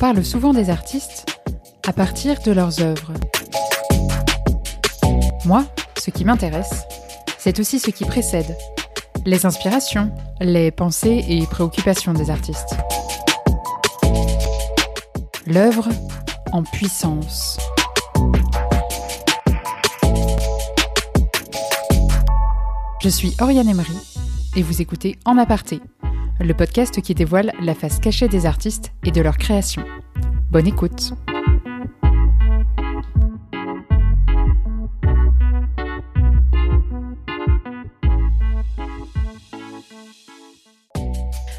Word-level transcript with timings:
parle 0.00 0.24
souvent 0.24 0.54
des 0.54 0.70
artistes 0.70 1.26
à 1.86 1.92
partir 1.92 2.40
de 2.40 2.52
leurs 2.52 2.80
œuvres. 2.80 3.12
Moi, 5.44 5.66
ce 5.98 6.10
qui 6.10 6.24
m'intéresse, 6.24 6.84
c'est 7.36 7.60
aussi 7.60 7.78
ce 7.78 7.90
qui 7.90 8.06
précède, 8.06 8.56
les 9.26 9.44
inspirations, 9.44 10.10
les 10.40 10.70
pensées 10.70 11.22
et 11.28 11.46
préoccupations 11.46 12.14
des 12.14 12.30
artistes. 12.30 12.76
L'œuvre 15.46 15.90
en 16.52 16.62
puissance. 16.62 17.58
Je 23.02 23.08
suis 23.10 23.36
Oriane 23.38 23.68
Emery 23.68 23.98
et 24.56 24.62
vous 24.62 24.80
écoutez 24.80 25.18
En 25.26 25.36
aparté, 25.36 25.82
le 26.44 26.54
podcast 26.54 27.00
qui 27.02 27.14
dévoile 27.14 27.52
la 27.60 27.74
face 27.74 27.98
cachée 27.98 28.28
des 28.28 28.46
artistes 28.46 28.92
et 29.04 29.10
de 29.10 29.20
leur 29.20 29.36
création. 29.36 29.84
Bonne 30.50 30.66
écoute. 30.66 31.12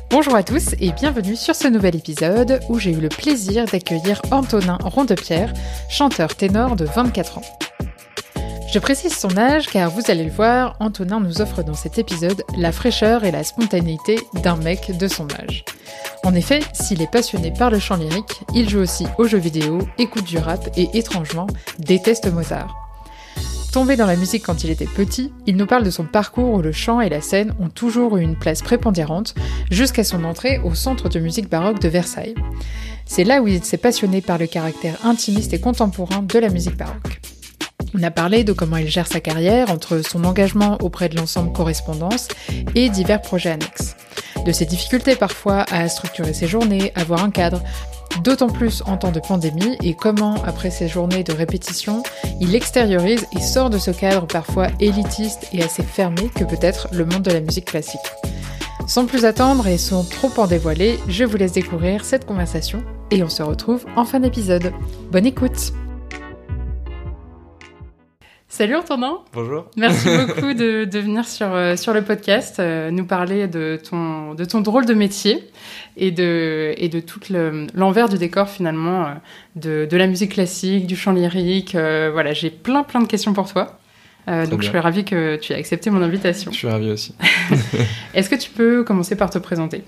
Bonjour 0.10 0.36
à 0.36 0.44
tous 0.44 0.76
et 0.80 0.92
bienvenue 0.92 1.36
sur 1.36 1.56
ce 1.56 1.68
nouvel 1.68 1.96
épisode 1.96 2.60
où 2.70 2.80
j'ai 2.80 2.92
eu 2.92 3.00
le 3.00 3.10
plaisir 3.10 3.66
d'accueillir 3.66 4.22
Antonin 4.32 4.78
Rondepierre, 4.84 5.54
chanteur 5.90 6.36
ténor 6.36 6.76
de 6.76 6.86
24 6.86 7.38
ans. 7.38 7.61
Je 8.72 8.80
précise 8.80 9.14
son 9.14 9.38
âge 9.38 9.68
car 9.68 9.90
vous 9.90 10.04
allez 10.08 10.24
le 10.24 10.32
voir, 10.32 10.78
Antonin 10.80 11.20
nous 11.20 11.42
offre 11.42 11.62
dans 11.62 11.74
cet 11.74 11.98
épisode 11.98 12.44
la 12.58 12.72
fraîcheur 12.72 13.26
et 13.26 13.32
la 13.32 13.44
spontanéité 13.44 14.18
d'un 14.44 14.56
mec 14.56 14.98
de 14.98 15.10
son 15.10 15.28
âge. 15.32 15.66
En 16.24 16.34
effet, 16.34 16.62
s'il 16.72 17.02
est 17.02 17.12
passionné 17.12 17.52
par 17.52 17.70
le 17.70 17.80
chant 17.80 17.98
lyrique, 17.98 18.40
il 18.56 18.70
joue 18.70 18.80
aussi 18.80 19.08
aux 19.18 19.26
jeux 19.26 19.40
vidéo, 19.40 19.80
écoute 19.98 20.24
du 20.24 20.38
rap 20.38 20.70
et 20.78 20.88
étrangement 20.94 21.48
déteste 21.80 22.32
Mozart. 22.32 22.74
Tombé 23.74 23.98
dans 23.98 24.06
la 24.06 24.16
musique 24.16 24.46
quand 24.46 24.64
il 24.64 24.70
était 24.70 24.86
petit, 24.86 25.34
il 25.48 25.58
nous 25.58 25.66
parle 25.66 25.84
de 25.84 25.90
son 25.90 26.06
parcours 26.06 26.54
où 26.54 26.62
le 26.62 26.72
chant 26.72 27.02
et 27.02 27.10
la 27.10 27.20
scène 27.20 27.54
ont 27.60 27.70
toujours 27.70 28.16
eu 28.16 28.22
une 28.22 28.40
place 28.40 28.62
prépondérante 28.62 29.36
jusqu'à 29.70 30.06
son 30.06 30.24
entrée 30.24 30.60
au 30.64 30.76
Centre 30.76 31.10
de 31.10 31.20
musique 31.20 31.50
baroque 31.50 31.82
de 31.82 31.90
Versailles. 31.90 32.36
C'est 33.06 33.26
là 33.26 33.42
où 33.42 33.50
il 33.50 33.66
s'est 33.66 33.76
passionné 33.76 34.22
par 34.22 34.38
le 34.38 34.48
caractère 34.48 34.96
intimiste 35.04 35.52
et 35.52 35.60
contemporain 35.60 36.22
de 36.22 36.40
la 36.40 36.48
musique 36.48 36.78
baroque. 36.78 37.20
On 37.94 38.04
a 38.04 38.12
parlé 38.12 38.44
de 38.44 38.54
comment 38.54 38.78
il 38.78 38.88
gère 38.88 39.08
sa 39.08 39.20
carrière 39.20 39.70
entre 39.70 40.02
son 40.02 40.24
engagement 40.24 40.78
auprès 40.82 41.10
de 41.10 41.18
l'ensemble 41.18 41.52
correspondance 41.52 42.30
et 42.74 42.90
divers 42.90 43.22
projets 43.22 43.52
annexes. 43.52 43.96
De 44.46 44.52
ses 44.52 44.66
difficultés 44.66 45.16
parfois 45.16 45.66
à 45.72 45.88
structurer 45.90 46.34
ses 46.34 46.48
journées, 46.48 46.94
avoir 46.96 47.24
un 47.24 47.32
cadre, 47.32 47.62
d'autant 48.24 48.48
plus 48.48 48.82
en 48.86 48.98
temps 48.98 49.12
de 49.12 49.20
pandémie, 49.20 49.78
et 49.84 49.94
comment, 49.94 50.36
après 50.46 50.72
ces 50.72 50.88
journées 50.88 51.24
de 51.24 51.34
répétition, 51.34 52.02
il 52.40 52.56
extériorise 52.56 53.28
et 53.38 53.42
sort 53.42 53.70
de 53.70 53.78
ce 53.78 53.92
cadre 53.92 54.26
parfois 54.26 54.68
élitiste 54.80 55.48
et 55.54 55.62
assez 55.62 55.84
fermé 55.84 56.30
que 56.34 56.44
peut 56.44 56.58
être 56.62 56.88
le 56.94 57.06
monde 57.06 57.24
de 57.24 57.32
la 57.32 57.42
musique 57.42 57.66
classique. 57.66 58.00
Sans 58.88 59.06
plus 59.06 59.26
attendre 59.26 59.68
et 59.68 59.78
sans 59.78 60.04
trop 60.04 60.32
en 60.38 60.48
dévoiler, 60.48 60.98
je 61.08 61.24
vous 61.24 61.38
laisse 61.38 61.54
découvrir 61.54 62.04
cette 62.04 62.26
conversation 62.26 62.84
et 63.12 63.22
on 63.24 63.30
se 63.30 63.44
retrouve 63.44 63.86
en 63.96 64.06
fin 64.06 64.20
d'épisode. 64.20 64.74
Bonne 65.12 65.26
écoute 65.26 65.74
Salut 68.54 68.76
Antonin 68.76 69.20
Bonjour. 69.34 69.66
Merci 69.78 70.10
beaucoup 70.28 70.54
de, 70.54 70.84
de 70.84 71.00
venir 71.00 71.26
sur, 71.26 71.48
euh, 71.54 71.78
sur 71.78 71.94
le 71.94 72.02
podcast, 72.02 72.60
euh, 72.60 72.92
nous 72.92 73.06
parler 73.06 73.48
de 73.48 73.80
ton, 73.90 74.34
de 74.34 74.44
ton 74.44 74.60
drôle 74.60 74.86
de 74.86 74.94
métier 74.94 75.46
et 75.96 76.12
de, 76.12 76.74
et 76.76 76.90
de 76.90 77.00
tout 77.00 77.22
le- 77.30 77.68
l'envers 77.74 78.10
du 78.10 78.18
décor 78.18 78.50
finalement 78.50 79.06
euh, 79.06 79.08
de, 79.56 79.88
de 79.90 79.98
la 79.98 80.06
musique 80.06 80.34
classique, 80.34 80.86
du 80.86 80.98
chant 80.98 81.14
lyrique. 81.14 81.72
voilà, 81.76 82.34
j'ai 82.34 82.50
plein 82.50 82.84
plein 82.84 83.00
de 83.02 83.08
questions 83.08 83.32
pour 83.34 83.50
toi. 83.52 83.78
Donc 84.28 84.50
bien. 84.50 84.58
je 84.62 84.68
suis 84.68 84.78
ravie 84.80 85.06
que 85.06 85.38
tu 85.38 85.54
aies 85.54 85.56
accepté 85.56 85.90
mon 85.90 86.02
invitation. 86.02 86.52
Je 86.52 86.58
suis 86.58 86.68
ravi 86.68 86.92
aussi. 86.92 87.16
Est-ce 88.14 88.30
que 88.30 88.36
tu 88.36 88.50
peux 88.52 88.84
commencer 88.84 89.16
par 89.16 89.30
te 89.30 89.40
présenter? 89.40 89.82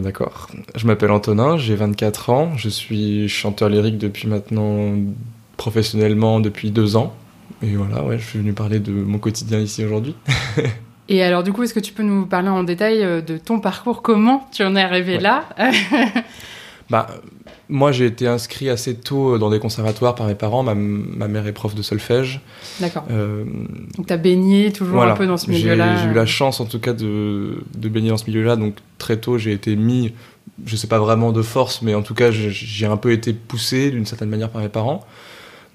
D'accord. 0.00 0.48
Je 0.74 0.86
m'appelle 0.86 1.10
Antonin, 1.10 1.58
j'ai 1.58 1.74
24 1.76 2.30
ans, 2.30 2.56
je 2.56 2.68
suis 2.70 3.28
chanteur 3.28 3.68
lyrique 3.68 3.98
depuis 3.98 4.28
maintenant 4.28 4.94
professionnellement 5.58 6.40
depuis 6.40 6.70
deux 6.70 6.96
ans. 6.96 7.14
Et 7.62 7.76
voilà, 7.76 8.02
ouais, 8.04 8.18
je 8.18 8.24
suis 8.26 8.38
venu 8.38 8.52
parler 8.52 8.78
de 8.80 8.92
mon 8.92 9.18
quotidien 9.18 9.58
ici 9.60 9.84
aujourd'hui. 9.84 10.14
Et 11.08 11.22
alors 11.22 11.42
du 11.42 11.52
coup, 11.52 11.62
est-ce 11.62 11.74
que 11.74 11.80
tu 11.80 11.92
peux 11.92 12.02
nous 12.04 12.26
parler 12.26 12.48
en 12.48 12.62
détail 12.64 13.02
euh, 13.02 13.20
de 13.20 13.36
ton 13.36 13.60
parcours? 13.60 14.02
Comment 14.02 14.48
tu 14.52 14.62
en 14.64 14.76
es 14.76 14.82
arrivé 14.82 15.16
Ouais. 15.16 15.20
là? 15.22 15.44
Bah, 16.90 17.06
moi 17.70 17.90
j'ai 17.90 18.04
été 18.04 18.26
inscrit 18.26 18.68
assez 18.68 18.94
tôt 18.96 19.38
dans 19.38 19.48
des 19.48 19.58
conservatoires 19.58 20.14
par 20.14 20.26
mes 20.26 20.34
parents. 20.34 20.62
Ma, 20.62 20.74
ma 20.74 21.26
mère 21.26 21.46
est 21.46 21.52
prof 21.52 21.74
de 21.74 21.80
solfège. 21.80 22.40
D'accord. 22.80 23.04
Euh, 23.10 23.44
Donc 23.96 24.08
tu 24.08 24.12
as 24.12 24.16
baigné 24.18 24.72
toujours 24.72 24.96
voilà. 24.96 25.12
un 25.12 25.16
peu 25.16 25.26
dans 25.26 25.38
ce 25.38 25.48
milieu-là? 25.50 25.96
J'ai 26.02 26.10
eu 26.10 26.12
la 26.14 26.26
chance 26.26 26.60
en 26.60 26.66
tout 26.66 26.80
cas 26.80 26.92
de, 26.92 27.62
de 27.78 27.88
baigner 27.88 28.10
dans 28.10 28.18
ce 28.18 28.26
milieu-là. 28.26 28.56
Donc 28.56 28.74
très 28.98 29.16
tôt 29.16 29.38
j'ai 29.38 29.52
été 29.52 29.74
mis, 29.74 30.12
je 30.66 30.76
sais 30.76 30.88
pas 30.88 30.98
vraiment 30.98 31.32
de 31.32 31.40
force, 31.40 31.80
mais 31.80 31.94
en 31.94 32.02
tout 32.02 32.14
cas 32.14 32.30
j'ai- 32.30 32.50
j'ai 32.50 32.84
un 32.86 32.98
peu 32.98 33.12
été 33.12 33.32
poussé 33.32 33.90
d'une 33.90 34.04
certaine 34.04 34.28
manière 34.28 34.50
par 34.50 34.60
mes 34.60 34.68
parents. 34.68 35.06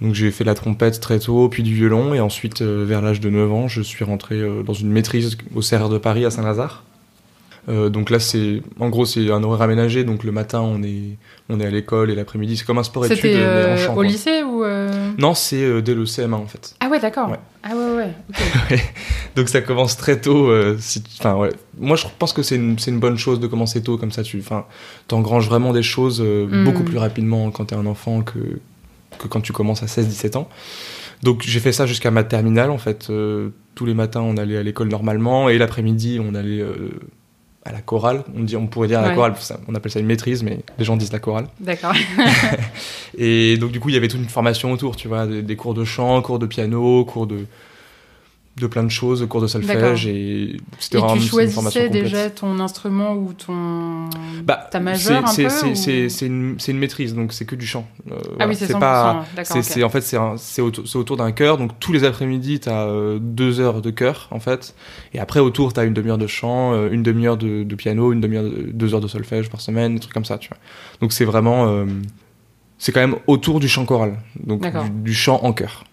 Donc 0.02 0.14
j'ai 0.14 0.30
fait 0.32 0.44
la 0.44 0.54
trompette 0.54 1.00
très 1.00 1.20
tôt, 1.20 1.50
puis 1.50 1.64
du 1.64 1.74
violon, 1.74 2.14
et 2.14 2.20
ensuite 2.20 2.62
euh, 2.62 2.86
vers 2.88 3.02
l'âge 3.02 3.20
de 3.20 3.30
9 3.30 3.52
ans, 3.52 3.68
je 3.68 3.82
suis 3.82 4.04
rentré 4.06 4.36
euh, 4.36 4.62
dans 4.64 4.74
une 4.74 4.90
maîtrise 4.92 5.38
au 5.56 5.62
CR 5.62 5.90
de 5.90 5.98
Paris 5.98 6.24
à 6.26 6.30
Saint-Lazare. 6.30 6.84
Euh, 7.70 7.90
donc 7.90 8.10
là 8.12 8.20
c'est, 8.20 8.62
en 8.80 8.88
gros 8.88 9.06
c'est 9.06 9.30
un 9.30 9.44
horaire 9.44 9.62
aménagé, 9.64 10.06
donc 10.06 10.24
le 10.24 10.32
matin 10.32 10.62
on 10.62 10.82
est, 10.84 11.18
on 11.50 11.60
est 11.60 11.66
à 11.66 11.70
l'école 11.70 12.10
et 12.10 12.16
l'après-midi 12.16 12.56
c'est 12.56 12.64
comme 12.66 12.78
un 12.78 12.84
sport 12.84 13.06
études 13.06 13.18
C'était 13.18 13.34
mais 13.36 13.42
euh, 13.44 13.88
en 13.90 13.96
au 13.98 14.04
lycée 14.04 14.42
ou 14.42 14.64
euh 14.64 14.90
Non 15.18 15.34
c'est 15.34 15.62
euh, 15.64 15.82
dès 15.82 15.94
le 15.94 16.06
CM1 16.06 16.34
en 16.36 16.46
fait. 16.46 16.76
Ah 16.80 16.88
ouais, 16.88 16.98
d'accord. 17.02 17.30
Ouais. 17.30 17.40
Ah 17.64 17.72
ouais, 17.76 17.96
ouais. 17.98 18.80
Donc 19.36 19.50
ça 19.50 19.60
commence 19.60 19.98
très 19.98 20.22
tôt. 20.22 20.48
euh, 20.50 20.78
si, 20.80 21.04
ouais. 21.26 21.50
Moi 21.78 21.98
je 21.98 22.06
pense 22.18 22.32
que 22.32 22.42
c'est 22.42 22.56
une, 22.56 22.78
une 22.88 23.00
bonne 23.00 23.18
chose 23.18 23.42
de 23.42 23.48
commencer 23.48 23.84
tôt 23.84 23.98
comme 23.98 24.14
ça. 24.14 24.24
Tu, 24.24 24.40
enfin, 24.40 24.64
t'engranges 25.10 25.48
vraiment 25.50 25.74
des 25.74 25.84
choses 25.84 26.22
euh, 26.26 26.48
Mm. 26.48 26.64
beaucoup 26.64 26.84
plus 26.84 26.98
rapidement 27.00 27.52
quand 27.52 27.66
t'es 27.66 27.76
un 27.76 27.86
enfant 27.86 28.22
que 28.22 28.40
que 29.18 29.28
quand 29.28 29.42
tu 29.42 29.54
commences 29.54 29.84
à 29.84 29.88
16-17 29.88 30.38
ans. 30.38 30.48
Donc 31.24 31.42
j'ai 31.46 31.60
fait 31.60 31.72
ça 31.72 31.86
jusqu'à 31.86 32.12
ma 32.12 32.24
terminale 32.24 32.70
en 32.72 32.78
fait. 32.78 33.10
Euh, 33.10 33.50
tous 33.76 33.86
les 33.86 33.94
matins 33.94 34.22
on 34.22 34.38
allait 34.38 34.58
à 34.58 34.64
l'école 34.64 34.88
normalement 34.90 35.50
et 35.50 35.58
l'après-midi 35.58 36.20
on 36.24 36.36
allait 36.36 36.62
euh, 36.62 36.92
à 37.66 37.72
la 37.72 37.82
chorale. 37.82 38.24
On 38.36 38.44
dit, 38.44 38.56
on 38.56 38.68
pourrait 38.68 38.88
dire 38.88 39.00
à 39.00 39.02
la 39.02 39.10
Ouais. 39.10 39.16
chorale. 39.16 39.34
on 39.68 39.76
appelle 39.76 39.92
ça 39.92 40.00
une 40.00 40.06
maîtrise, 40.06 40.42
mais 40.44 40.60
les 40.78 40.86
gens 40.86 40.96
disent 40.96 41.12
la 41.12 41.20
chorale. 41.20 41.48
D'accord. 41.60 41.94
Et 43.18 43.58
donc 43.58 43.72
du 43.72 43.80
coup, 43.80 43.90
il 43.90 43.96
y 43.96 43.98
avait 43.98 44.08
toute 44.08 44.22
une 44.22 44.30
formation 44.30 44.72
autour, 44.72 44.96
tu 44.96 45.08
vois, 45.08 45.26
des, 45.28 45.42
des 45.42 45.56
cours 45.56 45.74
de 45.74 45.84
chant, 45.84 46.22
cours 46.22 46.40
de 46.40 46.46
piano, 46.46 47.04
cours 47.06 47.28
de 47.28 47.46
de 48.60 48.68
plein 48.68 48.84
de 48.84 48.90
choses, 48.90 49.26
cours 49.30 49.42
de 49.42 49.48
solfège 49.48 50.08
et 50.08 50.58
c'était 50.80 50.98
vraiment 50.98 51.14
tu 51.16 51.20
une 51.22 51.28
formation 51.28 51.80
choisissais 51.82 51.90
déjà 51.90 52.30
ton 52.32 52.60
instrument 52.60 53.14
ou 53.14 53.34
ton. 53.34 54.10
bah, 54.44 54.68
ta 54.72 54.80
majeure 54.80 55.24
un 55.24 55.28
c'est- 55.28 55.44
peu, 55.44 55.50
c'est- 55.50 55.66
ou- 55.72 55.76
c'est 55.76 56.10
c'est 56.10 56.26
une, 56.26 56.58
une 56.68 56.78
maîtrise, 56.80 57.14
donc 57.14 57.34
c'est 57.34 57.46
que 57.46 57.56
du 57.56 57.68
chant. 57.68 57.88
Euh, 58.10 58.16
Ah 58.18 58.24
voilà. 58.38 58.48
oui, 58.48 58.56
c'est 58.56 58.66
100%. 58.74 58.80
pas. 58.80 59.26
D'accord. 59.36 59.58
C'est 59.64 59.84
en 59.84 59.90
fait 59.90 60.02
c'est 60.02 60.18
un- 60.18 60.38
c'est 60.38 60.62
autour, 60.62 60.88
c'est 60.88 60.98
autour 60.98 61.18
d'un 61.18 61.32
chœur, 61.32 61.58
donc 61.58 61.80
tous 61.80 61.94
les 61.94 62.04
après-midi 62.04 62.60
t'as 62.60 62.88
euh, 62.88 63.20
deux 63.22 63.60
heures 63.60 63.82
de 63.82 63.92
chœur 63.92 64.28
en 64.32 64.40
fait, 64.40 64.74
et 65.14 65.20
après 65.20 65.40
autour 65.40 65.72
t'as 65.74 65.86
une 65.86 65.94
demi-heure 65.94 66.18
de 66.18 66.28
chant, 66.28 66.74
euh, 66.74 66.90
une 66.92 67.04
demi-heure 67.04 67.38
de, 67.38 67.64
de 67.64 67.76
piano, 67.76 68.12
une 68.12 68.22
demi-heure, 68.22 68.44
de- 68.44 68.72
deux 68.74 68.94
heures 68.96 69.02
de 69.02 69.08
solfège 69.08 69.50
par 69.50 69.62
semaine, 69.62 69.94
des 69.94 70.00
trucs 70.00 70.14
comme 70.14 70.26
ça, 70.26 70.38
tu 70.40 70.50
vois. 70.50 70.58
Donc 71.00 71.14
c'est 71.14 71.26
vraiment, 71.26 71.68
euh, 71.68 71.86
c'est 72.80 72.92
quand 72.92 73.02
même 73.02 73.16
autour 73.28 73.60
du 73.60 73.68
chant 73.68 73.86
choral, 73.86 74.18
donc 74.40 74.62
du, 74.62 74.90
du 75.04 75.14
chant 75.14 75.40
en 75.44 75.54
chœur. 75.54 75.84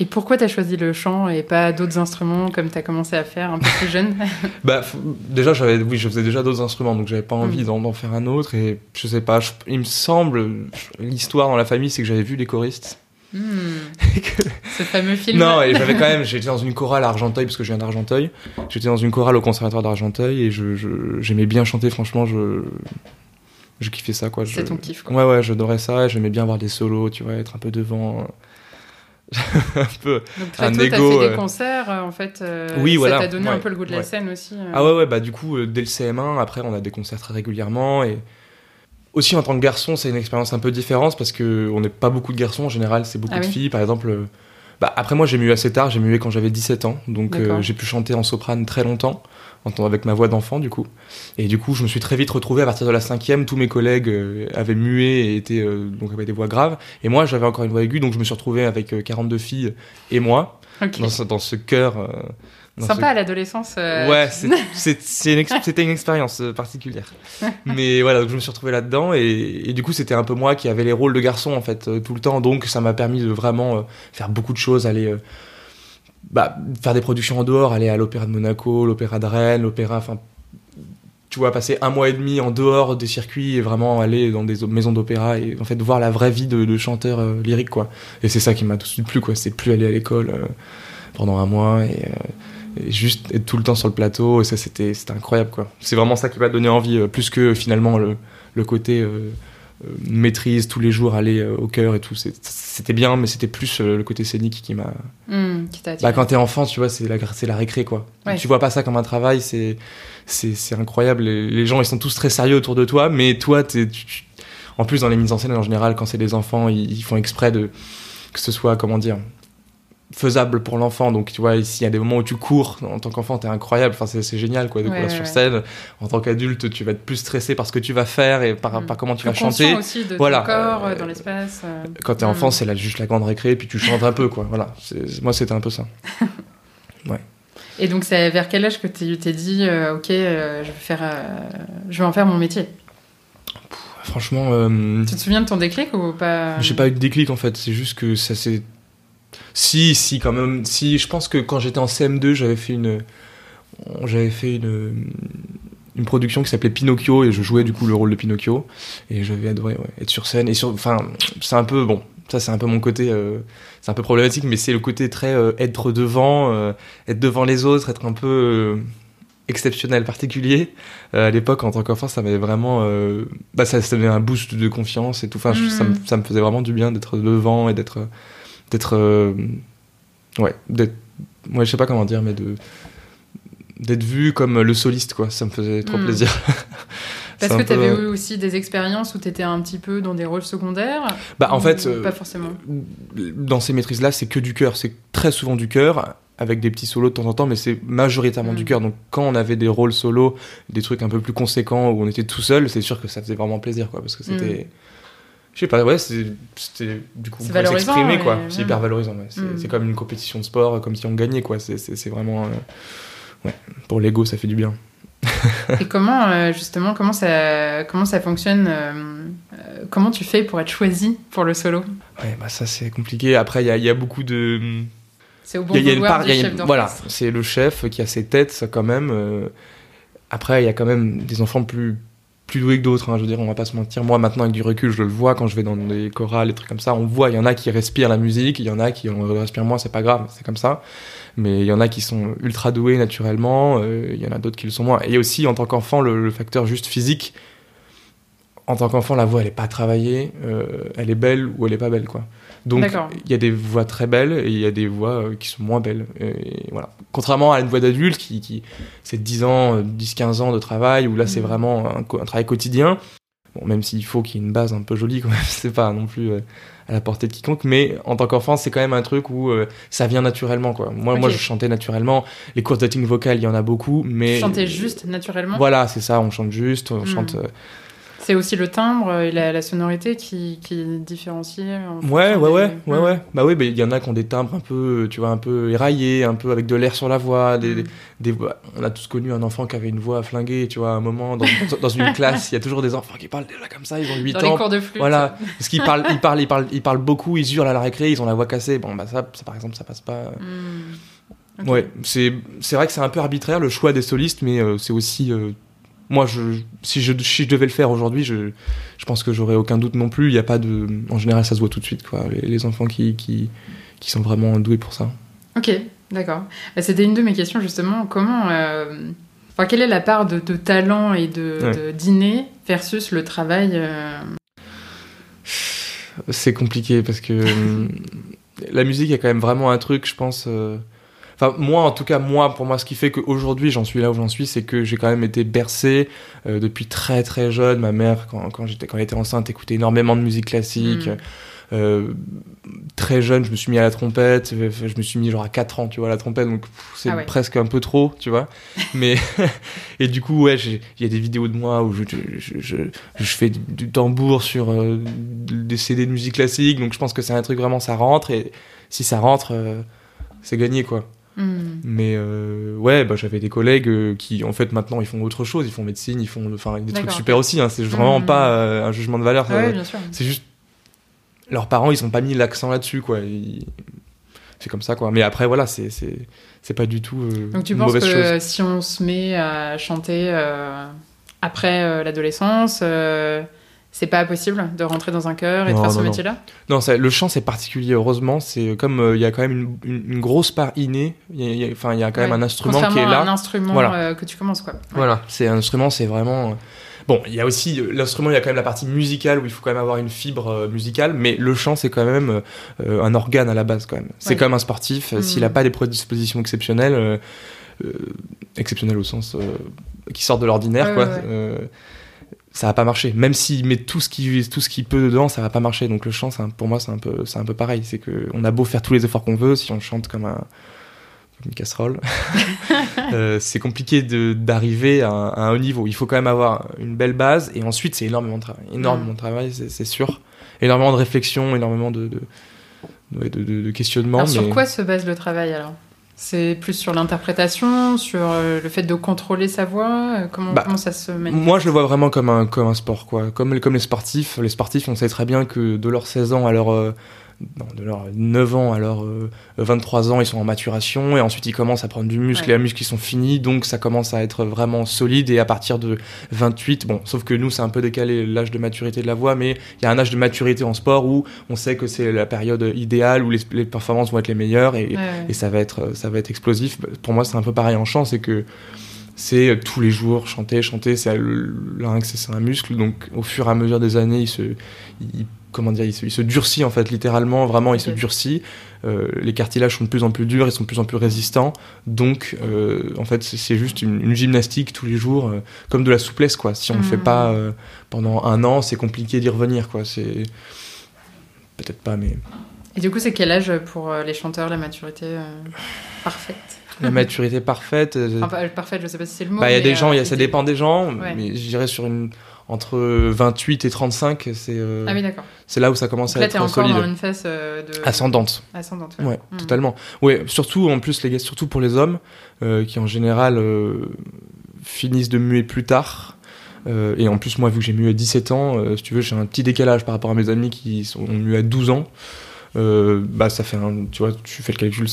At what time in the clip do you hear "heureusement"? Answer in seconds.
387.94-388.38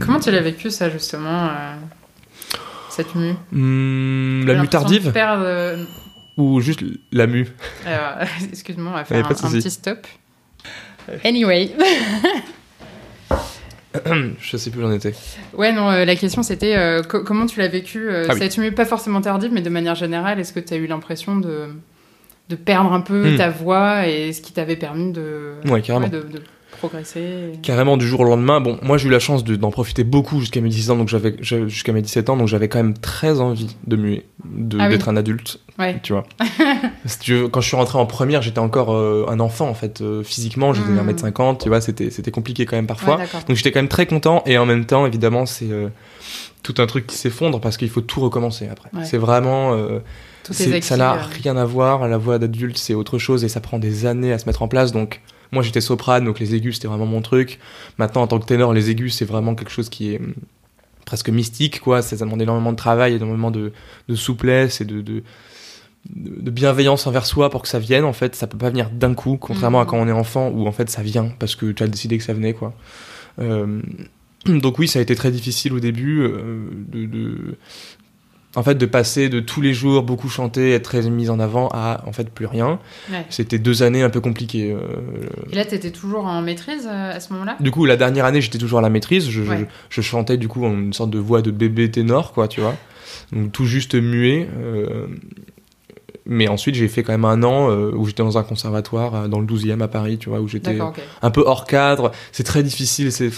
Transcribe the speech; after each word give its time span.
Comment 0.00 0.18
tu 0.18 0.30
l'as 0.32 0.40
vécu, 0.40 0.70
ça, 0.70 0.90
justement 0.90 1.48
Cette 2.90 3.14
mue? 3.14 3.34
Hmm, 3.52 4.44
la 4.46 4.54
mue 4.60 4.68
tardive? 4.68 5.12
Ou 6.36 6.60
juste 6.60 6.80
la 7.12 7.26
mue 7.26 7.48
alors, 7.86 8.26
Excuse-moi, 8.50 8.90
on 8.92 8.96
va 8.96 9.04
faire 9.04 9.24
un, 9.26 9.28
petit 9.34 9.70
stop. 9.70 10.06
Anyway. 11.24 11.72
Je 14.40 14.56
sais 14.56 14.70
plus 14.70 14.80
où 14.80 14.82
j'en 14.82 14.92
étais. 14.92 15.14
Ouais, 15.52 15.70
non, 15.72 15.90
euh, 15.90 16.04
la 16.06 16.16
question 16.16 16.42
c'était 16.42 16.76
euh, 16.76 17.02
co- 17.02 17.22
comment 17.24 17.44
tu 17.44 17.58
l'as 17.58 17.68
vécu 17.68 18.08
euh, 18.08 18.24
Ah 18.28 18.32
oui. 18.32 18.38
Cette 18.40 18.56
mue, 18.56 18.72
pas 18.72 18.86
forcément 18.86 19.20
tardive, 19.20 19.50
mais 19.52 19.60
de 19.60 19.68
manière 19.68 19.94
générale, 19.94 20.40
est-ce 20.40 20.54
que 20.54 20.60
tu 20.60 20.72
as 20.72 20.78
eu 20.78 20.86
l'impression 20.86 21.36
de, 21.36 21.68
de 22.48 22.56
perdre 22.56 22.92
un 22.92 23.00
peu 23.02 23.32
Hmm. 23.34 23.36
ta 23.36 23.50
voix 23.50 24.06
et 24.08 24.32
ce 24.32 24.40
qui 24.40 24.52
t'avait 24.54 24.76
permis 24.76 25.12
de, 25.12 25.52
Ouais, 25.66 25.82
carrément. 25.82 26.08
de, 26.08 26.20
de 26.22 26.42
progresser 26.88 27.52
carrément 27.62 27.96
du 27.96 28.06
jour 28.06 28.20
au 28.20 28.24
lendemain. 28.24 28.60
Bon, 28.60 28.78
moi 28.82 28.98
j'ai 28.98 29.08
eu 29.08 29.10
la 29.10 29.18
chance 29.18 29.44
de- 29.44 29.56
d'en 29.56 29.70
profiter 29.70 30.04
beaucoup 30.04 30.40
jusqu'à 30.40 30.60
mes 30.60 30.68
17 30.68 30.90
ans, 30.90 30.96
donc 30.96 31.08
j'avais 31.08 31.36
jusqu'à 31.40 31.92
mes 31.92 32.02
17 32.02 32.28
ans, 32.30 32.36
donc 32.36 32.48
j'avais 32.48 32.68
quand 32.68 32.78
même 32.78 32.94
très 32.96 33.40
envie 33.40 33.76
de 33.86 33.96
muer, 33.96 34.26
de- 34.44 34.78
Ah 34.80 34.84
oui. 34.86 34.90
d'être 34.90 35.08
un 35.08 35.16
adulte, 35.16 35.60
Ouais. 35.78 35.98
tu 36.02 36.12
vois. 36.12 36.24
si 37.06 37.18
tu 37.20 37.34
veux, 37.34 37.48
quand 37.48 37.60
je 37.60 37.68
suis 37.68 37.76
rentré 37.76 37.98
en 37.98 38.06
première, 38.06 38.42
j'étais 38.42 38.58
encore 38.58 38.92
euh, 38.92 39.24
un 39.28 39.40
enfant 39.40 39.68
en 39.68 39.74
fait, 39.74 40.00
euh, 40.00 40.22
physiquement, 40.22 40.72
je 40.74 40.82
faisais 40.82 40.92
Mm. 40.92 41.08
1m50, 41.08 41.62
tu 41.62 41.68
vois, 41.68 41.80
c'était 41.80 42.10
c'était 42.10 42.30
compliqué 42.30 42.66
quand 42.66 42.76
même 42.76 42.86
parfois. 42.86 43.16
Ouais, 43.18 43.26
donc 43.48 43.56
j'étais 43.56 43.70
quand 43.72 43.80
même 43.80 43.88
très 43.88 44.06
content 44.06 44.42
et 44.46 44.58
en 44.58 44.66
même 44.66 44.84
temps, 44.84 45.06
évidemment, 45.06 45.46
c'est 45.46 45.70
euh, 45.70 45.88
tout 46.62 46.74
un 46.78 46.86
truc 46.86 47.06
qui 47.06 47.16
s'effondre 47.16 47.60
parce 47.60 47.76
qu'il 47.76 47.90
faut 47.90 48.00
tout 48.02 48.20
recommencer 48.20 48.68
après. 48.70 48.90
Ouais. 48.92 49.04
C'est 49.04 49.18
vraiment 49.18 49.76
ça 50.50 50.96
n'a 50.96 51.12
rien 51.14 51.56
à 51.56 51.64
voir. 51.64 52.08
La 52.08 52.18
voix 52.18 52.38
d'adulte, 52.38 52.76
c'est 52.76 52.94
autre 52.94 53.18
chose 53.18 53.44
et 53.44 53.48
ça 53.48 53.60
prend 53.60 53.78
des 53.78 54.06
années 54.06 54.32
à 54.32 54.38
se 54.38 54.46
mettre 54.46 54.62
en 54.62 54.68
place. 54.68 54.92
Donc, 54.92 55.20
moi, 55.52 55.62
j'étais 55.62 55.80
soprane, 55.80 56.24
donc 56.24 56.40
les 56.40 56.54
aigus, 56.54 56.76
c'était 56.76 56.88
vraiment 56.88 57.06
mon 57.06 57.22
truc. 57.22 57.58
Maintenant, 57.98 58.22
en 58.22 58.26
tant 58.26 58.38
que 58.40 58.46
ténor, 58.46 58.72
les 58.72 58.90
aigus, 58.90 59.14
c'est 59.14 59.24
vraiment 59.26 59.54
quelque 59.54 59.70
chose 59.70 59.88
qui 59.90 60.14
est 60.14 60.18
hum, 60.18 60.34
presque 61.04 61.28
mystique, 61.28 61.80
quoi. 61.80 62.00
Ça 62.02 62.16
ça 62.16 62.24
demande 62.24 62.40
énormément 62.42 62.72
de 62.72 62.76
travail, 62.76 63.14
énormément 63.14 63.50
de, 63.50 63.72
de 64.08 64.14
souplesse 64.14 64.80
et 64.80 64.84
de, 64.84 65.00
de, 65.02 65.22
de 66.10 66.50
bienveillance 66.50 67.06
envers 67.06 67.26
soi 67.26 67.50
pour 67.50 67.62
que 67.62 67.68
ça 67.68 67.78
vienne. 67.78 68.04
En 68.04 68.12
fait, 68.12 68.34
ça 68.34 68.46
peut 68.46 68.58
pas 68.58 68.70
venir 68.70 68.90
d'un 68.90 69.14
coup, 69.14 69.36
contrairement 69.36 69.80
à 69.80 69.84
Mhm. 69.84 69.90
quand 69.90 69.98
on 69.98 70.08
est 70.08 70.12
enfant, 70.12 70.48
où 70.48 70.66
en 70.66 70.72
fait 70.72 70.88
ça 70.90 71.02
vient 71.02 71.28
parce 71.38 71.54
que 71.54 71.70
tu 71.72 71.82
as 71.82 71.86
décidé 71.88 72.18
que 72.18 72.24
ça 72.24 72.32
venait, 72.34 72.54
quoi. 72.54 72.72
Euh, 73.38 73.80
donc 74.46 74.78
oui, 74.78 74.88
ça 74.88 74.98
a 74.98 75.02
été 75.02 75.14
très 75.14 75.30
difficile 75.30 75.72
au 75.74 75.80
début 75.80 76.20
euh, 76.22 76.64
de, 76.88 77.04
de- 77.06 77.56
en 78.54 78.62
fait 78.62 78.74
de 78.74 78.84
passer 78.86 79.28
de 79.30 79.40
tous 79.40 79.60
les 79.62 79.72
jours 79.72 80.02
beaucoup 80.02 80.28
chanter, 80.28 80.72
être 80.72 80.82
très 80.84 81.02
mise 81.08 81.30
en 81.30 81.40
avant 81.40 81.68
à 81.72 82.02
en 82.06 82.12
fait 82.12 82.28
plus 82.30 82.46
rien. 82.46 82.78
Ouais. 83.10 83.24
C'était 83.30 83.58
deux 83.58 83.82
années 83.82 84.02
un 84.02 84.10
peu 84.10 84.20
compliquées. 84.20 84.72
euh, 84.72 84.80
Et 85.50 85.56
là, 85.56 85.64
t'étais 85.64 85.90
toujours 85.90 86.26
en 86.26 86.42
maîtrise 86.42 86.86
euh, 86.86 87.16
à 87.16 87.20
ce 87.20 87.32
moment-là? 87.32 87.56
Du 87.60 87.70
coup, 87.70 87.86
la 87.86 87.96
dernière 87.96 88.24
année, 88.26 88.40
j'étais 88.42 88.58
toujours 88.58 88.80
à 88.80 88.82
la 88.82 88.90
maîtrise. 88.90 89.28
Je, 89.30 89.42
je- 89.42 89.50
Ouais. 89.50 89.66
je 89.88 90.00
chantais 90.02 90.36
du 90.36 90.48
coup 90.48 90.64
en 90.66 90.72
une 90.72 90.92
sorte 90.92 91.10
de 91.10 91.18
voix 91.18 91.40
de 91.40 91.50
bébé 91.50 91.90
ténor, 91.90 92.32
quoi, 92.32 92.46
tu 92.48 92.60
vois. 92.60 92.76
Donc 93.32 93.52
tout 93.52 93.64
juste 93.64 93.94
muet. 93.94 94.48
euh, 94.58 95.06
mais 96.24 96.46
ensuite, 96.48 96.76
j'ai 96.76 96.86
fait 96.86 97.02
quand 97.02 97.12
même 97.12 97.24
un 97.24 97.42
an 97.42 97.68
où 97.70 98.06
j'étais 98.06 98.22
dans 98.22 98.38
un 98.38 98.44
conservatoire 98.44 99.28
dans 99.28 99.40
le 99.40 99.46
12e 99.46 99.80
à 99.82 99.88
Paris, 99.88 100.18
tu 100.18 100.28
vois, 100.28 100.40
où 100.40 100.46
j'étais 100.46 100.78
un 101.20 101.30
peu 101.30 101.42
hors 101.44 101.66
cadre. 101.66 102.12
C'est 102.30 102.44
très 102.44 102.62
difficile. 102.62 103.10
C'est 103.10 103.30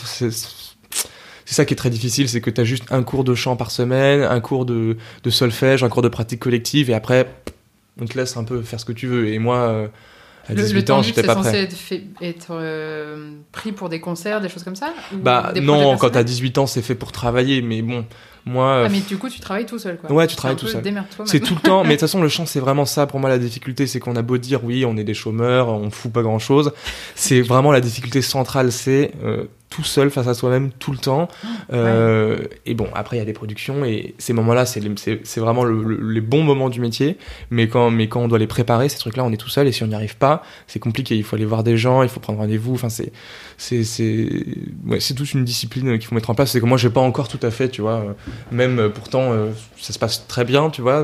c'est- 1.45 1.55
ça 1.55 1.65
qui 1.65 1.75
est 1.75 1.77
très 1.77 1.91
difficile, 1.91 2.29
c'est 2.29 2.41
que 2.41 2.51
tu 2.51 2.61
as 2.61 2.65
juste 2.65 2.85
un 2.91 3.03
cours 3.03 3.25
de 3.25 3.35
chant 3.35 3.57
par 3.57 3.71
semaine, 3.71 4.23
un 4.23 4.41
cours 4.41 4.65
de, 4.67 4.97
de 5.23 5.31
solfège, 5.31 5.83
un 5.85 5.89
cours 5.89 6.03
de 6.03 6.09
pratique 6.09 6.41
collective, 6.41 6.91
et 6.91 6.95
après, 6.95 7.29
on 8.01 8.07
te 8.07 8.17
laisse 8.19 8.37
un 8.37 8.45
peu 8.45 8.63
faire 8.63 8.81
ce 8.81 8.85
que 8.85 8.93
tu 8.93 9.07
veux. 9.07 9.29
Et 9.29 9.39
moi, 9.39 9.57
euh, 9.59 9.87
À 10.49 10.53
Le, 10.53 10.63
18 10.63 10.75
le 10.75 10.85
temps 10.85 10.99
ans, 10.99 11.03
j'étais 11.03 11.23
pas 11.23 11.35
censé 11.35 11.49
prêt. 11.51 11.63
être, 11.63 11.73
fait- 11.75 12.05
être 12.21 12.49
euh, 12.51 13.31
pris 13.53 13.73
pour 13.73 13.89
des 13.89 14.01
concerts, 14.01 14.41
des 14.43 14.49
choses 14.51 14.63
comme 14.65 14.77
ça 14.77 14.93
Bah 15.13 15.53
non, 15.63 15.93
quand 15.97 16.09
t'as 16.09 16.11
personnels 16.11 16.25
18 16.27 16.59
ans, 16.59 16.67
c'est 16.67 16.83
fait 16.83 16.95
pour 16.95 17.13
travailler, 17.13 17.63
mais 17.63 17.81
bon, 17.81 18.05
moi, 18.45 18.83
Ah, 18.85 18.89
mais 18.91 19.01
du 19.01 19.17
coup, 19.17 19.31
tu 19.31 19.41
travailles 19.41 19.65
tout 19.65 19.79
seul, 19.79 19.97
quoi. 19.97 20.13
Ouais, 20.13 20.27
tu 20.27 20.37
travailles 20.37 20.59
tout 20.59 20.67
seul. 20.67 20.83
C'est 21.25 21.41
tout 21.41 21.55
le 21.55 21.61
temps. 21.63 21.83
Mais 21.83 21.91
de 21.91 21.95
toute 21.95 22.01
façon, 22.01 22.21
le 22.21 22.29
chant, 22.29 22.45
c'est 22.45 22.61
vraiment 22.61 22.85
ça 22.85 23.07
pour 23.07 23.21
moi 23.21 23.31
la 23.31 23.39
difficulté, 23.39 23.87
c'est 23.87 24.01
qu'on 24.01 24.17
a 24.17 24.23
beau 24.23 24.37
dire 24.37 24.63
oui, 24.65 24.85
on 24.85 24.99
est 24.99 25.05
des 25.05 25.15
chômeurs, 25.15 25.69
on 25.69 25.89
fout 25.91 26.13
pas 26.13 26.21
grand 26.21 26.39
chose. 26.39 26.73
C'est 27.15 27.41
vraiment 27.41 27.73
la 27.73 27.81
difficulté 27.81 28.21
centrale, 28.21 28.71
c'est 28.71 29.13
euh, 29.25 29.45
tout 29.75 29.83
seul 29.85 30.11
face 30.11 30.27
à 30.29 30.35
soi-même 30.35 30.71
tout 30.79 30.93
le 30.93 30.99
temps. 30.99 31.29
Euh, 31.73 32.39
Et 32.67 32.75
bon, 32.75 32.87
après 32.95 33.17
il 33.17 33.19
y 33.19 33.23
a 33.23 33.25
des 33.25 33.33
productions 33.33 33.85
et 33.85 34.15
ces 34.19 34.33
moments-là, 34.33 34.65
c'est 34.67 34.81
vraiment 35.41 35.65
le- 35.65 35.83
le- 35.83 36.11
les 36.13 36.21
bons 36.21 36.43
moments 36.43 36.69
du 36.69 36.81
métier. 36.81 37.19
Mais 37.51 37.69
quand, 37.69 37.91
mais 37.91 38.09
quand 38.09 38.21
on 38.21 38.29
doit 38.29 38.39
les 38.39 38.47
préparer, 38.47 38.89
ces 38.89 38.99
trucs-là, 38.99 39.25
on 39.25 39.33
est 39.33 39.37
tout 39.37 39.49
seul 39.49 39.67
et 39.67 39.73
si 39.73 39.83
on 39.83 39.87
n'y 39.89 39.95
arrive 39.95 40.17
pas, 40.17 40.43
c'est 40.67 40.79
compliqué. 40.79 41.17
Il 41.17 41.25
faut 41.25 41.37
aller 41.37 41.45
voir 41.45 41.65
des 41.65 41.77
gens, 41.77 42.03
il 42.03 42.09
faut 42.09 42.21
prendre 42.21 42.39
rendez-vous. 42.39 42.75
Enfin, 42.75 42.89
c'est 42.89 43.13
c'est 43.57 43.85
c'est 43.85 44.29
ouais, 44.87 45.01
c'est 45.01 45.15
toute 45.15 45.33
une 45.35 45.45
discipline 45.45 45.99
qu'il 45.99 46.07
faut 46.07 46.15
mettre 46.15 46.31
en 46.31 46.35
place. 46.35 46.53
C'est 46.53 46.61
que 46.61 46.67
moi, 46.67 46.79
j'ai 46.79 46.91
pas 46.91 47.01
encore 47.01 47.29
tout 47.29 47.39
à 47.43 47.51
fait, 47.51 47.69
tu 47.69 47.81
vois. 47.83 48.01
euh, 48.01 48.13
Même 48.53 48.79
euh, 48.79 48.89
pourtant, 48.89 49.33
euh, 49.33 49.51
ça 49.77 49.93
se 49.93 49.99
passe 49.99 50.27
très 50.27 50.45
bien, 50.45 50.71
tu 50.71 50.83
vois. 50.83 51.03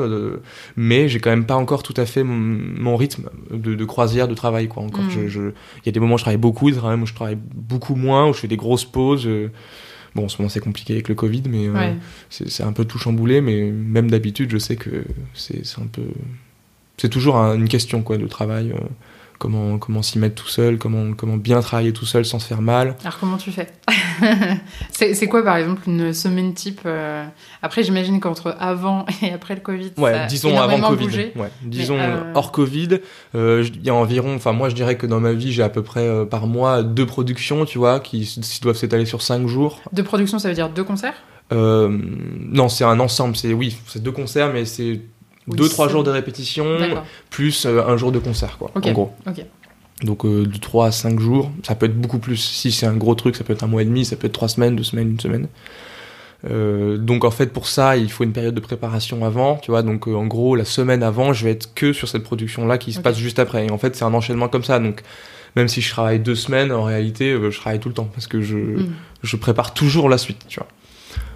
mais 0.76 1.09
j'ai 1.09 1.21
quand 1.21 1.30
même 1.30 1.47
pas 1.47 1.57
encore 1.57 1.83
tout 1.83 1.95
à 1.97 2.07
fait 2.07 2.23
mon, 2.25 2.37
mon 2.83 2.97
rythme 2.97 3.28
de, 3.50 3.75
de 3.75 3.85
croisière 3.85 4.28
de 4.28 4.35
travail, 4.35 4.69
quoi. 4.69 4.83
Encore, 4.83 5.04
Mm. 5.04 5.11
je, 5.11 5.28
je- 5.28 5.40
il 5.78 5.87
y 5.87 5.88
a 5.88 5.92
des 5.92 6.00
moments 6.00 6.14
où 6.14 6.19
je 6.19 6.25
travaille 6.25 6.38
beaucoup, 6.38 6.71
des 6.71 6.76
moments 6.80 7.02
où 7.02 7.07
je 7.07 7.14
travaille 7.14 7.38
beaucoup 7.54 7.95
moins, 7.95 8.28
où 8.28 8.33
je 8.35 8.40
fais 8.40 8.49
des 8.49 8.57
grosses 8.57 8.85
pauses. 8.85 9.28
Bon, 10.16 10.25
en 10.25 10.28
ce 10.28 10.38
moment, 10.38 10.49
c'est 10.49 10.59
compliqué 10.61 10.95
avec 10.95 11.09
le 11.09 11.14
Covid, 11.14 11.42
mais 11.49 11.69
Ouais. 11.69 11.95
c'est 12.30 12.50
c'est 12.50 12.64
un 12.64 12.73
peu 12.73 12.85
tout 12.85 12.99
chamboulé. 12.99 13.40
Mais 13.40 13.71
même 13.71 14.11
d'habitude, 14.11 14.50
je 14.50 14.59
sais 14.59 14.75
que 14.76 15.04
c'est 15.35 15.64
c'est 15.64 15.80
un 15.80 15.87
peu. 15.87 16.02
C'est 16.97 17.09
toujours 17.09 17.37
un- 17.37 17.54
une 17.54 17.69
question, 17.69 18.02
quoi, 18.02 18.19
de 18.19 18.26
travail. 18.26 18.73
euh, 18.73 18.78
comment 19.40 19.78
comment 19.78 20.02
s'y 20.02 20.18
mettre 20.18 20.40
tout 20.40 20.49
seul, 20.49 20.78
comment, 20.78 21.14
comment 21.14 21.38
bien 21.38 21.61
travailler 21.61 21.92
tout 21.92 22.04
seul 22.04 22.25
sans 22.25 22.38
se 22.38 22.47
faire 22.47 22.61
mal. 22.61 22.97
Alors, 23.00 23.18
comment 23.18 23.38
tu 23.38 23.50
fais 23.50 23.68
C'est 24.92 25.26
quoi, 25.26 25.42
par 25.42 25.56
exemple, 25.56 25.82
une 25.87 26.12
semaine 26.12 26.52
type 26.54 26.82
euh, 26.85 27.25
Après, 27.62 27.82
j'imagine 27.82 28.20
qu'entre 28.20 28.54
avant 28.61 29.06
et 29.23 29.32
après 29.32 29.54
le 29.54 29.61
Covid, 29.61 29.92
Ouais, 29.97 30.12
ça 30.12 30.23
a 30.23 30.26
disons 30.26 30.61
avant 30.61 30.78
Covid. 30.90 31.04
bougé. 31.04 31.32
Ouais, 31.37 31.50
disons 31.62 31.99
euh, 31.99 32.32
hors 32.35 32.52
Covid, 32.52 33.00
euh, 33.35 33.66
il 33.75 33.82
y 33.82 33.90
a 33.90 33.94
environ, 33.94 34.35
enfin 34.35 34.52
moi 34.52 34.68
je 34.68 34.75
dirais 34.75 34.97
que 34.97 35.06
dans 35.06 35.20
ma 35.20 35.32
vie 35.32 35.52
j'ai 35.52 35.62
à 35.62 35.70
peu 35.70 35.82
près 35.82 36.06
euh, 36.06 36.26
par 36.26 36.47
mois 36.47 36.82
deux 36.82 37.06
productions, 37.06 37.64
tu 37.64 37.78
vois, 37.78 37.99
qui, 37.99 38.38
doivent 38.61 38.76
s'étaler 38.76 39.06
sur 39.06 39.23
cinq 39.23 39.47
jours. 39.47 39.80
De 39.92 40.02
production, 40.02 40.38
ça 40.38 40.49
veut 40.49 40.54
dire 40.54 40.68
deux 40.68 40.85
concerts? 40.85 41.14
Euh, 41.52 41.88
non, 41.90 42.68
c'est 42.68 42.85
un 42.85 43.00
ensemble, 43.00 43.37
c'est 43.37 43.52
oui, 43.52 43.76
c'est 43.87 44.02
deux 44.02 44.12
concerts, 44.12 44.52
mais 44.52 44.64
c'est 44.64 45.00
deux 45.57 45.69
trois 45.69 45.88
jours 45.88 46.04
de 46.04 46.11
répétition 46.11 46.64
plus 47.30 47.66
euh, 47.66 47.83
un 47.87 47.97
jour 47.97 48.12
de 48.12 48.19
concert, 48.19 48.59
quoi. 48.59 48.71
En 48.75 48.92
gros. 48.92 49.12
Donc 50.02 50.25
euh, 50.25 50.47
de 50.47 50.57
3 50.57 50.87
à 50.87 50.92
5 50.92 51.21
jours, 51.21 51.50
ça 51.62 51.75
peut 51.75 51.85
être 51.87 52.00
beaucoup 52.00 52.19
plus. 52.19 52.37
Si 52.38 52.73
c'est 52.73 52.87
un 52.87 52.97
gros 52.97 53.14
truc, 53.14 53.37
ça 53.37 53.45
peut 53.45 53.52
être 53.52 53.62
un 53.64 53.66
mois 53.66 53.83
et 53.83 53.85
demi, 53.85 54.04
ça 54.07 54.16
peut 54.16 54.26
être 54.28 54.33
trois 54.33 54.49
semaines, 54.49 54.75
deux 54.75 54.83
semaines, 54.83 55.11
une 55.11 55.21
semaine. 55.21 55.47
Euh, 56.50 56.97
donc 56.97 57.26
en 57.26 57.30
fait 57.30 57.49
pour 57.52 57.66
ça 57.69 57.99
il 57.99 58.11
faut 58.11 58.25
une 58.25 58.33
période 58.33 58.54
de 58.54 58.61
préparation 58.61 59.25
avant, 59.26 59.57
tu 59.57 59.71
vois. 59.71 59.83
Donc 59.83 60.09
euh, 60.09 60.14
en 60.14 60.26
gros 60.26 60.57
la 60.57 60.64
semaine 60.64 61.02
avant 61.02 61.35
je 61.35 61.45
vais 61.45 61.50
être 61.50 61.75
que 61.75 61.92
sur 61.92 62.09
cette 62.09 62.23
production 62.23 62.66
là 62.66 62.78
qui 62.78 62.95
se 62.95 63.00
passe 63.00 63.19
juste 63.19 63.38
après. 63.38 63.66
Et 63.66 63.71
en 63.71 63.76
fait 63.76 63.95
c'est 63.95 64.04
un 64.07 64.14
enchaînement 64.14 64.49
comme 64.49 64.64
ça. 64.64 64.78
Donc 64.78 65.02
même 65.54 65.69
si 65.69 65.83
je 65.83 65.90
travaille 65.90 66.19
deux 66.19 66.35
semaines, 66.35 66.73
en 66.73 66.85
réalité 66.85 67.37
je 67.50 67.59
travaille 67.61 67.78
tout 67.80 67.90
le 67.90 67.95
temps 67.95 68.09
parce 68.11 68.26
que 68.26 68.40
je, 68.40 68.57
Mm. 68.57 68.92
je 69.23 69.37
prépare 69.37 69.75
toujours 69.75 70.09
la 70.09 70.16
suite, 70.16 70.47
tu 70.49 70.61
vois. 70.61 70.69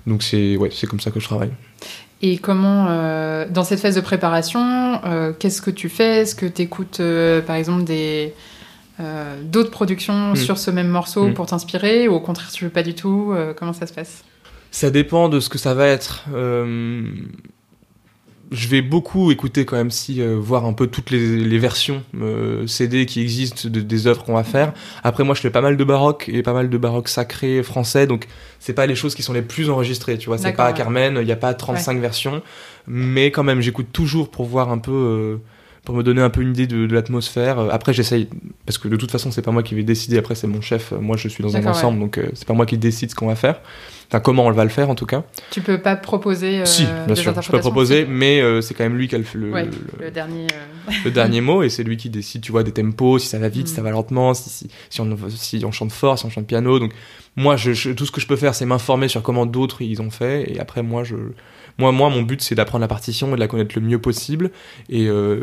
Donc 0.06 0.22
c'est 0.22 0.56
ouais 0.56 0.70
c'est 0.72 0.86
comme 0.86 1.00
ça 1.00 1.10
que 1.10 1.20
je 1.20 1.26
travaille. 1.26 1.50
Et 2.26 2.38
comment, 2.38 2.86
euh, 2.88 3.44
dans 3.50 3.64
cette 3.64 3.80
phase 3.80 3.96
de 3.96 4.00
préparation, 4.00 4.98
euh, 5.04 5.32
qu'est-ce 5.38 5.60
que 5.60 5.70
tu 5.70 5.90
fais? 5.90 6.22
Est-ce 6.22 6.34
que 6.34 6.46
tu 6.46 6.62
écoutes, 6.62 7.02
par 7.46 7.56
exemple, 7.56 7.84
des 7.84 8.32
euh, 9.00 9.36
d'autres 9.42 9.70
productions 9.70 10.30
Mm. 10.32 10.36
sur 10.36 10.56
ce 10.56 10.70
même 10.70 10.88
morceau 10.88 11.28
Mm. 11.28 11.34
pour 11.34 11.44
t'inspirer? 11.46 12.08
Ou 12.08 12.14
au 12.14 12.20
contraire, 12.20 12.50
tu 12.50 12.64
veux 12.64 12.70
pas 12.70 12.82
du 12.82 12.94
tout? 12.94 13.32
Euh, 13.34 13.52
Comment 13.54 13.74
ça 13.74 13.86
se 13.86 13.92
passe? 13.92 14.24
Ça 14.70 14.90
dépend 14.90 15.28
de 15.28 15.38
ce 15.38 15.50
que 15.50 15.58
ça 15.58 15.74
va 15.74 15.86
être. 15.86 16.24
Je 18.52 18.68
vais 18.68 18.82
beaucoup 18.82 19.30
écouter 19.32 19.64
quand 19.64 19.76
même 19.76 19.90
si 19.90 20.20
euh, 20.20 20.36
voir 20.38 20.64
un 20.66 20.72
peu 20.74 20.86
toutes 20.86 21.10
les, 21.10 21.38
les 21.38 21.58
versions 21.58 22.02
euh, 22.20 22.66
CD 22.66 23.06
qui 23.06 23.20
existent 23.20 23.68
de- 23.68 23.80
des 23.80 24.06
œuvres 24.06 24.22
qu'on 24.24 24.34
va 24.34 24.44
faire. 24.44 24.72
Après 25.02 25.24
moi 25.24 25.34
je 25.34 25.40
fais 25.40 25.50
pas 25.50 25.60
mal 25.62 25.76
de 25.76 25.84
baroque 25.84 26.28
et 26.32 26.42
pas 26.42 26.52
mal 26.52 26.68
de 26.70 26.78
baroque 26.78 27.08
sacré 27.08 27.62
français 27.62 28.06
donc 28.06 28.26
c'est 28.60 28.74
pas 28.74 28.86
les 28.86 28.94
choses 28.94 29.14
qui 29.14 29.22
sont 29.22 29.32
les 29.32 29.42
plus 29.42 29.70
enregistrées, 29.70 30.18
tu 30.18 30.26
vois, 30.28 30.38
c'est 30.38 30.52
pas 30.52 30.66
à. 30.66 30.72
Carmen, 30.72 31.18
il 31.20 31.26
y 31.28 31.32
a 31.32 31.36
pas 31.36 31.52
35 31.54 31.98
versions 32.00 32.42
mais 32.86 33.30
quand 33.30 33.42
même 33.44 33.60
j'écoute 33.60 33.88
toujours 33.92 34.30
pour 34.30 34.44
voir 34.44 34.70
un 34.70 34.78
peu 34.78 34.92
euh, 34.92 35.36
pour 35.84 35.94
me 35.94 36.02
donner 36.02 36.22
un 36.22 36.30
peu 36.30 36.40
une 36.40 36.50
idée 36.50 36.66
de, 36.66 36.86
de 36.86 36.94
l'atmosphère. 36.94 37.58
Euh, 37.58 37.68
Après, 37.70 37.92
j'essaye, 37.92 38.28
parce 38.66 38.78
que 38.78 38.88
de 38.88 38.96
toute 38.96 39.10
façon, 39.10 39.30
c'est 39.30 39.42
pas 39.42 39.50
moi 39.50 39.62
qui 39.62 39.74
vais 39.74 39.82
décider. 39.82 40.16
Après, 40.18 40.34
c'est 40.34 40.46
mon 40.46 40.60
chef. 40.60 40.92
Moi, 40.92 41.16
je 41.16 41.28
suis 41.28 41.42
dans 41.42 41.56
un 41.56 41.64
ensemble, 41.66 42.00
donc 42.00 42.18
euh, 42.18 42.28
c'est 42.34 42.46
pas 42.48 42.54
moi 42.54 42.66
qui 42.66 42.78
décide 42.78 43.10
ce 43.10 43.14
qu'on 43.14 43.26
va 43.26 43.36
faire. 43.36 43.60
Enfin, 44.08 44.20
comment 44.20 44.46
on 44.46 44.50
va 44.52 44.64
le 44.64 44.70
faire, 44.70 44.90
en 44.90 44.94
tout 44.94 45.06
cas. 45.06 45.24
Tu 45.50 45.60
peux 45.62 45.78
pas 45.78 45.96
proposer 45.96 46.60
euh, 46.60 46.64
si, 46.66 46.84
des 46.84 46.90
bien 47.06 47.14
sûr, 47.14 47.34
je 47.40 47.50
peux 47.50 47.58
proposer, 47.58 48.06
mais 48.06 48.40
euh, 48.40 48.60
c'est 48.60 48.74
quand 48.74 48.84
même 48.84 48.96
lui 48.96 49.08
qui 49.08 49.14
a 49.14 49.18
le, 49.18 49.24
le, 49.34 49.50
Ouais, 49.50 49.64
le- 49.64 50.04
le 50.06 50.10
dernier. 50.10 50.46
euh, 50.52 50.92
le 51.04 51.10
dernier 51.10 51.40
mot, 51.42 51.62
et 51.62 51.68
c'est 51.70 51.82
lui 51.82 51.96
qui 51.96 52.10
décide, 52.10 52.42
tu 52.42 52.52
vois, 52.52 52.62
des 52.62 52.72
tempos, 52.72 53.18
si 53.18 53.28
ça 53.28 53.38
va 53.38 53.48
vite, 53.48 53.64
Mm. 53.64 53.68
si 53.68 53.74
ça 53.74 53.82
va 53.82 53.90
lentement, 53.90 54.34
si, 54.34 54.50
si, 54.50 54.68
si 54.90 55.00
on, 55.00 55.16
si 55.28 55.62
on 55.64 55.72
chante 55.72 55.92
fort, 55.92 56.18
si 56.18 56.26
on 56.26 56.30
chante 56.30 56.46
piano. 56.46 56.78
Donc, 56.78 56.92
moi, 57.36 57.56
je, 57.56 57.72
je- 57.72 57.90
tout 57.90 58.04
ce 58.06 58.12
que 58.12 58.20
je 58.20 58.26
peux 58.26 58.36
faire, 58.36 58.54
c'est 58.54 58.66
m'informer 58.66 59.08
sur 59.08 59.22
comment 59.22 59.46
d'autres 59.46 59.80
ils 59.82 60.00
ont 60.02 60.10
fait, 60.10 60.50
et 60.52 60.60
après, 60.60 60.82
moi, 60.82 61.02
je, 61.02 61.16
moi, 61.78 61.92
moi, 61.92 62.08
mon 62.10 62.22
but, 62.22 62.40
c'est 62.42 62.54
d'apprendre 62.54 62.82
la 62.82 62.88
partition 62.88 63.28
et 63.28 63.34
de 63.34 63.40
la 63.40 63.48
connaître 63.48 63.74
le 63.78 63.82
mieux 63.86 63.98
possible, 64.00 64.50
et 64.88 65.06
euh, 65.08 65.42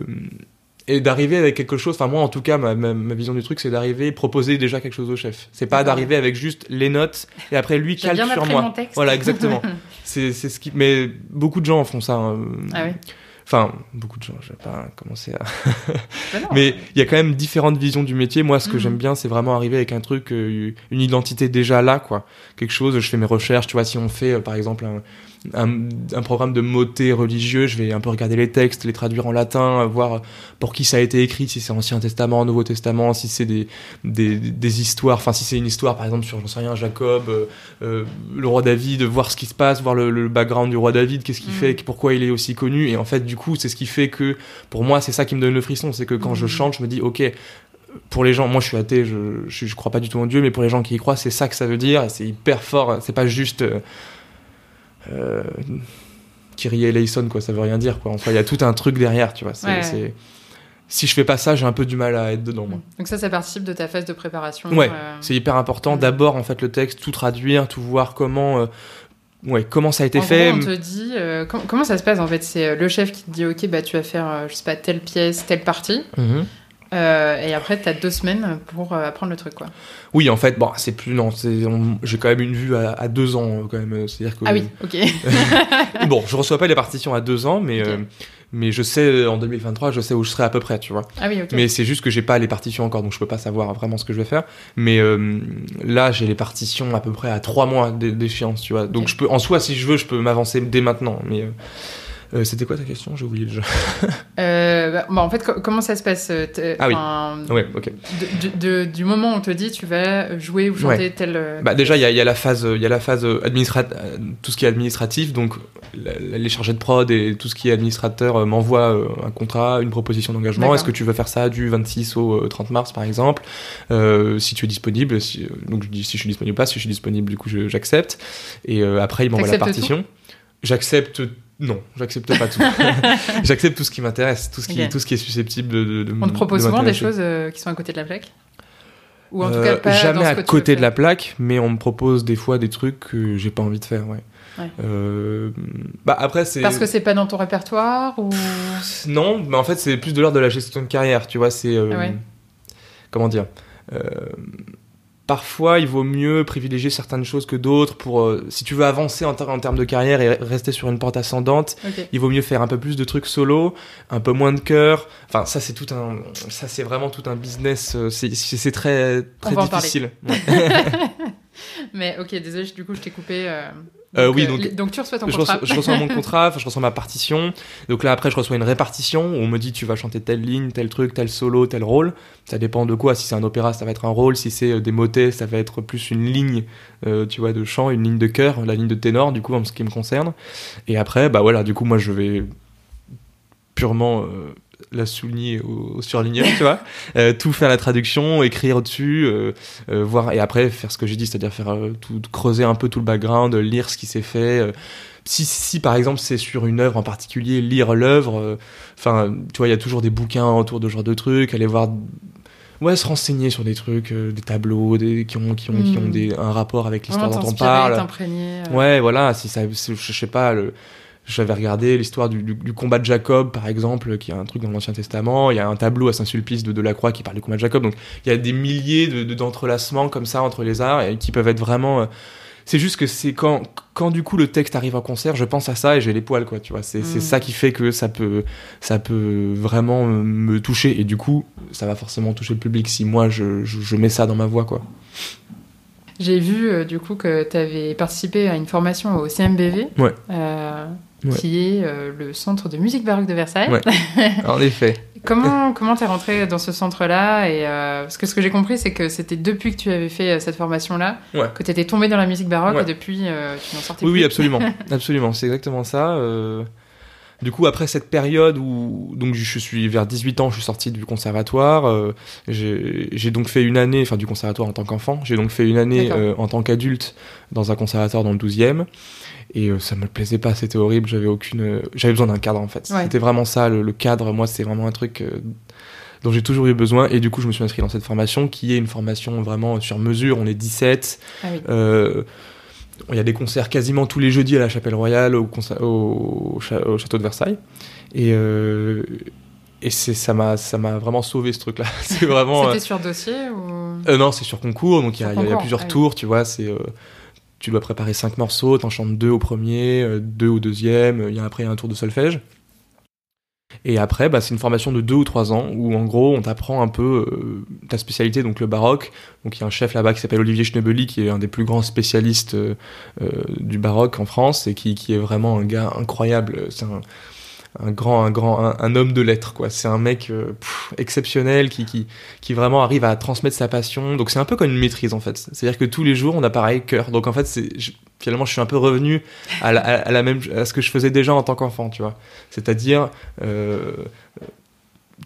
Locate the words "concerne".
189.90-190.34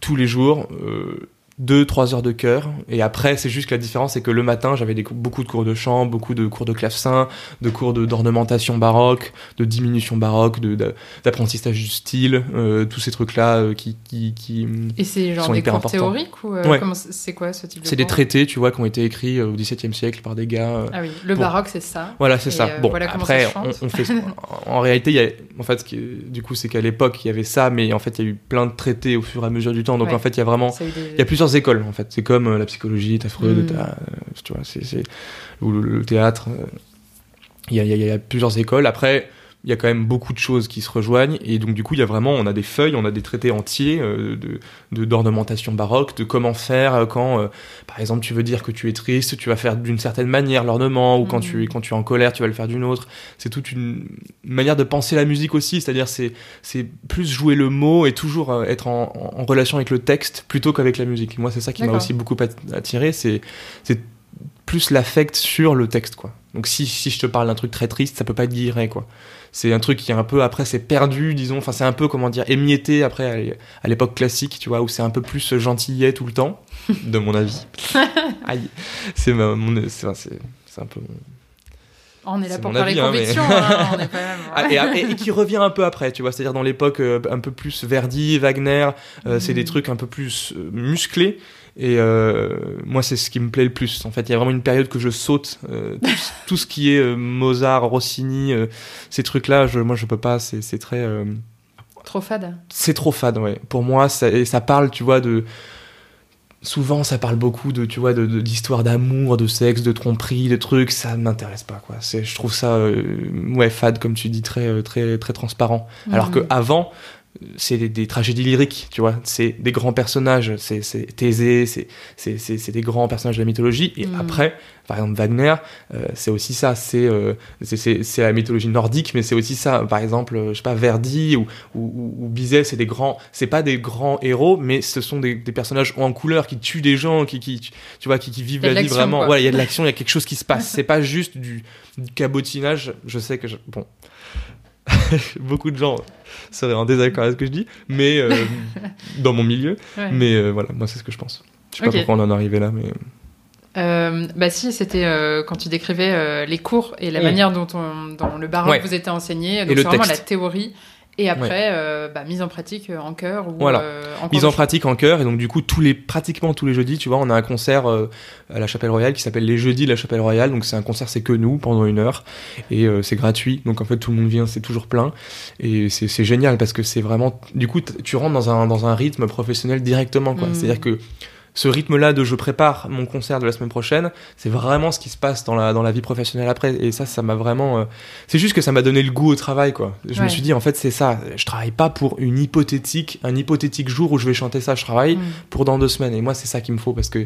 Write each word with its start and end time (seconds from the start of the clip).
tous 0.02 0.16
les 0.16 0.28
jours. 0.28 0.68
Euh, 0.72 1.30
deux, 1.58 1.86
trois 1.86 2.14
heures 2.14 2.22
de 2.22 2.34
chœur, 2.34 2.70
et 2.90 3.02
après, 3.02 3.38
c'est 3.38 3.48
juste 3.50 3.70
que 3.70 3.76
la 3.76 3.78
différence, 3.80 4.14
c'est 4.14 4.22
que 4.22 4.30
le 4.32 4.44
matin, 4.44 4.76
j'avais 4.76 4.94
beaucoup 5.12 5.42
de 5.42 5.48
cours 5.48 5.64
de 5.64 5.74
chant, 5.74 6.06
beaucoup 6.06 6.34
de 6.34 6.48
cours 6.48 6.66
de 6.66 6.74
clavecin, 6.74 7.30
de 7.62 7.70
cours 7.70 7.94
de- 7.94 8.06
d'ornementation 8.06 8.78
baroque, 8.78 9.32
de 9.58 9.64
diminution 9.64 10.18
baroque, 10.18 10.60
de- 10.60 10.76
de- 10.76 10.94
d'apprentissage 11.24 11.76
du 11.78 11.88
style, 11.88 12.44
euh, 12.54 12.84
tous 12.84 13.00
ces 13.00 13.12
trucs-là 13.12 13.58
euh, 13.58 13.74
qui, 13.74 13.96
qui, 14.04 14.34
qui, 14.34 14.68
Et 14.98 15.06
c'est 15.06 15.34
genre 15.34 15.46
sont 15.46 15.54
des 15.54 15.64
cours 15.64 15.80
théoriques 15.90 16.44
ou 16.44 16.54
euh, 16.56 16.68
Ouais. 16.68 16.80
c'est 16.94 17.34
quoi 17.34 17.54
ce 17.54 17.68
type 17.68 17.84
de 17.84 17.88
C'est 17.88 17.96
des 17.96 18.06
traités, 18.08 18.46
tu 18.46 18.60
vois, 18.60 18.72
qui 18.72 18.82
ont 18.82 18.86
été 18.86 19.06
écrits 19.06 19.40
euh, 19.40 19.48
au 19.48 19.54
XVIIe 19.54 19.94
siècle 19.94 20.20
par 20.22 20.36
des 20.36 20.48
gars. 20.48 20.88
Ah 20.92 21.00
oui, 21.02 21.12
le 21.24 21.36
baroque 21.36 21.68
c'est 21.70 21.80
ça. 21.82 22.16
Voilà, 22.20 22.38
c'est 22.38 22.52
ça. 22.52 22.80
bon, 22.82 22.90
voilà 22.90 23.10
après, 23.14 23.46
ça 23.46 23.64
on, 23.82 23.88
fait. 23.90 24.04
En 24.66 24.82
réalité, 24.82 25.12
il 25.12 25.16
y 25.16 25.20
a, 25.20 25.30
en 25.58 25.64
fait, 25.64 25.80
ce 25.80 25.86
qui 25.86 25.96
est- 25.96 26.30
du 26.30 26.42
coup, 26.42 26.54
c'est 26.56 26.68
qu'à 26.68 26.82
l'époque, 26.82 27.24
il 27.24 27.28
y 27.28 27.32
avait 27.32 27.44
ça, 27.44 27.70
mais 27.70 27.94
en 27.94 28.00
fait, 28.00 28.20
il 28.20 28.26
y 28.26 28.28
a 28.28 28.32
eu 28.32 28.36
plein 28.36 28.66
de 28.66 28.74
traités 28.76 29.16
au 29.16 29.22
fur 29.22 29.44
et 29.44 29.48
à 29.48 29.50
mesure 29.50 29.72
du 29.72 29.84
temps. 29.84 29.98
Donc, 29.98 30.10
Ouais. 30.10 30.14
en 30.14 30.20
fait, 30.20 30.30
il 30.30 30.38
y 30.38 30.42
a 30.42 30.44
vraiment. 30.44 30.70
Des- 30.80 30.86
Il 31.14 31.18
y 31.20 31.22
a 31.22 31.26
plusieurs 31.26 31.45
écoles, 31.48 31.84
en 31.88 31.92
fait. 31.92 32.08
C'est 32.10 32.24
comme 32.24 32.48
euh, 32.48 32.58
la 32.58 32.66
psychologie, 32.66 33.20
t'as 33.20 33.30
Freud, 33.30 33.58
Mm. 33.58 33.66
t'as, 33.66 33.90
euh, 33.90 33.96
tu 34.44 34.54
vois, 34.54 34.62
c'est, 34.64 35.04
ou 35.62 35.72
le, 35.72 35.82
le 36.00 36.06
théâtre. 36.06 36.48
euh, 36.50 36.66
Il 37.72 37.78
y, 37.78 37.80
a, 37.80 37.84
il 37.84 37.90
y 37.90 37.94
a- 37.94 37.96
il 37.96 38.06
y 38.06 38.12
a 38.12 38.20
plusieurs 38.20 38.58
écoles. 38.60 38.86
Après, 38.86 39.28
il 39.66 39.70
y 39.70 39.74
a 39.74 39.78
quand 39.78 39.88
même 39.88 40.06
beaucoup 40.06 40.32
de 40.32 40.38
choses 40.38 40.68
qui 40.68 40.82
se 40.82 40.90
rejoignent. 40.90 41.40
Et 41.44 41.58
donc 41.58 41.74
du 41.74 41.82
coup 41.82 41.96
il 41.96 42.00
y 42.00 42.04
a 42.04 42.06
vraiment 42.06 42.32
on 42.34 42.46
a 42.46 42.54
des 42.54 42.64
feuilles 42.64 42.96
on 42.96 43.04
a 43.04 43.12
des 43.12 43.24
traités 43.24 43.50
entiers 43.50 44.00
euh, 44.00 44.38
de 44.92 45.06
d'ornementation 45.06 45.74
baroque 45.74 46.16
de 46.16 46.24
comment 46.24 46.54
faire 46.54 46.94
euh, 46.94 47.06
quand 47.08 47.40
euh, 47.40 47.48
par 47.88 48.00
exemple 48.00 48.22
tu 48.22 48.34
veux 48.36 48.44
dire 48.44 48.62
que 48.62 48.72
tu 48.72 48.88
es 48.90 48.94
triste 48.94 49.38
tu 49.38 49.50
vas 49.50 49.56
faire 49.56 49.76
d'une 49.76 49.98
certaine 49.98 50.28
manière 50.28 50.64
l'ornement 50.64 51.20
ou 51.20 51.26
quand 51.26 51.40
tu 51.40 51.64
es 51.64 51.66
mm. 51.66 51.70
quand 51.70 51.82
tu 51.82 51.94
es 51.94 51.98
en 51.98 52.04
colère 52.04 52.32
tu 52.32 52.44
vas 52.44 52.48
le 52.48 52.54
faire 52.54 52.68
d'une 52.68 52.84
autre. 52.84 53.08
C'est 53.40 53.50
toute 53.50 53.72
une 53.72 54.08
manière 54.44 54.76
de 54.76 54.84
penser 54.84 55.16
la 55.16 55.26
musique 55.26 55.56
aussi 55.56 55.82
c'est-à-dire 55.82 56.08
c'est 56.08 56.34
c'est 56.62 56.86
plus 57.08 57.28
jouer 57.28 57.56
le 57.56 57.70
mot 57.70 58.06
et 58.06 58.12
toujours 58.14 58.64
être 58.66 58.86
en, 58.86 59.12
en 59.16 59.46
relation 59.46 59.78
avec 59.78 59.90
le 59.90 59.98
texte 59.98 60.46
plutôt 60.48 60.74
qu'avec 60.74 61.00
la 61.00 61.06
musique. 61.06 61.40
Moi 61.40 61.50
c'est 61.50 61.62
ça 61.62 61.74
qui 61.74 61.84
m'a 61.84 61.94
aussi 61.94 62.14
beaucoup 62.14 62.38
attiré 62.72 63.12
c'est 63.12 63.42
c'est 63.84 64.00
plus 64.68 64.92
l'affect 64.92 65.36
sur 65.36 65.74
le 65.74 65.88
texte 65.88 66.16
quoi. 66.16 66.34
Donc 66.54 66.68
si, 66.68 66.86
si 66.86 67.10
je 67.10 67.20
te 67.20 67.26
parle 67.26 67.48
d'un 67.48 67.56
truc 67.56 67.72
très 67.72 67.88
triste 67.88 68.18
ça 68.18 68.24
peut 68.24 68.34
pas 68.34 68.44
être 68.44 68.54
guilleret 68.54 68.90
quoi 68.90 69.08
c'est 69.56 69.72
un 69.72 69.80
truc 69.80 70.00
qui 70.00 70.12
est 70.12 70.16
un 70.16 70.26
peu 70.26 70.44
après 70.44 70.66
c'est 70.66 70.80
perdu 70.80 71.34
disons. 71.34 71.60
Enfin 71.60 71.72
c'est 71.72 71.86
un 71.86 71.94
peu 71.94 72.10
comment 72.10 72.30
dire 72.30 72.44
émietté 72.50 73.04
après 73.04 73.58
à 73.82 73.88
l'époque 73.88 74.14
classique 74.14 74.58
tu 74.60 74.68
vois 74.68 74.82
où 74.82 74.90
c'est 74.90 75.02
un 75.02 75.10
peu 75.10 75.22
plus 75.22 75.58
gentillet 75.58 76.12
tout 76.12 76.26
le 76.26 76.34
temps 76.34 76.62
de 77.04 77.18
mon 77.18 77.34
avis. 77.34 77.66
Aïe. 78.46 78.68
C'est 79.16 79.32
mon 79.32 79.82
c'est 79.88 80.08
un 80.08 80.86
peu 80.86 81.00
on 82.28 82.42
est 82.42 82.50
là 82.50 82.58
pour 82.58 82.72
parler 82.72 83.00
hein, 83.00 83.06
conviction, 83.06 83.44
hein, 83.50 83.90
on 83.96 84.00
est 84.00 84.08
pas 84.08 84.18
ah, 84.56 84.68
et, 84.96 85.16
qui 85.16 85.32
revient 85.32 85.58
un 85.58 85.70
peu 85.70 85.86
après, 85.86 86.12
tu 86.12 86.22
vois, 86.22 86.32
c'est-à-dire 86.32 86.54
dans 86.54 86.64
l'époque 86.64 87.00
euh, 87.00 87.22
un 87.30 87.40
peu 87.40 87.52
plus 87.52 87.84
Verdi, 87.84 88.40
Wagner, 88.40 88.90
euh, 89.28 89.40
c'est 89.40 89.54
des 89.54 89.62
mm. 89.62 89.66
trucs 89.66 89.90
un 89.90 89.96
peu 89.96 90.08
plus 90.08 90.54
euh, 90.56 90.70
musclés. 90.72 91.38
Et 91.78 91.98
moi, 92.86 93.04
c'est 93.04 93.18
ce 93.18 93.30
qui 93.30 93.40
me 93.40 93.50
plaît 93.50 93.66
le 93.66 93.74
plus. 93.74 94.06
En 94.06 94.12
fait, 94.12 94.22
il 94.22 94.32
y 94.32 94.36
a 94.36 94.38
vraiment 94.38 94.52
une 94.52 94.62
période 94.62 94.88
que 94.88 95.00
je 95.00 95.10
saute. 95.10 95.60
tout, 96.48 96.58
ce 96.58 96.66
qui 96.66 96.94
est 96.96 97.16
Mozart, 97.16 97.84
Rossini, 97.90 98.54
ces 99.10 99.24
trucs-là, 99.24 99.68
je, 99.68 99.80
moi, 99.80 99.96
je 99.96 100.06
peux 100.06 100.18
pas. 100.18 100.40
C'est 100.40 100.80
très. 100.80 101.06
Trop 102.06 102.22
fade. 102.22 102.56
C'est 102.70 102.94
trop 102.94 103.12
fade, 103.12 103.38
ouais. 103.40 103.60
Pour 103.68 103.84
moi, 103.84 104.08
ça, 104.10 104.30
et 104.30 104.46
ça 104.46 104.62
parle, 104.62 104.90
tu 104.92 105.04
vois, 105.04 105.20
de 105.20 105.44
souvent 106.66 107.04
ça 107.04 107.18
parle 107.18 107.36
beaucoup 107.36 107.72
de 107.72 107.86
tu 107.86 108.00
vois 108.00 108.14
de 108.14 108.26
d'histoires 108.26 108.84
d'amour 108.84 109.38
de 109.38 109.48
sexe 109.48 109.82
de 109.82 109.92
tromperie 109.92 110.50
de 110.50 110.56
trucs 110.56 110.92
ça 110.92 111.16
m'intéresse 111.16 111.64
pas 111.64 111.82
quoi 111.86 111.98
c'est 112.00 112.24
je 112.24 112.36
trouve 112.36 112.54
ça 112.54 112.74
euh, 112.74 113.04
ouais 113.56 113.70
fade 113.70 114.00
comme 114.00 114.16
tu 114.16 114.30
dis 114.30 114.42
très 114.42 114.68
euh, 114.68 114.82
très 114.82 115.18
très 115.18 115.34
transparent 115.34 115.88
alors 116.12 116.32
que 116.32 116.46
avant 116.50 116.92
c'est 117.58 117.78
des, 117.78 118.08
tragédies 118.08 118.44
lyriques, 118.44 118.88
tu 118.92 119.02
vois. 119.02 119.16
C'est 119.24 119.56
des 119.60 119.72
grands 119.72 119.94
personnages, 119.94 120.54
c'est 120.58 120.82
Thésée, 121.16 121.66
c'est 121.66 122.72
des 122.72 122.82
grands 122.82 123.08
personnages 123.08 123.38
de 123.38 123.42
la 123.42 123.46
mythologie. 123.46 123.94
Et 123.98 124.06
mm. 124.06 124.20
après, 124.20 124.58
par 124.88 124.98
exemple, 124.98 125.18
Wagner, 125.18 125.56
euh, 125.94 126.06
c'est 126.14 126.32
aussi 126.32 126.54
ça. 126.54 126.74
Euh, 126.94 127.34
c'est 127.62 128.18
la 128.20 128.34
mythologie 128.34 128.68
nordique, 128.68 129.14
mais 129.14 129.22
c'est 129.22 129.36
aussi 129.36 129.56
ça. 129.56 129.80
Par 129.90 130.00
exemple, 130.00 130.50
je 130.50 130.54
sais 130.54 130.62
pas, 130.62 130.76
Verdi 130.76 131.36
ou, 131.36 131.48
ou, 131.74 132.28
Bizet, 132.30 132.64
c'est 132.64 132.78
des 132.78 132.86
grands. 132.86 133.18
C'est 133.32 133.48
pas 133.48 133.64
des 133.64 133.80
grands 133.80 134.20
héros, 134.22 134.58
mais 134.58 134.82
ce 134.82 135.02
sont 135.02 135.20
des, 135.20 135.36
personnages 135.36 135.94
en 135.98 136.14
couleur 136.14 136.48
qui 136.48 136.58
tuent 136.58 136.82
des 136.82 136.98
gens, 136.98 137.26
qui, 137.26 137.40
qui 137.40 137.60
tu 138.00 138.08
vois, 138.08 138.20
qui, 138.20 138.32
qui 138.32 138.44
vivent 138.44 138.66
la 138.66 138.82
vie 138.82 138.88
vraiment. 138.88 139.34
Il 139.36 139.44
y 139.44 139.48
a 139.48 139.52
de 139.52 139.58
l'action, 139.66 139.84
il 139.84 139.88
y 139.88 139.90
a 139.90 139.94
quelque 139.94 140.10
chose 140.10 140.26
qui 140.26 140.36
se 140.36 140.46
passe. 140.46 140.70
c'est 140.70 140.84
pas 140.84 141.02
juste 141.02 141.38
du, 141.38 141.64
du 141.98 142.12
cabotinage. 142.14 142.94
Je 143.06 143.20
sais 143.20 143.38
que 143.38 143.48
je, 143.48 143.58
bon. 143.68 143.86
beaucoup 145.40 145.72
de 145.72 145.78
gens 145.78 145.96
seraient 146.52 146.74
en 146.74 146.86
désaccord 146.86 147.24
avec 147.24 147.36
ce 147.36 147.40
que 147.40 147.46
je 147.46 147.52
dis, 147.52 147.68
mais 147.88 148.20
euh, 148.20 148.34
dans 149.20 149.34
mon 149.34 149.44
milieu. 149.44 149.78
Mais 150.12 150.34
euh, 150.36 150.52
voilà, 150.52 150.70
moi 150.74 150.88
c'est 150.88 151.00
ce 151.00 151.04
que 151.04 151.12
je 151.12 151.18
pense. 151.18 151.44
Je 151.72 151.80
sais 151.80 151.86
pas 151.86 151.92
pourquoi 151.92 152.16
on 152.16 152.20
en 152.20 152.32
est 152.32 152.34
arrivé 152.34 152.60
là, 152.60 152.72
mais. 152.72 152.92
Euh, 153.78 154.28
bah 154.38 154.50
si, 154.50 154.72
c'était 154.72 155.04
quand 155.48 155.58
tu 155.58 155.68
décrivais 155.68 156.46
les 156.46 156.58
cours 156.58 156.96
et 157.00 157.12
la 157.12 157.22
manière 157.22 157.52
dont, 157.52 157.68
on, 157.74 158.14
dans 158.14 158.38
le 158.38 158.48
baroque 158.48 158.82
vous 158.82 158.94
était 158.94 159.10
enseigné. 159.10 159.66
Donc 159.66 159.78
c'est 159.78 159.84
vraiment 159.84 160.06
la 160.06 160.18
théorie 160.18 160.74
et 161.18 161.30
après, 161.30 161.70
euh, 161.72 162.10
bah, 162.14 162.26
mise 162.26 162.42
en 162.42 162.50
pratique 162.50 162.90
euh, 162.90 162.98
en 162.98 163.14
chœur 163.14 163.48
ou 163.48 163.56
voilà. 163.58 163.82
Euh, 163.82 164.04
mise 164.34 164.44
en 164.44 164.52
pratique 164.52 164.86
en 164.86 164.96
chœur. 164.96 165.22
Et 165.22 165.24
donc, 165.24 165.38
du 165.38 165.48
coup, 165.48 165.62
tous 165.62 165.80
les, 165.80 165.94
pratiquement 165.94 166.54
tous 166.54 166.66
les 166.66 166.74
jeudis, 166.74 166.98
tu 166.98 167.08
vois, 167.08 167.18
on 167.20 167.30
a 167.30 167.36
un 167.36 167.42
concert 167.42 167.88
à 167.88 168.60
la 168.60 168.68
Chapelle 168.68 168.90
Royale 168.90 169.14
qui 169.14 169.22
s'appelle 169.22 169.46
Les 169.46 169.58
Jeudis 169.58 169.86
de 169.86 169.92
la 169.92 169.96
Chapelle 169.96 170.20
Royale. 170.20 170.52
Donc, 170.52 170.66
c'est 170.66 170.76
un 170.76 170.82
concert, 170.82 171.08
c'est 171.08 171.22
que 171.22 171.34
nous, 171.34 171.58
pendant 171.58 171.86
une 171.86 172.00
heure. 172.00 172.24
Et 172.70 172.88
c'est 173.02 173.16
gratuit. 173.16 173.62
Donc, 173.66 173.82
en 173.82 173.86
fait, 173.86 173.98
tout 173.98 174.12
le 174.12 174.18
monde 174.18 174.30
vient, 174.30 174.46
c'est 174.46 174.60
toujours 174.60 174.88
plein. 174.88 175.14
Et 175.60 175.90
c'est 175.90 176.26
génial 176.26 176.58
parce 176.58 176.74
que 176.74 176.84
c'est 176.84 177.02
vraiment. 177.02 177.40
Du 177.54 177.68
coup, 177.68 177.82
tu 177.82 178.18
rentres 178.18 178.34
dans 178.34 178.50
un, 178.50 178.68
dans 178.68 178.86
un 178.86 178.96
rythme 178.96 179.28
professionnel 179.28 179.82
directement, 179.84 180.36
quoi. 180.36 180.48
Mmh. 180.48 180.56
C'est-à-dire 180.56 180.82
que 180.82 181.00
ce 181.56 181.70
rythme-là 181.70 182.14
de 182.14 182.24
je 182.24 182.36
prépare 182.36 182.88
mon 182.90 183.06
concert 183.06 183.40
de 183.40 183.46
la 183.46 183.52
semaine 183.52 183.70
prochaine, 183.70 184.12
c'est 184.38 184.50
vraiment 184.50 184.92
ce 184.92 185.00
qui 185.00 185.10
se 185.10 185.18
passe 185.18 185.46
dans 185.46 185.56
la, 185.56 185.74
dans 185.74 185.82
la 185.82 185.92
vie 185.92 186.02
professionnelle 186.02 186.50
après. 186.50 186.76
Et 186.76 186.92
ça, 186.92 187.06
ça 187.06 187.22
m'a 187.22 187.36
vraiment. 187.36 187.80
Euh, 187.80 187.86
c'est 188.28 188.40
juste 188.40 188.54
que 188.54 188.62
ça 188.62 188.72
m'a 188.72 188.82
donné 188.82 189.02
le 189.02 189.12
goût 189.12 189.32
au 189.32 189.36
travail, 189.36 189.74
quoi. 189.74 189.98
Je 190.08 190.22
me 190.22 190.28
suis 190.28 190.42
dit, 190.42 190.54
en 190.54 190.60
fait, 190.60 190.76
c'est 190.76 190.92
ça. 190.92 191.20
Je 191.36 191.46
travaille 191.46 191.72
pas 191.72 191.90
pour 191.90 192.20
une 192.20 192.38
hypothétique, 192.38 193.20
un 193.24 193.36
hypothétique 193.36 193.90
jour 193.90 194.12
où 194.12 194.18
je 194.18 194.26
vais 194.26 194.34
chanter 194.34 194.60
ça. 194.60 194.76
Je 194.76 194.84
travaille 194.84 195.16
mm. 195.16 195.22
pour 195.50 195.66
dans 195.66 195.80
deux 195.80 195.88
semaines. 195.88 196.14
Et 196.14 196.22
moi, 196.22 196.34
c'est 196.34 196.48
ça 196.48 196.60
qu'il 196.60 196.76
me 196.76 196.80
faut 196.80 196.94
parce 196.94 197.10
que 197.10 197.26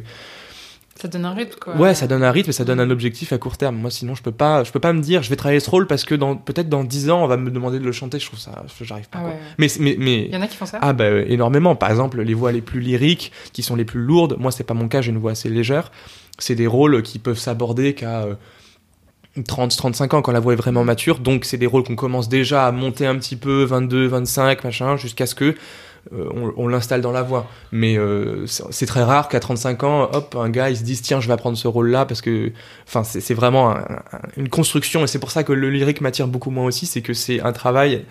ça 1.01 1.07
donne 1.07 1.23
un 1.23 1.33
rythme, 1.33 1.57
quoi. 1.57 1.77
Ouais, 1.77 1.95
ça 1.95 2.07
donne 2.07 2.23
un 2.23 2.31
rythme 2.31 2.49
et 2.49 2.53
ça 2.53 2.65
donne 2.65 2.81
un 2.81 2.89
objectif 2.89 3.31
à 3.31 3.37
court 3.37 3.55
terme. 3.55 3.77
Moi, 3.77 3.89
sinon, 3.89 4.15
je 4.15 4.21
peux 4.21 4.33
pas, 4.33 4.65
je 4.65 4.71
peux 4.73 4.81
pas 4.81 4.91
me 4.91 4.99
dire, 5.01 5.23
je 5.23 5.29
vais 5.29 5.37
travailler 5.37 5.61
ce 5.61 5.69
rôle 5.69 5.87
parce 5.87 6.03
que 6.03 6.13
dans, 6.13 6.35
peut-être 6.35 6.67
dans 6.67 6.83
10 6.83 7.09
ans, 7.09 7.23
on 7.23 7.27
va 7.27 7.37
me 7.37 7.49
demander 7.51 7.79
de 7.79 7.85
le 7.85 7.93
chanter. 7.93 8.19
Je 8.19 8.25
trouve 8.25 8.39
ça, 8.39 8.65
j'arrive 8.81 9.07
pas. 9.07 9.19
Ah 9.23 9.29
mais, 9.57 9.67
mais, 9.79 9.95
mais. 9.97 10.25
Il 10.25 10.33
y 10.33 10.35
en 10.35 10.41
a 10.41 10.47
qui 10.47 10.57
font 10.57 10.65
ça? 10.65 10.79
Ah, 10.81 10.91
bah, 10.91 11.09
énormément. 11.09 11.77
Par 11.77 11.89
exemple, 11.89 12.21
les 12.21 12.33
voix 12.33 12.51
les 12.51 12.61
plus 12.61 12.81
lyriques, 12.81 13.31
qui 13.53 13.63
sont 13.63 13.77
les 13.77 13.85
plus 13.85 14.01
lourdes. 14.01 14.35
Moi, 14.39 14.51
c'est 14.51 14.65
pas 14.65 14.73
mon 14.73 14.89
cas, 14.89 15.01
j'ai 15.01 15.11
une 15.11 15.19
voix 15.19 15.31
assez 15.31 15.47
légère. 15.47 15.89
C'est 16.37 16.55
des 16.55 16.67
rôles 16.67 17.01
qui 17.01 17.17
peuvent 17.17 17.39
s'aborder 17.39 17.93
qu'à, 17.93 18.25
30, 19.47 19.71
euh, 19.71 19.77
35 19.77 20.13
ans 20.15 20.21
quand 20.21 20.33
la 20.33 20.41
voix 20.41 20.51
est 20.51 20.57
vraiment 20.57 20.83
mature. 20.83 21.19
Donc, 21.19 21.45
c'est 21.45 21.57
des 21.57 21.65
rôles 21.65 21.83
qu'on 21.83 21.95
commence 21.95 22.27
déjà 22.27 22.67
à 22.67 22.73
monter 22.73 23.05
un 23.05 23.15
petit 23.15 23.37
peu, 23.37 23.63
22, 23.63 24.07
25, 24.07 24.65
machin, 24.65 24.97
jusqu'à 24.97 25.25
ce 25.25 25.35
que 25.35 25.55
euh, 26.13 26.51
on, 26.57 26.67
l'installe 26.67 27.01
dans 27.01 27.11
la 27.11 27.23
voix. 27.23 27.47
Mais 27.71 27.97
euh, 27.97 28.45
c'est 28.47 28.85
très 28.85 29.03
rare 29.03 29.29
qu'à 29.29 29.39
35 29.39 29.83
ans, 29.83 30.09
hop, 30.11 30.35
un 30.39 30.49
gars 30.49 30.69
il 30.69 30.77
se 30.77 30.83
dise 30.83 31.01
tiens, 31.01 31.19
je 31.19 31.27
vais 31.27 31.37
prendre 31.37 31.57
ce 31.57 31.67
rôle-là 31.67 32.05
parce 32.05 32.21
que, 32.21 32.51
enfin, 32.87 33.03
c'est 33.03 33.33
vraiment 33.33 33.75
une 34.37 34.49
construction 34.49 35.03
et 35.03 35.07
c'est 35.07 35.19
pour 35.19 35.31
ça 35.31 35.43
que 35.43 35.53
le 35.53 35.69
lyrique 35.69 36.01
m'attire 36.01 36.27
beaucoup 36.27 36.51
moins 36.51 36.65
aussi, 36.65 36.85
c'est 36.85 37.01
que 37.01 37.13
c'est 37.13 37.41
un 37.41 37.53
travail 37.53 38.05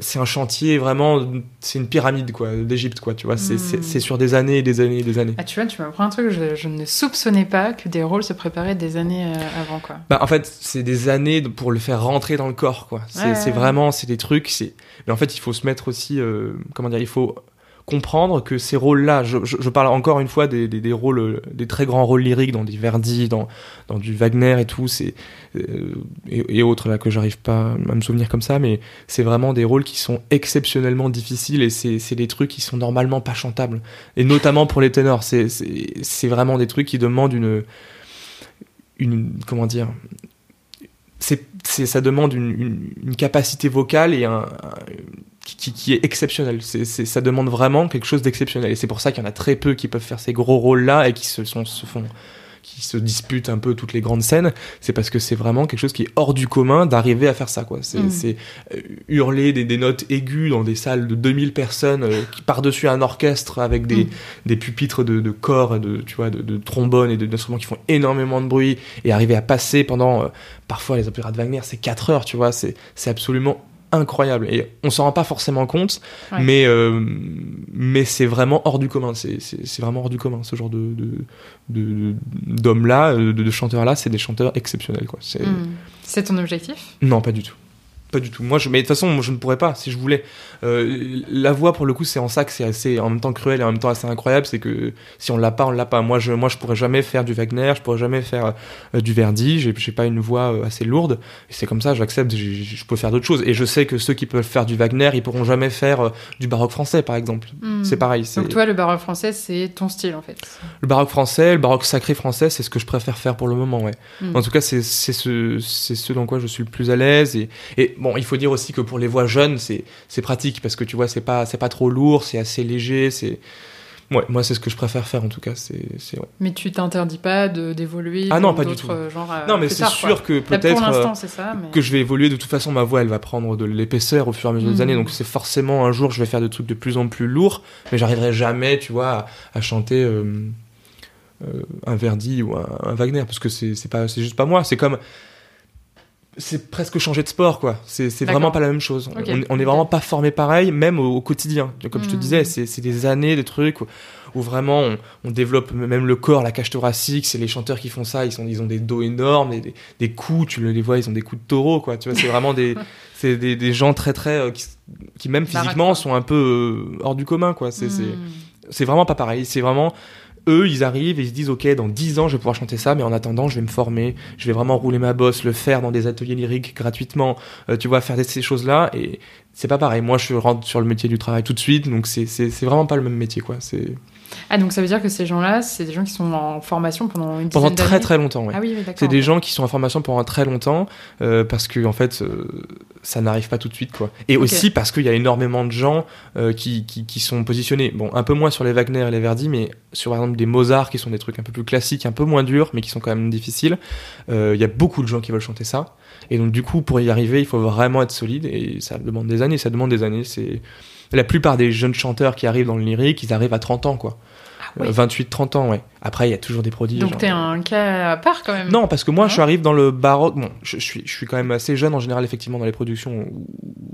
c'est 0.00 0.18
un 0.18 0.24
chantier 0.24 0.78
vraiment, 0.78 1.26
c'est 1.60 1.78
une 1.78 1.88
pyramide 1.88 2.32
quoi, 2.32 2.54
d'Égypte 2.54 3.00
quoi, 3.00 3.14
tu 3.14 3.26
vois. 3.26 3.36
C'est 3.36 3.56
hmm. 3.56 4.00
sur 4.00 4.18
des 4.18 4.34
années 4.34 4.58
et 4.58 4.62
des 4.62 4.80
années 4.80 4.98
et 4.98 5.02
des 5.02 5.18
années. 5.18 5.34
Ah 5.38 5.44
tu 5.44 5.60
vois, 5.60 5.66
tu 5.66 5.80
m'apprends 5.80 6.04
un 6.04 6.10
truc, 6.10 6.30
je, 6.30 6.54
je, 6.54 6.68
ne 6.68 6.84
soupçonnais 6.84 7.44
pas 7.44 7.72
que 7.72 7.88
des 7.88 8.02
rôles 8.02 8.22
se 8.22 8.32
préparaient 8.32 8.74
des 8.74 8.96
années 8.96 9.24
euh, 9.26 9.60
avant 9.60 9.80
quoi. 9.80 9.96
Bah 10.10 10.18
en 10.20 10.26
fait, 10.26 10.46
c'est 10.46 10.82
des 10.82 11.08
années 11.08 11.42
pour 11.42 11.72
le 11.72 11.78
faire 11.78 12.02
rentrer 12.02 12.36
dans 12.36 12.48
le 12.48 12.54
corps 12.54 12.86
quoi. 12.88 13.02
C'est 13.08 13.50
vraiment, 13.50 13.92
c'est 13.92 14.06
des 14.06 14.16
trucs, 14.16 14.48
c'est. 14.48 14.74
Mais 15.06 15.12
en 15.12 15.16
fait, 15.16 15.36
il 15.36 15.40
faut 15.40 15.52
se 15.52 15.66
mettre 15.66 15.88
aussi, 15.88 16.20
euh, 16.20 16.52
comment 16.74 16.88
dire, 16.88 16.98
il 16.98 17.06
faut 17.06 17.34
comprendre 17.88 18.44
que 18.44 18.58
ces 18.58 18.76
rôles-là, 18.76 19.24
je, 19.24 19.68
parle 19.70 19.86
encore 19.86 20.20
une 20.20 20.28
fois 20.28 20.46
des, 20.46 20.68
des, 20.68 20.92
rôles, 20.92 21.40
des 21.50 21.66
très 21.66 21.86
grands 21.86 22.04
rôles 22.04 22.20
lyriques 22.20 22.52
dans 22.52 22.62
des 22.62 22.76
Verdi, 22.76 23.30
dans, 23.30 23.48
dans 23.86 23.98
du 23.98 24.14
Wagner 24.14 24.60
et 24.60 24.66
tout, 24.66 24.88
c'est 24.88 25.14
euh, 25.56 25.94
et, 26.28 26.62
autres 26.62 26.90
là 26.90 26.98
que 26.98 27.08
j'arrive 27.08 27.38
pas 27.38 27.76
à 27.88 27.94
me 27.94 28.02
souvenir 28.02 28.28
comme 28.28 28.42
ça, 28.42 28.58
mais 28.58 28.80
c'est 29.06 29.22
vraiment 29.22 29.54
des 29.54 29.64
rôles 29.64 29.84
qui 29.84 29.98
sont 29.98 30.20
exceptionnellement 30.30 31.08
difficiles 31.08 31.62
et 31.62 31.70
c'est 31.70 32.14
des 32.14 32.28
trucs 32.28 32.50
qui 32.50 32.60
sont 32.60 32.76
normalement 32.76 33.22
pas 33.22 33.32
chantables. 33.32 33.80
Et 34.18 34.24
notamment 34.24 34.66
pour 34.66 34.82
les 34.82 34.92
ténors, 34.92 35.22
c'est 35.22 35.48
c'est 35.48 36.28
vraiment 36.28 36.58
des 36.58 36.66
trucs 36.66 36.86
qui 36.86 36.98
demandent 36.98 37.32
une 37.32 37.64
une 38.98 39.32
comment 39.46 39.66
dire 39.66 39.88
c'est 41.20 41.47
ça 41.64 42.00
demande 42.00 42.32
une, 42.34 43.16
capacité 43.16 43.68
vocale 43.68 44.14
et 44.14 44.26
qui, 45.44 45.92
est 45.94 46.04
exceptionnel. 46.04 46.60
C'est, 46.62 46.84
ça 46.84 47.20
demande 47.20 47.48
vraiment 47.48 47.88
quelque 47.88 48.06
chose 48.06 48.22
d'exceptionnel. 48.22 48.70
Et 48.72 48.76
c'est 48.76 48.86
pour 48.86 49.00
ça 49.00 49.12
qu'il 49.12 49.22
y 49.22 49.26
en 49.26 49.28
a 49.28 49.32
très 49.32 49.56
peu 49.56 49.74
qui 49.74 49.88
peuvent 49.88 50.02
faire 50.02 50.20
ces 50.20 50.32
gros 50.32 50.58
rôles-là 50.58 51.08
et 51.08 51.12
qui 51.12 51.26
se 51.26 51.42
font 51.44 52.04
qui 52.62 52.82
se 52.82 52.96
disputent 52.96 53.48
un 53.48 53.58
peu 53.58 53.74
toutes 53.74 53.92
les 53.92 54.00
grandes 54.00 54.22
scènes, 54.22 54.52
c'est 54.80 54.92
parce 54.92 55.10
que 55.10 55.18
c'est 55.18 55.34
vraiment 55.34 55.66
quelque 55.66 55.80
chose 55.80 55.92
qui 55.92 56.02
est 56.02 56.08
hors 56.16 56.34
du 56.34 56.48
commun 56.48 56.86
d'arriver 56.86 57.28
à 57.28 57.34
faire 57.34 57.48
ça. 57.48 57.64
quoi. 57.64 57.78
C'est, 57.82 57.98
mm. 57.98 58.34
euh, 58.74 58.80
hurler 59.08 59.52
des, 59.52 59.64
des, 59.64 59.78
notes 59.78 60.04
aiguës 60.10 60.50
dans 60.50 60.64
des 60.64 60.74
salles 60.74 61.06
de 61.06 61.14
2000 61.14 61.52
personnes 61.52 62.02
euh, 62.02 62.22
qui 62.32 62.42
par-dessus 62.42 62.88
un 62.88 63.02
orchestre 63.02 63.58
avec 63.58 63.86
des, 63.86 64.04
mm. 64.04 64.10
des 64.46 64.56
pupitres 64.56 65.04
de, 65.04 65.20
de 65.20 65.30
corps, 65.30 65.78
de, 65.80 65.98
tu 65.98 66.16
vois, 66.16 66.30
de, 66.30 66.42
de 66.42 66.56
trombones 66.56 67.10
et 67.10 67.16
d'instruments 67.16 67.58
qui 67.58 67.66
font 67.66 67.78
énormément 67.88 68.40
de 68.40 68.46
bruit 68.46 68.78
et 69.04 69.12
arriver 69.12 69.36
à 69.36 69.42
passer 69.42 69.84
pendant, 69.84 70.22
euh, 70.22 70.28
parfois 70.66 70.96
les 70.96 71.08
opéras 71.08 71.32
de 71.32 71.36
Wagner, 71.36 71.60
c'est 71.62 71.78
4 71.78 72.10
heures, 72.10 72.24
tu 72.24 72.36
vois, 72.36 72.52
c'est 72.52 72.74
absolument 73.06 73.64
incroyable. 73.92 74.46
Et 74.50 74.72
on 74.84 74.90
s'en 74.90 75.04
rend 75.04 75.12
pas 75.12 75.24
forcément 75.24 75.66
compte 75.66 76.00
mais 76.40 76.66
euh, 76.66 77.00
mais 77.72 78.04
c'est 78.04 78.26
vraiment 78.26 78.62
hors 78.66 78.78
du 78.78 78.88
commun. 78.88 79.12
C'est 79.14 79.80
vraiment 79.80 80.00
hors 80.00 80.10
du 80.10 80.18
commun 80.18 80.42
ce 80.42 80.56
genre 80.56 80.70
de 80.70 80.94
d'hommes 81.68 82.86
là 82.86 83.14
de, 83.14 83.32
de 83.32 83.50
chanteurs 83.50 83.84
là 83.84 83.96
c'est 83.96 84.10
des 84.10 84.18
chanteurs 84.18 84.52
exceptionnels 84.56 85.06
quoi. 85.06 85.18
C'est 85.20 85.42
hmm. 85.42 86.24
ton 86.24 86.38
objectif? 86.38 86.96
Non 87.02 87.20
pas 87.20 87.32
du 87.32 87.42
tout 87.42 87.54
Pas 88.10 88.20
du 88.20 88.30
tout. 88.30 88.42
Moi, 88.42 88.58
je, 88.58 88.70
mais 88.70 88.78
de 88.78 88.82
toute 88.82 88.88
façon, 88.88 89.08
moi, 89.08 89.22
je 89.22 89.30
ne 89.30 89.36
pourrais 89.36 89.58
pas 89.58 89.74
si 89.74 89.90
je 89.90 89.98
voulais. 89.98 90.24
Euh, 90.64 91.20
la 91.30 91.52
voix, 91.52 91.74
pour 91.74 91.84
le 91.84 91.92
coup, 91.92 92.04
c'est 92.04 92.18
en 92.18 92.28
ça 92.28 92.44
que 92.44 92.52
c'est 92.52 92.64
assez, 92.64 92.98
en 92.98 93.10
même 93.10 93.20
temps 93.20 93.34
cruel 93.34 93.60
et 93.60 93.64
en 93.64 93.70
même 93.70 93.78
temps 93.78 93.90
assez 93.90 94.06
incroyable. 94.06 94.46
C'est 94.46 94.58
que 94.58 94.94
si 95.18 95.30
on 95.30 95.36
l'a 95.36 95.50
pas, 95.50 95.66
on 95.66 95.70
l'a 95.70 95.84
pas. 95.84 96.00
Moi, 96.00 96.18
je, 96.18 96.32
moi, 96.32 96.48
je 96.48 96.56
pourrais 96.56 96.76
jamais 96.76 97.02
faire 97.02 97.22
du 97.22 97.34
Wagner, 97.34 97.74
je 97.76 97.82
pourrais 97.82 97.98
jamais 97.98 98.22
faire 98.22 98.54
euh, 98.94 99.00
du 99.00 99.12
Verdi. 99.12 99.60
J'ai, 99.60 99.74
j'ai 99.76 99.92
pas 99.92 100.06
une 100.06 100.20
voix 100.20 100.52
euh, 100.52 100.64
assez 100.64 100.84
lourde. 100.84 101.18
Et 101.50 101.52
c'est 101.52 101.66
comme 101.66 101.82
ça, 101.82 101.94
j'accepte. 101.94 102.34
Je 102.34 102.84
peux 102.86 102.96
faire 102.96 103.10
d'autres 103.10 103.26
choses. 103.26 103.42
Et 103.44 103.52
je 103.52 103.64
sais 103.66 103.84
que 103.84 103.98
ceux 103.98 104.14
qui 104.14 104.24
peuvent 104.24 104.42
faire 104.42 104.64
du 104.64 104.74
Wagner, 104.76 105.10
ils 105.12 105.22
pourront 105.22 105.44
jamais 105.44 105.68
faire 105.68 106.12
du 106.40 106.48
baroque 106.48 106.70
français, 106.70 107.02
par 107.02 107.16
exemple. 107.16 107.48
Hmm. 107.60 107.84
C'est 107.84 107.98
pareil. 107.98 108.24
C'est 108.24 108.40
Donc 108.40 108.48
toi, 108.48 108.64
le 108.64 108.72
baroque 108.72 109.00
français, 109.00 109.32
c'est 109.32 109.70
ton 109.74 109.88
style 109.88 110.14
en 110.14 110.22
fait. 110.22 110.38
le 110.80 110.88
baroque 110.88 111.10
français, 111.10 111.52
le 111.52 111.60
baroque 111.60 111.84
sacré 111.84 112.14
français, 112.14 112.48
c'est 112.48 112.62
ce 112.62 112.70
que 112.70 112.78
je 112.78 112.86
préfère 112.86 113.18
faire 113.18 113.36
pour 113.36 113.48
le 113.48 113.54
moment. 113.54 113.82
Ouais. 113.82 113.94
Hmm. 114.22 114.34
En 114.34 114.40
tout 114.40 114.50
cas, 114.50 114.62
c'est 114.62 114.82
c'est 114.82 115.12
ce, 115.12 115.58
c'est 115.58 115.94
ce 115.94 116.12
dans 116.12 116.26
quoi 116.26 116.38
je 116.38 116.46
suis 116.46 116.64
le 116.64 116.70
plus 116.70 116.90
à 116.90 116.96
l'aise. 116.96 117.36
Et, 117.36 117.48
et 117.76 117.94
bon, 117.98 118.16
il 118.16 118.24
faut 118.24 118.36
dire 118.36 118.50
aussi 118.50 118.72
que 118.72 118.80
pour 118.80 118.98
les 118.98 119.06
voix 119.06 119.26
jeunes, 119.26 119.58
c'est 119.58 119.84
c'est 120.08 120.22
pratique 120.22 120.60
parce 120.62 120.76
que 120.76 120.84
tu 120.84 120.96
vois, 120.96 121.08
c'est 121.08 121.20
pas 121.20 121.46
c'est 121.46 121.58
pas 121.58 121.68
trop 121.68 121.90
lourd, 121.90 122.24
c'est 122.24 122.38
assez 122.38 122.64
léger. 122.64 123.10
C'est 123.10 123.38
ouais, 124.10 124.24
moi 124.28 124.42
c'est 124.42 124.54
ce 124.54 124.60
que 124.60 124.70
je 124.70 124.76
préfère 124.76 125.06
faire 125.06 125.24
en 125.24 125.28
tout 125.28 125.40
cas. 125.40 125.52
C'est 125.54 125.82
c'est 125.98 126.18
ouais. 126.18 126.26
Mais 126.40 126.52
tu 126.52 126.70
t'interdis 126.72 127.18
pas 127.18 127.48
de 127.48 127.72
d'évoluer 127.72 128.28
Ah 128.30 128.40
non, 128.40 128.54
pas 128.54 128.64
du 128.64 128.70
d'autres 128.70 128.86
tout. 128.86 128.90
euh, 128.92 129.10
genres. 129.10 129.30
euh, 129.32 129.46
non, 129.46 129.58
mais 129.58 129.68
c'est 129.68 129.84
sûr 129.86 130.22
quoi. 130.22 130.26
que 130.26 130.40
peut-être 130.40 130.74
pour 130.76 130.82
euh, 130.82 130.90
l'instant, 130.90 131.14
c'est 131.14 131.28
ça. 131.28 131.54
Mais... 131.60 131.70
que 131.70 131.80
je 131.80 131.92
vais 131.92 132.00
évoluer. 132.00 132.28
De 132.28 132.36
toute 132.36 132.50
façon, 132.50 132.72
ma 132.72 132.82
voix, 132.84 133.02
elle 133.02 133.08
va 133.08 133.18
prendre 133.18 133.56
de 133.56 133.64
l'épaisseur 133.64 134.28
au 134.28 134.32
fur 134.32 134.48
et 134.50 134.52
à 134.52 134.54
mesure 134.54 134.68
des 134.70 134.74
Mhm. 134.76 134.80
années. 134.82 134.94
Donc 134.94 135.10
c'est 135.10 135.24
forcément 135.26 135.84
un 135.86 135.92
jour, 135.92 136.10
je 136.10 136.20
vais 136.20 136.26
faire 136.26 136.40
des 136.40 136.48
trucs 136.50 136.66
de 136.66 136.74
plus 136.74 136.96
en 136.96 137.08
plus 137.08 137.26
lourds, 137.26 137.62
mais 137.92 137.98
j'arriverai 137.98 138.32
jamais, 138.32 138.78
tu 138.78 138.92
vois, 138.92 139.08
à, 139.08 139.26
à 139.54 139.60
chanter. 139.60 140.02
euh, 140.02 140.24
euh, 141.46 141.62
un 141.86 141.94
Verdi 141.94 142.42
ou 142.42 142.56
un, 142.56 142.66
un 142.82 142.94
Wagner 142.94 143.22
parce 143.24 143.38
que 143.38 143.48
c'est 143.48 143.76
c'est 143.76 143.88
pas 143.88 144.08
c'est 144.08 144.20
juste 144.22 144.34
pas 144.34 144.44
moi 144.44 144.64
c'est 144.64 144.76
comme 144.76 144.98
c'est 146.38 146.70
presque 146.70 146.98
changer 146.98 147.22
de 147.22 147.28
sport 147.28 147.58
quoi. 147.60 147.76
C'est 147.84 148.08
vraiment 148.24 148.50
pas 148.50 148.60
la 148.60 148.68
même 148.68 148.80
chose. 148.80 149.10
On, 149.16 149.40
on 149.50 149.58
est 149.60 149.64
vraiment 149.64 149.86
pas 149.86 150.00
formé 150.00 150.30
pareil 150.30 150.70
même 150.72 150.98
au, 150.98 151.16
au 151.16 151.20
quotidien. 151.20 151.72
Comme 151.90 152.02
je 152.04 152.08
te 152.08 152.14
Mhm. 152.14 152.20
disais 152.20 152.44
c'est 152.44 152.80
des 152.80 153.06
années 153.06 153.36
de 153.36 153.42
trucs 153.42 153.80
où, 153.80 153.86
où 154.34 154.42
vraiment 154.42 154.80
on, 154.80 154.98
on 155.24 155.30
développe 155.30 155.72
même 155.72 156.06
le 156.06 156.16
corps 156.16 156.42
la 156.42 156.52
cage 156.52 156.70
thoracique 156.70 157.26
c'est 157.26 157.38
les 157.38 157.48
chanteurs 157.48 157.80
qui 157.80 157.88
font 157.88 158.04
ça 158.04 158.24
ils 158.26 158.32
sont 158.32 158.46
ils 158.46 158.60
ont 158.62 158.66
des 158.66 158.78
dos 158.78 159.02
énormes 159.02 159.50
des, 159.50 159.60
des, 159.60 159.74
des 159.98 160.10
coups 160.12 160.46
tu 160.48 160.60
le- 160.60 160.70
les 160.70 160.82
vois 160.82 160.98
ils 160.98 161.08
ont 161.08 161.12
des 161.12 161.22
coups 161.22 161.42
de 161.42 161.46
taureau 161.48 161.80
quoi. 161.80 161.96
Tu 161.96 162.08
vois 162.10 162.18
c'est 162.18 162.28
vraiment 162.28 162.54
des 162.54 162.74
c'est 163.14 163.36
des, 163.36 163.56
des 163.56 163.72
gens 163.72 163.92
très 163.94 164.12
très 164.12 164.38
euh, 164.38 164.50
qui, 164.50 164.64
qui 165.18 165.28
même 165.28 165.46
physiquement 165.46 165.94
sont 165.94 166.14
un 166.14 166.22
peu 166.22 166.34
euh, 166.94 166.98
hors 167.02 167.14
du 167.16 167.24
commun 167.24 167.52
quoi. 167.54 167.70
C'est 167.70 167.90
c'est 167.90 168.02
Hmm. 168.02 168.70
c'est 168.70 168.84
vraiment 168.84 169.06
pas 169.06 169.14
pareil. 169.14 169.44
C'est 169.46 169.60
vraiment 169.62 169.94
eux, 170.48 170.68
ils 170.68 170.82
arrivent 170.82 171.20
et 171.20 171.22
ils 171.22 171.28
se 171.28 171.32
disent 171.32 171.50
ok, 171.50 171.66
dans 171.74 171.88
10 171.88 172.18
ans, 172.18 172.28
je 172.28 172.32
vais 172.32 172.38
pouvoir 172.38 172.54
chanter 172.54 172.76
ça, 172.76 172.94
mais 172.94 173.02
en 173.02 173.12
attendant, 173.12 173.48
je 173.48 173.56
vais 173.56 173.60
me 173.60 173.68
former, 173.68 174.14
je 174.36 174.46
vais 174.46 174.52
vraiment 174.52 174.78
rouler 174.78 174.98
ma 174.98 175.12
bosse, 175.12 175.44
le 175.44 175.52
faire 175.52 175.82
dans 175.82 175.92
des 175.92 176.06
ateliers 176.06 176.34
lyriques 176.34 176.74
gratuitement, 176.74 177.36
euh, 177.68 177.76
tu 177.76 177.88
vois, 177.88 178.00
faire 178.00 178.16
ces 178.24 178.42
choses-là. 178.42 178.90
Et 178.94 179.20
c'est 179.52 179.68
pas 179.68 179.78
pareil. 179.78 180.00
Moi, 180.00 180.18
je 180.18 180.34
rentre 180.34 180.66
sur 180.66 180.80
le 180.80 180.86
métier 180.86 181.08
du 181.08 181.18
travail 181.18 181.42
tout 181.42 181.52
de 181.52 181.58
suite, 181.58 181.88
donc 181.88 182.06
c'est 182.06 182.24
vraiment 182.62 182.86
pas 182.86 182.96
le 182.96 183.02
même 183.02 183.16
métier 183.16 183.42
quoi. 183.42 183.56
C'est 183.60 183.94
Ah, 184.50 184.58
donc 184.58 184.72
ça 184.72 184.80
veut 184.80 184.86
dire 184.86 185.02
que 185.02 185.08
ces 185.08 185.26
gens-là, 185.26 185.62
c'est 185.62 185.84
des 185.84 185.92
gens 185.92 186.04
qui 186.04 186.12
sont 186.12 186.32
en 186.32 186.60
formation 186.60 187.08
pendant 187.08 187.40
une 187.40 187.48
pendant 187.48 187.70
très 187.70 188.00
très 188.00 188.16
longtemps. 188.16 188.44
Ouais. 188.46 188.54
Ah 188.56 188.60
oui, 188.60 188.74
oui. 188.76 188.92
C'est 188.96 189.08
des 189.08 189.22
gens 189.22 189.40
qui 189.40 189.52
sont 189.52 189.62
en 189.62 189.68
formation 189.68 190.02
pendant 190.02 190.24
très 190.24 190.44
longtemps 190.44 190.86
euh, 191.20 191.44
parce 191.44 191.68
que 191.68 191.84
en 191.84 191.92
fait 191.92 192.22
euh, 192.22 192.66
ça 193.02 193.20
n'arrive 193.20 193.48
pas 193.48 193.58
tout 193.58 193.68
de 193.68 193.74
suite 193.74 193.92
quoi. 193.92 194.10
Et 194.28 194.36
aussi 194.36 194.70
parce 194.70 194.92
qu'il 194.92 195.04
y 195.04 195.08
a 195.08 195.12
énormément 195.12 195.64
de 195.64 195.72
gens 195.72 196.06
euh, 196.36 196.52
qui, 196.52 196.84
qui, 196.86 197.06
qui 197.06 197.20
sont 197.20 197.44
positionnés. 197.44 197.90
Bon, 197.94 198.10
un 198.14 198.22
peu 198.22 198.34
moins 198.34 198.50
sur 198.50 198.64
les 198.64 198.72
Wagner 198.72 199.06
et 199.06 199.10
les 199.10 199.20
Verdi, 199.20 199.48
mais 199.48 199.70
sur 199.92 200.10
par 200.12 200.20
exemple 200.20 200.36
des 200.36 200.46
Mozart 200.46 200.90
qui 200.90 200.98
sont 200.98 201.10
des 201.10 201.18
trucs 201.18 201.38
un 201.38 201.42
peu 201.42 201.52
plus 201.52 201.64
classiques, 201.64 202.06
un 202.06 202.12
peu 202.12 202.24
moins 202.24 202.42
durs, 202.42 202.70
mais 202.72 202.80
qui 202.80 202.90
sont 202.90 203.00
quand 203.00 203.14
même 203.14 203.30
difficiles. 203.30 203.78
Il 204.28 204.56
y 204.56 204.64
a 204.64 204.68
beaucoup 204.68 205.02
de 205.02 205.08
gens 205.08 205.20
qui 205.20 205.32
veulent 205.32 205.40
chanter 205.40 205.64
ça. 205.64 205.96
Et 206.30 206.38
donc 206.38 206.50
du 206.52 206.62
coup 206.62 206.82
pour 206.82 207.00
y 207.00 207.10
arriver 207.10 207.40
il 207.40 207.46
faut 207.46 207.60
vraiment 207.60 208.02
être 208.02 208.10
solide 208.10 208.44
et 208.44 208.78
ça 208.80 208.98
demande 208.98 209.26
des 209.26 209.42
années. 209.42 209.58
Ça 209.58 209.70
demande 209.70 209.90
des 209.90 210.02
années. 210.02 210.24
C'est 210.24 210.60
la 211.12 211.24
plupart 211.24 211.56
des 211.56 211.72
jeunes 211.72 211.94
chanteurs 211.94 212.34
qui 212.36 212.46
arrivent 212.46 212.66
dans 212.66 212.76
le 212.76 212.84
lyrique, 212.84 213.22
ils 213.22 213.32
arrivent 213.32 213.54
à 213.54 213.58
30 213.58 213.86
ans 213.86 213.96
quoi. 213.96 214.18
Ah 214.60 214.72
oui. 214.80 214.88
Euh, 214.88 214.92
28-30 214.92 215.56
ans 215.56 215.68
ouais. 215.70 215.80
Après 216.02 216.28
il 216.28 216.30
y 216.30 216.34
a 216.34 216.38
toujours 216.38 216.62
des 216.62 216.70
prodiges. 216.70 217.00
Donc 217.00 217.14
hein. 217.14 217.16
t'es 217.18 217.28
un 217.28 217.60
cas 217.62 218.10
à 218.12 218.16
part 218.16 218.42
quand 218.42 218.52
même. 218.52 218.68
Non, 218.68 218.86
parce 218.86 219.02
que 219.04 219.10
moi, 219.10 219.24
Non 219.24 219.28
je 219.28 219.32
suis 219.34 219.42
arrive 219.42 219.62
dans 219.62 219.72
le 219.72 219.90
baroque. 219.90 220.34
Bon, 220.36 220.50
je, 220.62 220.78
je 220.78 220.84
suis, 220.84 221.02
je 221.06 221.12
suis 221.12 221.26
quand 221.26 221.36
même 221.36 221.50
assez 221.50 221.76
jeune 221.76 221.94
en 221.94 222.00
général, 222.00 222.24
effectivement, 222.24 222.58
dans 222.58 222.64
les 222.66 222.72
productions 222.72 223.26
où, 223.32 223.46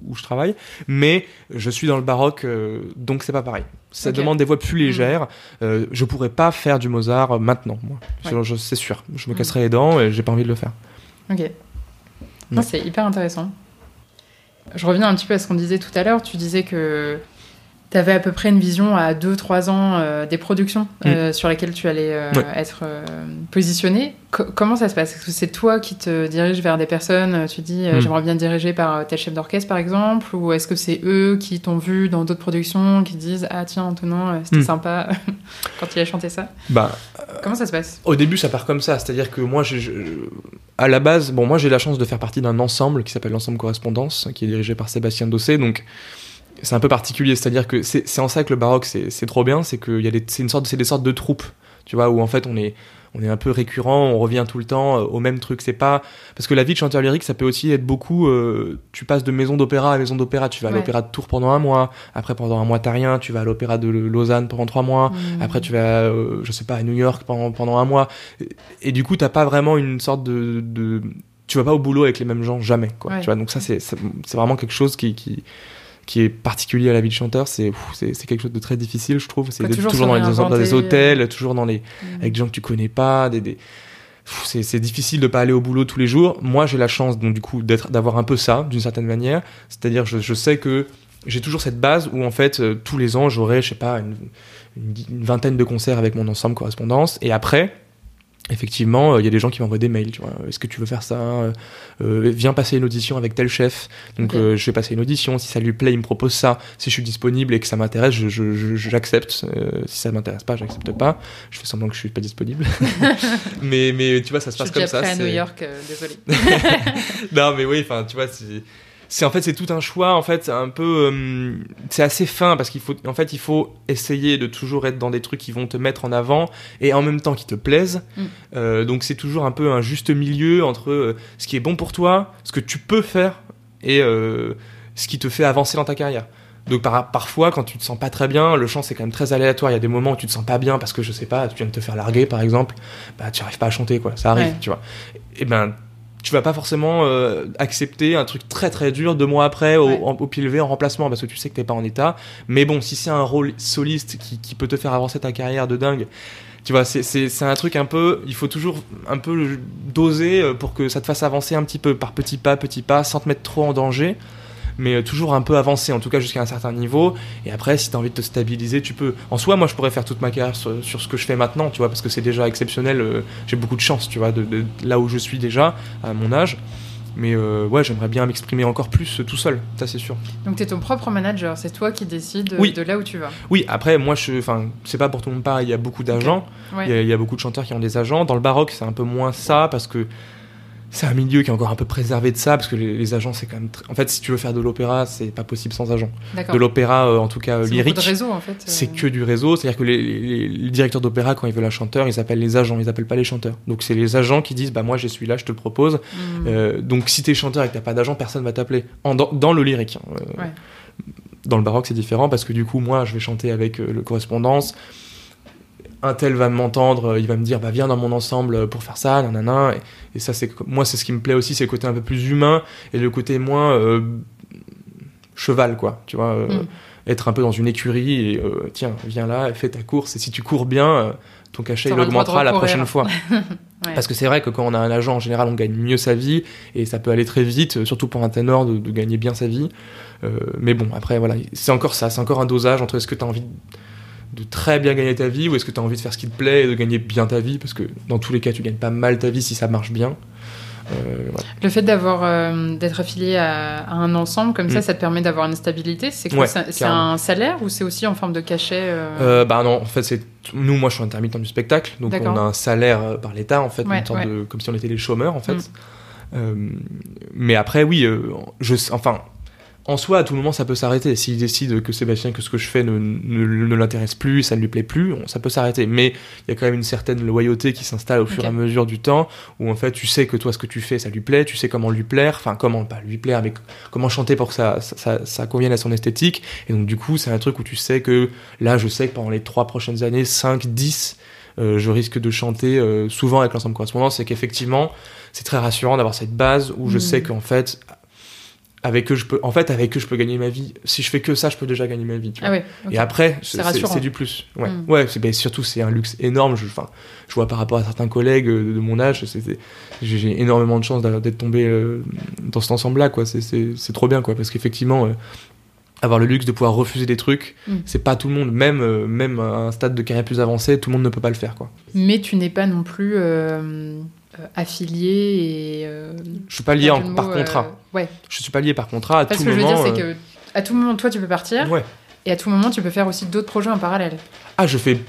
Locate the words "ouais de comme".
264.20-264.60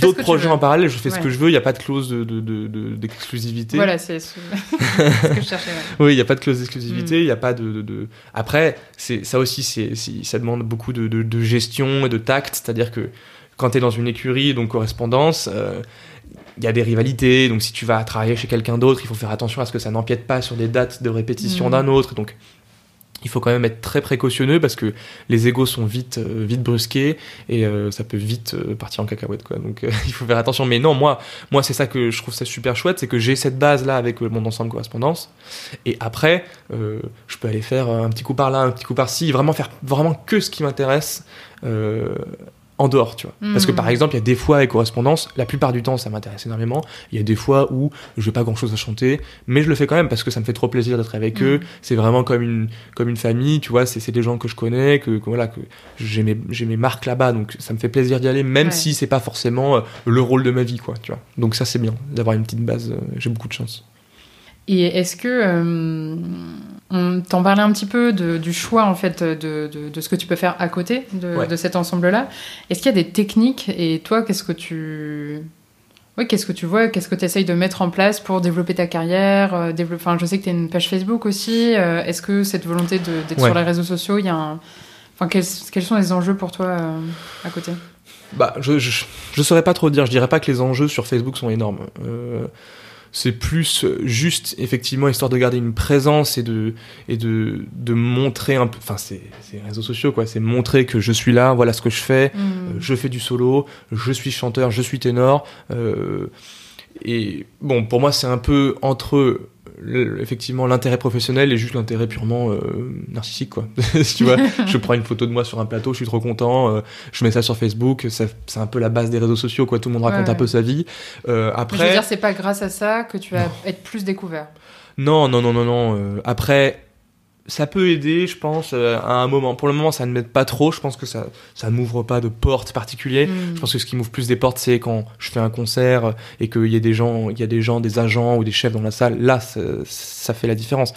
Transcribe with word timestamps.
d'autres 0.00 0.20
projets 0.22 0.48
en 0.48 0.58
parallèle, 0.58 0.88
je 0.90 0.98
fais 0.98 1.08
ce 1.10 1.18
que 1.18 1.30
je 1.30 1.38
veux, 1.38 1.48
il 1.48 1.52
n'y 1.52 1.56
a 1.56 1.62
pas 1.62 1.72
de 1.72 1.78
clause 1.78 2.10
de, 2.10 2.22
de- 2.22 2.40
de- 2.40 2.66
de- 2.66 2.96
d'exclusivité. 2.96 3.76
Voilà, 3.78 3.96
c'est 3.96 4.20
ce 4.20 4.34
ce 4.78 5.26
que 5.28 5.40
je 5.40 5.46
cherchais. 5.48 5.70
ouais. 5.70 6.04
Oui, 6.06 6.12
il 6.12 6.16
n'y 6.16 6.20
a 6.20 6.24
pas 6.26 6.34
de 6.34 6.40
clause 6.40 6.58
d'exclusivité, 6.58 7.16
Mm. 7.16 7.20
il 7.20 7.24
n'y 7.24 7.30
a 7.30 7.36
pas 7.36 7.54
de... 7.54 8.06
Après, 8.34 8.76
ça 8.96 9.38
aussi, 9.38 9.62
c'est, 9.62 9.94
ça 10.22 10.38
demande 10.38 10.62
beaucoup 10.62 10.92
de, 10.92 11.40
gestion 11.42 12.04
et 12.04 12.08
de 12.10 12.18
tact, 12.18 12.54
c'est-à-dire 12.62 12.90
que 12.90 13.08
quand 13.56 13.70
tu 13.70 13.78
es 13.78 13.80
dans 13.80 13.90
une 13.90 14.06
écurie, 14.08 14.52
donc 14.54 14.68
correspondance, 14.68 15.48
euh, 15.52 15.80
il 16.60 16.64
y 16.64 16.68
a 16.68 16.72
des 16.72 16.82
rivalités, 16.82 17.48
donc 17.48 17.62
si 17.62 17.72
tu 17.72 17.86
vas 17.86 18.04
travailler 18.04 18.36
chez 18.36 18.46
quelqu'un 18.46 18.76
d'autre, 18.76 19.00
il 19.02 19.06
faut 19.06 19.14
faire 19.14 19.30
attention 19.30 19.62
à 19.62 19.66
ce 19.66 19.72
que 19.72 19.78
ça 19.78 19.90
n'empiète 19.90 20.26
pas 20.26 20.42
sur 20.42 20.56
des 20.56 20.68
dates 20.68 21.02
de 21.02 21.08
répétition 21.08 21.68
Mm. 21.68 21.72
d'un 21.72 21.88
autre, 21.88 22.14
donc 22.14 22.36
il 23.22 23.28
faut 23.28 23.40
quand 23.40 23.50
même 23.50 23.66
être 23.66 23.82
très 23.82 24.00
précautionneux 24.00 24.60
parce 24.60 24.76
que 24.76 24.94
les 25.28 25.46
égos 25.46 25.66
sont 25.66 25.84
vite, 25.84 26.16
euh, 26.16 26.44
vite 26.46 26.62
brusqués 26.62 27.18
et 27.50 27.66
euh, 27.66 27.90
ça 27.90 28.02
peut 28.02 28.16
vite 28.16 28.54
euh, 28.54 28.74
partir 28.74 29.04
en 29.04 29.06
cacahuète 29.06 29.42
quoi. 29.42 29.58
Donc 29.58 29.84
euh, 29.84 29.90
il 30.06 30.12
faut 30.12 30.24
faire 30.24 30.38
attention. 30.38 30.64
Mais 30.64 30.78
non, 30.78 30.94
moi, 30.94 31.18
moi 31.50 31.62
c'est 31.62 31.74
ça 31.74 31.86
que 31.86 32.10
je 32.10 32.22
trouve 32.22 32.32
ça 32.32 32.46
super 32.46 32.76
chouette, 32.76 32.98
c'est 32.98 33.08
que 33.08 33.18
j'ai 33.18 33.36
cette 33.36 33.58
base 33.58 33.84
là 33.84 33.96
avec 33.96 34.22
mon 34.22 34.44
ensemble 34.46 34.70
correspondance 34.70 35.30
et 35.84 35.98
après 36.00 36.44
euh, 36.72 37.00
je 37.26 37.36
peux 37.36 37.48
aller 37.48 37.62
faire 37.62 37.88
un 37.88 38.08
petit 38.08 38.22
coup 38.22 38.34
par 38.34 38.50
là, 38.50 38.60
un 38.60 38.70
petit 38.70 38.84
coup 38.84 38.94
par 38.94 39.10
ci, 39.10 39.32
vraiment 39.32 39.52
faire 39.52 39.68
vraiment 39.82 40.14
que 40.14 40.40
ce 40.40 40.50
qui 40.50 40.62
m'intéresse. 40.62 41.24
En 42.80 42.88
dehors, 42.88 43.14
tu 43.14 43.26
vois. 43.26 43.36
Parce 43.52 43.66
que 43.66 43.72
Mhm. 43.72 43.76
par 43.76 43.88
exemple, 43.90 44.14
il 44.14 44.16
y 44.16 44.22
a 44.22 44.24
des 44.24 44.34
fois 44.34 44.56
avec 44.56 44.70
correspondance, 44.70 45.28
la 45.36 45.44
plupart 45.44 45.72
du 45.72 45.82
temps, 45.82 45.96
ça 45.98 46.08
m'intéresse 46.08 46.46
énormément. 46.46 46.82
Il 47.12 47.18
y 47.18 47.20
a 47.20 47.22
des 47.22 47.36
fois 47.36 47.70
où 47.72 47.90
je 48.16 48.26
n'ai 48.26 48.32
pas 48.32 48.42
grand 48.42 48.56
chose 48.56 48.72
à 48.72 48.76
chanter, 48.76 49.20
mais 49.46 49.62
je 49.62 49.68
le 49.68 49.74
fais 49.74 49.86
quand 49.86 49.96
même 49.96 50.08
parce 50.08 50.24
que 50.24 50.30
ça 50.30 50.40
me 50.40 50.44
fait 50.46 50.54
trop 50.54 50.66
plaisir 50.68 50.96
d'être 50.96 51.14
avec 51.14 51.40
Mhm. 51.40 51.46
eux. 51.46 51.60
C'est 51.82 51.94
vraiment 51.94 52.24
comme 52.24 52.40
une, 52.42 52.68
comme 52.96 53.08
une 53.10 53.18
famille, 53.18 53.60
tu 53.60 53.68
vois. 53.70 53.84
C'est 53.86 54.00
c'est 54.00 54.12
des 54.12 54.22
gens 54.22 54.38
que 54.38 54.48
je 54.48 54.54
connais, 54.56 54.98
que, 54.98 55.18
que 55.18 55.24
voilà, 55.26 55.46
que 55.46 55.60
j'ai 55.98 56.22
mes, 56.22 56.38
j'ai 56.48 56.64
mes 56.64 56.78
marques 56.78 57.04
là-bas, 57.06 57.32
donc 57.32 57.54
ça 57.58 57.74
me 57.74 57.78
fait 57.78 57.90
plaisir 57.90 58.18
d'y 58.18 58.28
aller, 58.28 58.42
même 58.42 58.68
Ouais. 58.68 58.72
si 58.72 58.94
c'est 58.94 59.06
pas 59.06 59.20
forcément 59.20 59.76
euh, 59.76 59.80
le 60.06 60.20
rôle 60.22 60.42
de 60.42 60.50
ma 60.50 60.62
vie, 60.62 60.78
quoi, 60.78 60.94
tu 61.02 61.12
vois. 61.12 61.20
Donc 61.36 61.54
ça, 61.54 61.66
c'est 61.66 61.78
bien 61.78 61.94
d'avoir 62.10 62.34
une 62.34 62.44
petite 62.44 62.64
base. 62.64 62.90
euh, 62.92 62.96
j'ai 63.18 63.28
beaucoup 63.28 63.48
de 63.48 63.52
chance. 63.52 63.84
Et 64.72 64.86
est-ce 64.98 65.16
que 65.16 65.28
euh, 65.28 66.14
on 66.90 67.20
t'en 67.28 67.42
parlait 67.42 67.62
un 67.62 67.72
petit 67.72 67.86
peu 67.86 68.12
de- 68.12 68.36
du 68.38 68.52
choix 68.52 68.84
en 68.84 68.94
fait 68.94 69.22
de, 69.22 69.66
de- 69.66 69.88
de 69.88 70.00
ce 70.00 70.08
que 70.08 70.16
tu 70.16 70.26
peux 70.28 70.36
faire 70.36 70.54
à 70.60 70.68
côté 70.68 71.06
de, 71.12 71.36
Ouais. 71.36 71.56
cet 71.56 71.74
ensemble-là 71.76 72.28
Est-ce 72.68 72.80
qu'il 72.80 72.86
y 72.94 72.98
a 72.98 73.02
des 73.02 73.08
techniques 73.08 73.68
et 73.76 74.00
toi 74.04 74.22
qu'est-ce 74.22 74.44
que 74.44 74.52
tu 74.52 75.40
oui, 76.18 76.26
qu'est-ce 76.26 76.44
que 76.44 76.52
tu 76.52 76.66
vois 76.66 76.88
Qu'est-ce 76.88 77.08
que 77.08 77.14
tu 77.14 77.24
essayes 77.24 77.44
de 77.46 77.54
mettre 77.54 77.80
en 77.82 77.88
place 77.90 78.20
pour 78.20 78.40
développer 78.40 78.74
ta 78.74 78.86
carrière 78.86 79.54
euh, 79.54 79.72
développer... 79.72 80.02
Enfin, 80.02 80.18
je 80.20 80.26
sais 80.26 80.38
que 80.38 80.44
tu 80.44 80.50
as 80.50 80.52
une 80.52 80.68
page 80.68 80.88
Facebook 80.88 81.24
aussi. 81.24 81.74
euh, 81.76 82.02
Est-ce 82.04 82.20
que 82.20 82.42
cette 82.44 82.66
volonté 82.66 82.98
d'être 82.98 83.38
Ouais. 83.40 83.44
sur 83.48 83.54
les 83.54 83.62
réseaux 83.62 83.84
sociaux, 83.84 84.18
il 84.18 84.26
y 84.26 84.28
a 84.28 84.34
un... 84.34 84.60
Enfin, 85.16 85.28
quels, 85.28 85.44
quels 85.72 85.82
sont 85.84 85.96
les 85.96 86.12
enjeux 86.12 86.34
pour 86.34 86.50
toi 86.52 86.66
euh, 86.66 86.98
à 87.44 87.48
côté? 87.50 87.72
Bah, 88.34 88.54
je, 88.60 88.78
je, 88.78 89.04
je 89.32 89.42
saurais 89.42 89.62
pas 89.62 89.72
trop 89.72 89.88
dire. 89.88 90.04
Je 90.04 90.10
dirais 90.10 90.28
pas 90.28 90.40
que 90.40 90.50
les 90.50 90.60
enjeux 90.60 90.88
sur 90.88 91.06
Facebook 91.06 91.36
sont 91.38 91.48
énormes. 91.48 91.78
Euh, 92.04 92.44
c'est 93.12 93.32
plus 93.32 93.84
juste, 94.04 94.54
effectivement, 94.58 95.08
histoire 95.08 95.28
de 95.28 95.36
garder 95.36 95.58
une 95.58 95.74
présence 95.74 96.38
et 96.38 96.42
de, 96.42 96.74
et 97.08 97.16
de, 97.16 97.64
de 97.72 97.94
montrer 97.94 98.56
un 98.56 98.66
peu. 98.66 98.78
Enfin, 98.78 98.96
c'est 98.96 99.22
c'est 99.40 99.56
les 99.56 99.62
réseaux 99.62 99.82
sociaux, 99.82 100.12
quoi. 100.12 100.26
C'est 100.26 100.40
montrer 100.40 100.86
que 100.86 101.00
je 101.00 101.12
suis 101.12 101.32
là, 101.32 101.52
voilà 101.52 101.72
ce 101.72 101.82
que 101.82 101.90
je 101.90 102.00
fais. 102.00 102.30
Hmm. 102.34 102.38
Euh, 102.38 102.72
je 102.78 102.94
fais 102.94 103.08
du 103.08 103.20
solo, 103.20 103.66
je 103.90 104.12
suis 104.12 104.30
chanteur, 104.30 104.70
je 104.70 104.82
suis 104.82 104.98
ténor. 104.98 105.46
euh, 105.72 106.28
et 107.04 107.46
bon, 107.60 107.84
pour 107.84 108.00
moi, 108.00 108.12
c'est 108.12 108.26
un 108.26 108.38
peu 108.38 108.74
entre 108.82 109.40
effectivement 110.18 110.66
l'intérêt 110.66 110.98
professionnel 110.98 111.52
et 111.52 111.56
juste 111.56 111.74
l'intérêt 111.74 112.06
purement 112.06 112.50
euh, 112.50 112.60
narcissique 113.08 113.50
quoi. 113.50 113.66
Tu 114.16 114.24
vois 114.24 114.36
je 114.66 114.76
prends 114.76 114.94
une 114.94 115.02
photo 115.02 115.26
de 115.26 115.32
moi 115.32 115.44
sur 115.44 115.60
un 115.60 115.66
plateau 115.66 115.92
je 115.92 115.98
suis 115.98 116.06
trop 116.06 116.20
content 116.20 116.74
euh, 116.74 116.80
je 117.12 117.24
mets 117.24 117.30
ça 117.30 117.42
sur 117.42 117.56
Facebook 117.56 118.06
c'est 118.08 118.58
un 118.58 118.66
peu 118.66 118.78
la 118.78 118.88
base 118.88 119.10
des 119.10 119.18
réseaux 119.18 119.36
sociaux 119.36 119.66
quoi. 119.66 119.78
Tout 119.78 119.88
le 119.88 119.94
monde 119.94 120.04
raconte 120.04 120.28
un 120.28 120.34
peu 120.34 120.46
sa 120.46 120.60
vie. 120.60 120.86
Euh, 121.28 121.52
après 121.54 121.78
je 121.78 121.82
veux 121.84 121.90
dire 121.90 122.04
c'est 122.04 122.16
pas 122.16 122.32
grâce 122.32 122.62
à 122.62 122.68
ça 122.68 123.04
que 123.04 123.18
tu 123.18 123.34
vas 123.34 123.46
être 123.64 123.82
plus 123.82 124.04
découvert. 124.04 124.48
Non 124.98 125.28
non 125.28 125.40
non 125.40 125.52
non 125.52 125.64
non 125.64 126.20
après 126.24 126.89
ça 127.46 127.66
peut 127.66 127.88
aider, 127.88 128.26
je 128.26 128.36
pense, 128.36 128.70
euh, 128.72 128.98
à 128.98 129.14
un 129.14 129.26
moment. 129.26 129.54
Pour 129.54 129.68
le 129.68 129.74
moment, 129.74 129.92
ça 129.92 130.06
ne 130.06 130.12
m'aide 130.12 130.28
pas 130.28 130.44
trop. 130.44 130.72
Je 130.72 130.80
pense 130.80 130.96
que 130.96 131.06
ça, 131.06 131.26
ça 131.54 131.70
m'ouvre 131.70 132.02
pas 132.02 132.20
de 132.20 132.28
portes 132.28 132.72
particulières. 132.72 133.28
Mm. 133.28 133.54
Je 133.56 133.60
pense 133.60 133.72
que 133.72 133.78
ce 133.78 133.86
qui 133.86 133.96
m'ouvre 133.96 134.10
plus 134.10 134.28
des 134.28 134.36
portes, 134.36 134.58
c'est 134.58 134.78
quand 134.78 135.04
je 135.18 135.30
fais 135.30 135.40
un 135.40 135.50
concert 135.50 136.14
et 136.38 136.48
qu'il 136.48 136.66
y 136.66 136.76
a 136.76 136.80
des 136.80 136.94
gens, 136.94 137.30
il 137.30 137.38
y 137.38 137.42
a 137.42 137.46
des 137.46 137.62
gens, 137.62 137.80
des 137.80 137.98
agents 137.98 138.36
ou 138.36 138.44
des 138.44 138.52
chefs 138.52 138.72
dans 138.72 138.82
la 138.82 138.90
salle. 138.90 139.20
Là, 139.20 139.40
ça, 139.40 140.34
fait 140.34 140.46
la 140.46 140.54
différence. 140.54 140.92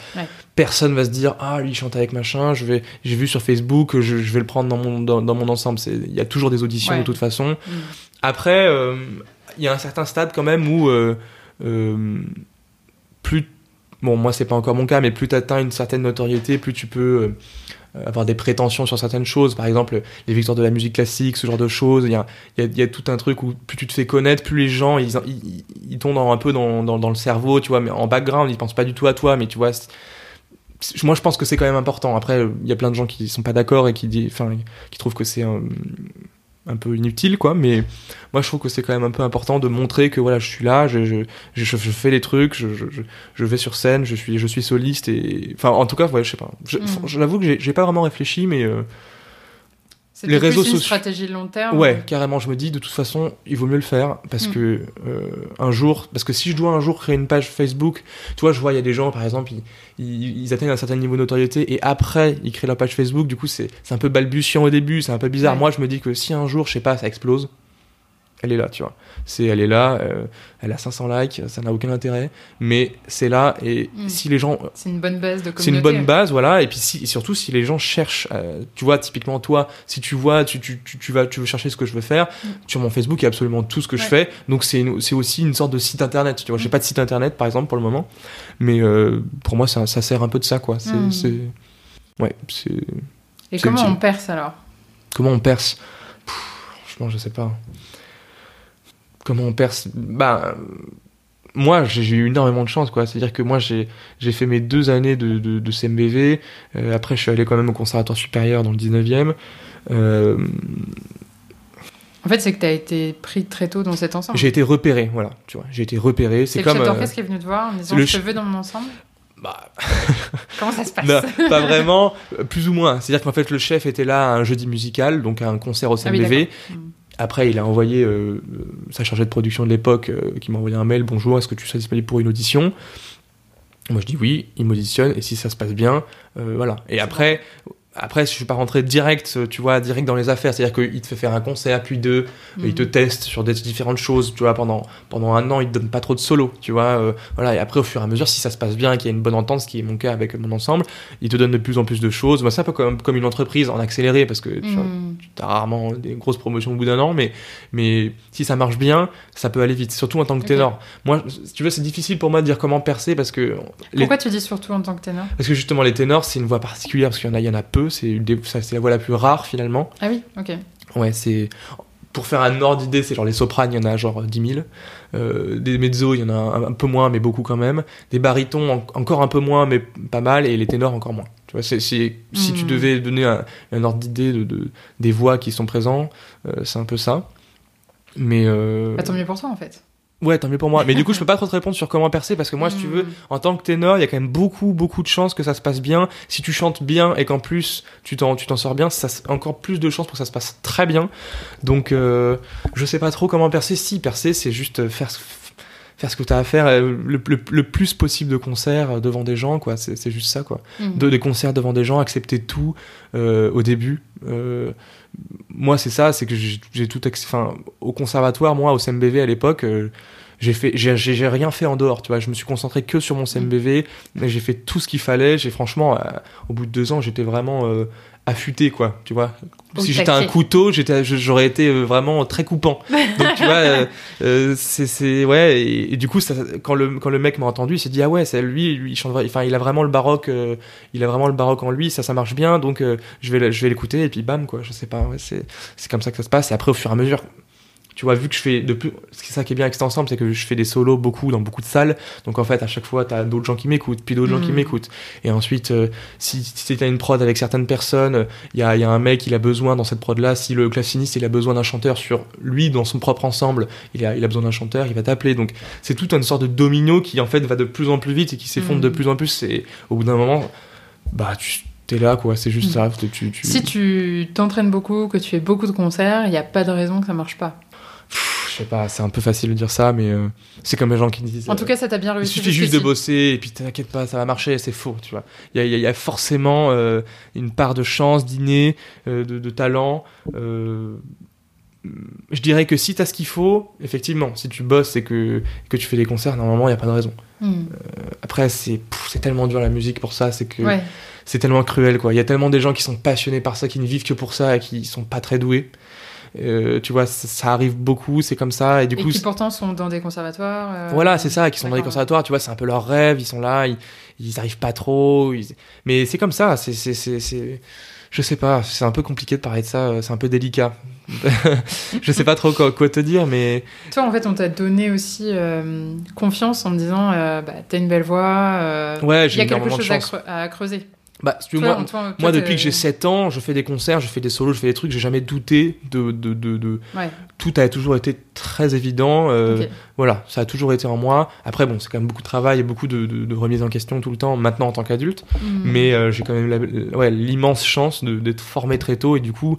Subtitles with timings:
[0.56, 2.54] Personne va se dire, ah, lui, il chante avec machin.
[2.54, 5.80] Je vais, j'ai vu sur Facebook, je, vais le prendre dans mon, dans, mon ensemble.
[5.88, 7.52] il y a toujours des auditions de toute façon.
[7.52, 7.72] Mm.
[8.22, 8.96] Après, euh,
[9.58, 11.16] il y a un certain stade quand même où, euh,
[13.24, 13.48] plus
[14.04, 16.74] bon, moi c'est pas encore mon cas, mais plus tu atteins une certaine notoriété, plus
[16.74, 17.34] tu peux
[17.96, 19.56] euh, avoir des prétentions sur certaines choses.
[19.56, 22.06] Par exemple, les victoires de la musique classique, ce genre de choses.
[22.06, 22.26] Il y a,
[22.58, 25.14] y a, tout un truc où plus tu te fais connaître, plus les gens ils,
[25.90, 28.76] ils, tombent un peu dans, dans, le cerveau, tu vois, mais en background, ils pensent
[28.76, 29.72] pas du tout à toi, mais tu vois.
[31.04, 32.16] Moi, je pense que c'est quand même important.
[32.16, 34.58] Après, il y a plein de gens qui sont pas d'accord et qui, enfin,
[34.92, 35.62] qui trouvent que c'est un,
[36.66, 37.84] un peu inutile quoi mais
[38.32, 40.48] moi je trouve que c'est quand même un peu important de montrer que voilà je
[40.48, 41.24] suis là je, je,
[41.56, 42.68] je, fais les trucs je,
[43.36, 46.24] je, vais sur scène je suis je suis soliste et enfin en tout cas ouais
[46.24, 47.08] je sais pas mm.
[47.08, 48.84] j'avoue que j'ai pas vraiment réfléchi mais euh,
[50.24, 50.80] les réseaux sociaux.
[50.80, 51.78] stratégie long terme.
[51.78, 52.40] Ouais, carrément.
[52.40, 54.52] Je me dis de toute façon, il vaut mieux le faire parce mm.
[54.52, 58.04] que euh, un jour, parce que si je dois un jour créer une page Facebook,
[58.36, 59.52] tu vois, je vois il y a des gens par exemple,
[60.00, 63.28] ils, ils, atteignent un certain niveau de notoriété et après ils créent leur page Facebook.
[63.28, 65.56] Du coup, c'est un peu balbutiant au début, c'est un peu bizarre.
[65.56, 67.50] Moi, je me dis que si un jour, je sais pas, ça explose,
[68.44, 68.94] elle est là, tu vois.
[69.26, 70.26] C'est, elle est là, euh,
[70.62, 72.30] elle a 500 likes, ça n'a aucun intérêt,
[72.60, 74.10] mais c'est là et mm.
[74.10, 75.64] si les gens, c'est une bonne base de communauté.
[75.64, 76.62] C'est une bonne base, voilà.
[76.62, 80.16] Et puis si, surtout si les gens cherchent, euh, tu vois, typiquement toi, si tu
[80.16, 82.48] vois, tu, tu, tu, vas, tu veux chercher ce que je veux faire, mm.
[82.68, 85.16] sur mon Facebook il y a absolument tout ce que je fais, donc c'est, c'est
[85.16, 86.44] aussi une sorte de site internet.
[86.44, 86.72] Tu vois, j'ai mm.
[86.72, 88.10] pas de site internet par exemple pour le moment,
[88.60, 90.80] mais euh, pour moi ça, ça, sert un peu de ça, quoi.
[90.80, 91.40] C'est, c'est...
[92.20, 92.72] ouais, c'est.
[93.54, 94.54] Et comment on perce alors?
[95.16, 95.78] Comment on perce?
[96.84, 97.54] Franchement, je sais pas
[99.24, 100.56] comment on perce bah
[101.56, 103.88] moi j'ai eu énormément de chance quoi c'est à dire que moi j'ai
[104.20, 106.42] fait mes deux années de, de, CMBV
[106.76, 109.34] euh, après je suis allé quand même au conservatoire supérieur dans le 19e
[109.92, 110.38] euh,
[112.26, 114.40] en fait, c'est que tu as été pris très tôt dans cet ensemble.
[114.40, 115.66] J'ai été repéré, voilà, tu vois.
[115.72, 116.46] J'ai été repéré.
[116.46, 116.78] C'est comme.
[116.78, 118.60] le chef euh, qui est venu te voir en disant Je te veux dans mon
[118.60, 118.88] ensemble
[119.42, 119.74] bah...
[120.60, 121.06] Comment ça se passe
[121.50, 122.14] Pas vraiment,
[122.48, 123.02] plus ou moins.
[123.02, 125.98] C'est-à-dire qu'en fait, le chef était là un jeudi musical, donc à un concert au
[125.98, 126.48] CMBV.
[126.50, 126.74] Ah
[127.24, 128.42] après, il a envoyé euh,
[128.92, 131.04] sa chargée de production de l'époque euh, qui m'a envoyé un mail.
[131.04, 132.74] Bonjour, est-ce que tu serais disponible pour une audition?
[133.90, 136.04] Moi, je dis oui, il m'auditionne et si ça se passe bien,
[136.38, 136.76] euh, voilà.
[136.90, 137.40] Et après,
[137.96, 140.54] après, je suis pas rentré direct, tu vois, direct dans les affaires.
[140.54, 142.26] C'est-à-dire qu'il te fait faire un concert, puis deux,
[142.64, 142.90] il te mhm.
[142.90, 146.00] teste sur des différentes choses, tu vois, pendant, pendant un an, il te donne pas
[146.00, 146.84] trop de solo, tu vois.
[146.84, 149.12] Euh, voilà, et après, au fur et à mesure, si ça se passe bien, qu'il
[149.12, 150.86] y a une bonne entente, ce qui est mon cas avec mon ensemble,
[151.22, 152.42] il te donne de plus en plus de choses.
[152.42, 155.18] Moi, c'est un peu comme, comme une entreprise en accéléré, parce que tu mhm.
[155.40, 157.32] as rarement des grosses promotions au bout d'un an, mais,
[157.74, 160.80] mais si ça marche bien, ça peut aller vite, surtout en tant que ténor.
[161.06, 163.56] Moi, si tu veux, c'est difficile pour moi de dire comment percer, parce que.
[163.96, 165.26] Pourquoi tu dis surtout en tant que ténor?
[165.38, 167.46] Parce que justement, les ténors, c'est une voix particulière, parce qu'il y en a, il
[167.46, 168.20] y en a peu c'est
[168.72, 169.90] la voix la plus rare finalement.
[170.02, 170.52] Ah oui, ok.
[170.96, 171.50] Ouais, c'est.
[172.12, 174.54] Pour faire un ordre d'idée, c'est genre les sopranes, il y en a genre 10
[174.54, 174.62] 000.
[175.16, 177.84] Euh, des mezzos, il y en a un, peu moins, mais beaucoup quand même.
[178.12, 180.46] Des barytons, encore un peu moins, mais pas mal.
[180.46, 181.26] Et les ténors, encore moins.
[181.48, 182.68] Tu vois, si tu hmm.
[182.68, 184.70] devais donner un, ordre d'idée de,
[185.00, 186.10] des voix qui sont présents,
[186.48, 187.30] euh, c'est un peu ça.
[188.16, 188.44] Mais.
[188.46, 188.96] Euh...
[188.96, 189.84] Bah, tant mieux pour toi en fait.
[190.24, 190.84] Ouais, tant mieux pour moi.
[190.86, 192.70] Mais du coup, je peux pas trop te répondre sur comment percer parce que moi,
[192.70, 193.14] si tu veux, hmm.
[193.30, 195.54] en tant que ténor, il y a quand même beaucoup, beaucoup de chances que ça
[195.54, 196.08] se passe bien.
[196.30, 199.60] Si tu chantes bien et qu'en plus tu t'en, tu t'en sors bien, ça encore
[199.60, 201.10] plus de chances pour que ça se passe très bien.
[201.64, 202.38] Donc, euh,
[202.74, 203.76] je sais pas trop comment percer.
[203.76, 205.12] Si percer, c'est juste faire
[205.98, 207.22] faire ce que tu as à faire euh, le,
[207.52, 209.78] le, plus possible de concerts devant des gens quoi.
[209.78, 210.62] C'est, juste ça quoi.
[210.80, 210.98] Hmm.
[210.98, 212.76] de, des concerts devant des gens accepter tout
[213.16, 214.72] euh, au début euh,
[215.50, 219.64] moi c'est ça c'est que j'ai, tout enfin au conservatoire moi au CMBV à l'époque
[219.64, 219.92] euh,
[220.40, 222.20] j'ai fait j'ai rien fait en dehors tu vois.
[222.20, 223.86] Je me suis concentré que sur mon CMBV
[224.22, 225.38] j'ai fait tout ce qu'il fallait.
[225.38, 226.02] J'ai franchement euh,
[226.50, 227.72] au bout de deux ans j'étais vraiment
[228.26, 229.34] affûté quoi tu vois.
[229.78, 232.80] Si j'étais un couteau j'étais j'aurais été vraiment très coupant.
[232.90, 233.88] Donc tu vois
[234.56, 237.80] c'est c'est ouais et, du coup ça, quand le quand le mec m'a entendu il
[237.80, 240.30] s'est dit ah ouais c'est lui lui il chante enfin il a vraiment le baroque
[240.94, 242.82] il a vraiment le baroque en lui ça ça marche bien donc
[243.22, 245.46] je vais je vais l'écouter et puis bam quoi je sais pas c'est
[245.76, 247.22] c'est comme ça que ça se passe et après au fur et à mesure
[247.96, 249.84] tu vois, vu que je fais de plus, c'est ça qui est bien avec cet
[249.84, 251.96] ensemble, c'est que je fais des solos beaucoup dans beaucoup de salles.
[252.26, 254.50] Donc en fait, à chaque fois, t'as d'autres gens qui m'écoutent, puis d'autres gens qui
[254.52, 254.56] Mhm.
[254.56, 254.90] m'écoutent.
[255.24, 255.88] Et ensuite, euh,
[256.20, 259.28] si, si t'as une prod avec certaines personnes, il y a, y a un mec,
[259.28, 262.26] il a besoin dans cette prod-là, si le claveciniste, il a besoin d'un chanteur sur
[262.42, 265.36] lui, dans son propre ensemble, il a, il a besoin d'un chanteur, il va t'appeler.
[265.36, 268.14] Donc c'est toute une sorte de domino qui en fait va de plus en plus
[268.14, 269.44] vite et qui s'effondre de plus en plus.
[269.44, 270.50] Et au bout d'un moment,
[271.12, 272.90] bah tu t'es là quoi, c'est juste Mhm.
[272.90, 272.90] ça.
[272.98, 276.44] Tu, tu, Si tu t'entraînes beaucoup, que tu fais beaucoup de concerts, il n'y a
[276.44, 277.60] pas de raison que ça marche pas.
[278.50, 280.28] Je sais pas, c'est un peu facile de dire ça, mais euh,
[280.64, 281.50] c'est comme les gens qui disent.
[281.50, 282.34] En euh, tout cas, ça t'a bien Il réussi.
[282.34, 285.24] suffit juste de bosser et puis t'inquiète pas, ça va marcher, c'est faux, tu vois.
[285.56, 287.02] Il y a, il y a- il y a forcément euh,
[287.34, 288.76] une part de chance, d'inné,
[289.08, 290.04] euh, de, de talent.
[290.36, 290.96] euh,
[292.32, 295.76] je dirais que si t'as ce qu'il faut, effectivement, si tu bosses et que, que
[295.76, 297.14] tu fais des concerts, normalement, il n'y a pas de raison.
[297.42, 297.64] Hmm.
[298.22, 298.80] Après, c'est
[299.20, 300.82] tellement dur la musique pour ça, c'est que Ouais.
[301.26, 302.14] c'est tellement cruel, quoi.
[302.14, 304.14] Il y a tellement des gens qui sont passionnés par ça, qui ne vivent que
[304.14, 305.72] pour ça et qui sont pas très doués.
[306.40, 309.20] Euh, tu vois, ça, ça arrive beaucoup, c'est comme ça, et du Et coup, qui
[309.20, 310.72] pourtant sont dans des conservatoires.
[310.74, 311.86] euh, voilà, c'est ça, qui sont dans d'accord.
[311.92, 313.78] conservatoires, tu vois, c'est un peu leur rêve, ils sont là, ils,
[314.20, 315.56] ils arrivent pas trop, ils-
[315.86, 317.62] mais c'est comme ça, c'est, c'est, c'est, c'est-
[318.10, 320.30] je sais pas, c'est un peu compliqué de parler de ça, euh, c'est un peu
[320.30, 320.74] délicat.
[322.02, 324.90] je sais pas trop quoi, quoi te dire, mais Toi, en fait, on t'a donné
[324.92, 329.42] aussi euh, confiance en me disant bah, t'as une belle voix, ouais, il y j'ai
[329.42, 330.88] a quelque de chose à creuser.
[331.24, 333.64] Bah, si tu veux, Toi, moi, toi- depuis que j'ai 7 ans, je fais des
[333.64, 336.58] concerts, je fais des solos, je fais des trucs, j'ai jamais douté de, de, de,
[336.58, 339.28] de- Ouais, tout a toujours été très évident.
[339.32, 339.66] euh.
[339.96, 341.30] Voilà, ça a toujours été en moi.
[341.46, 344.02] Après, bon, c'est quand même beaucoup de travail et beaucoup de, de, remise en question
[344.02, 345.24] tout le temps, maintenant en tant qu'adulte.
[345.42, 345.62] Hmm.
[345.64, 349.32] mais euh, j'ai quand même ouais, l'immense chance de- d'être formé très tôt et du
[349.34, 349.58] coup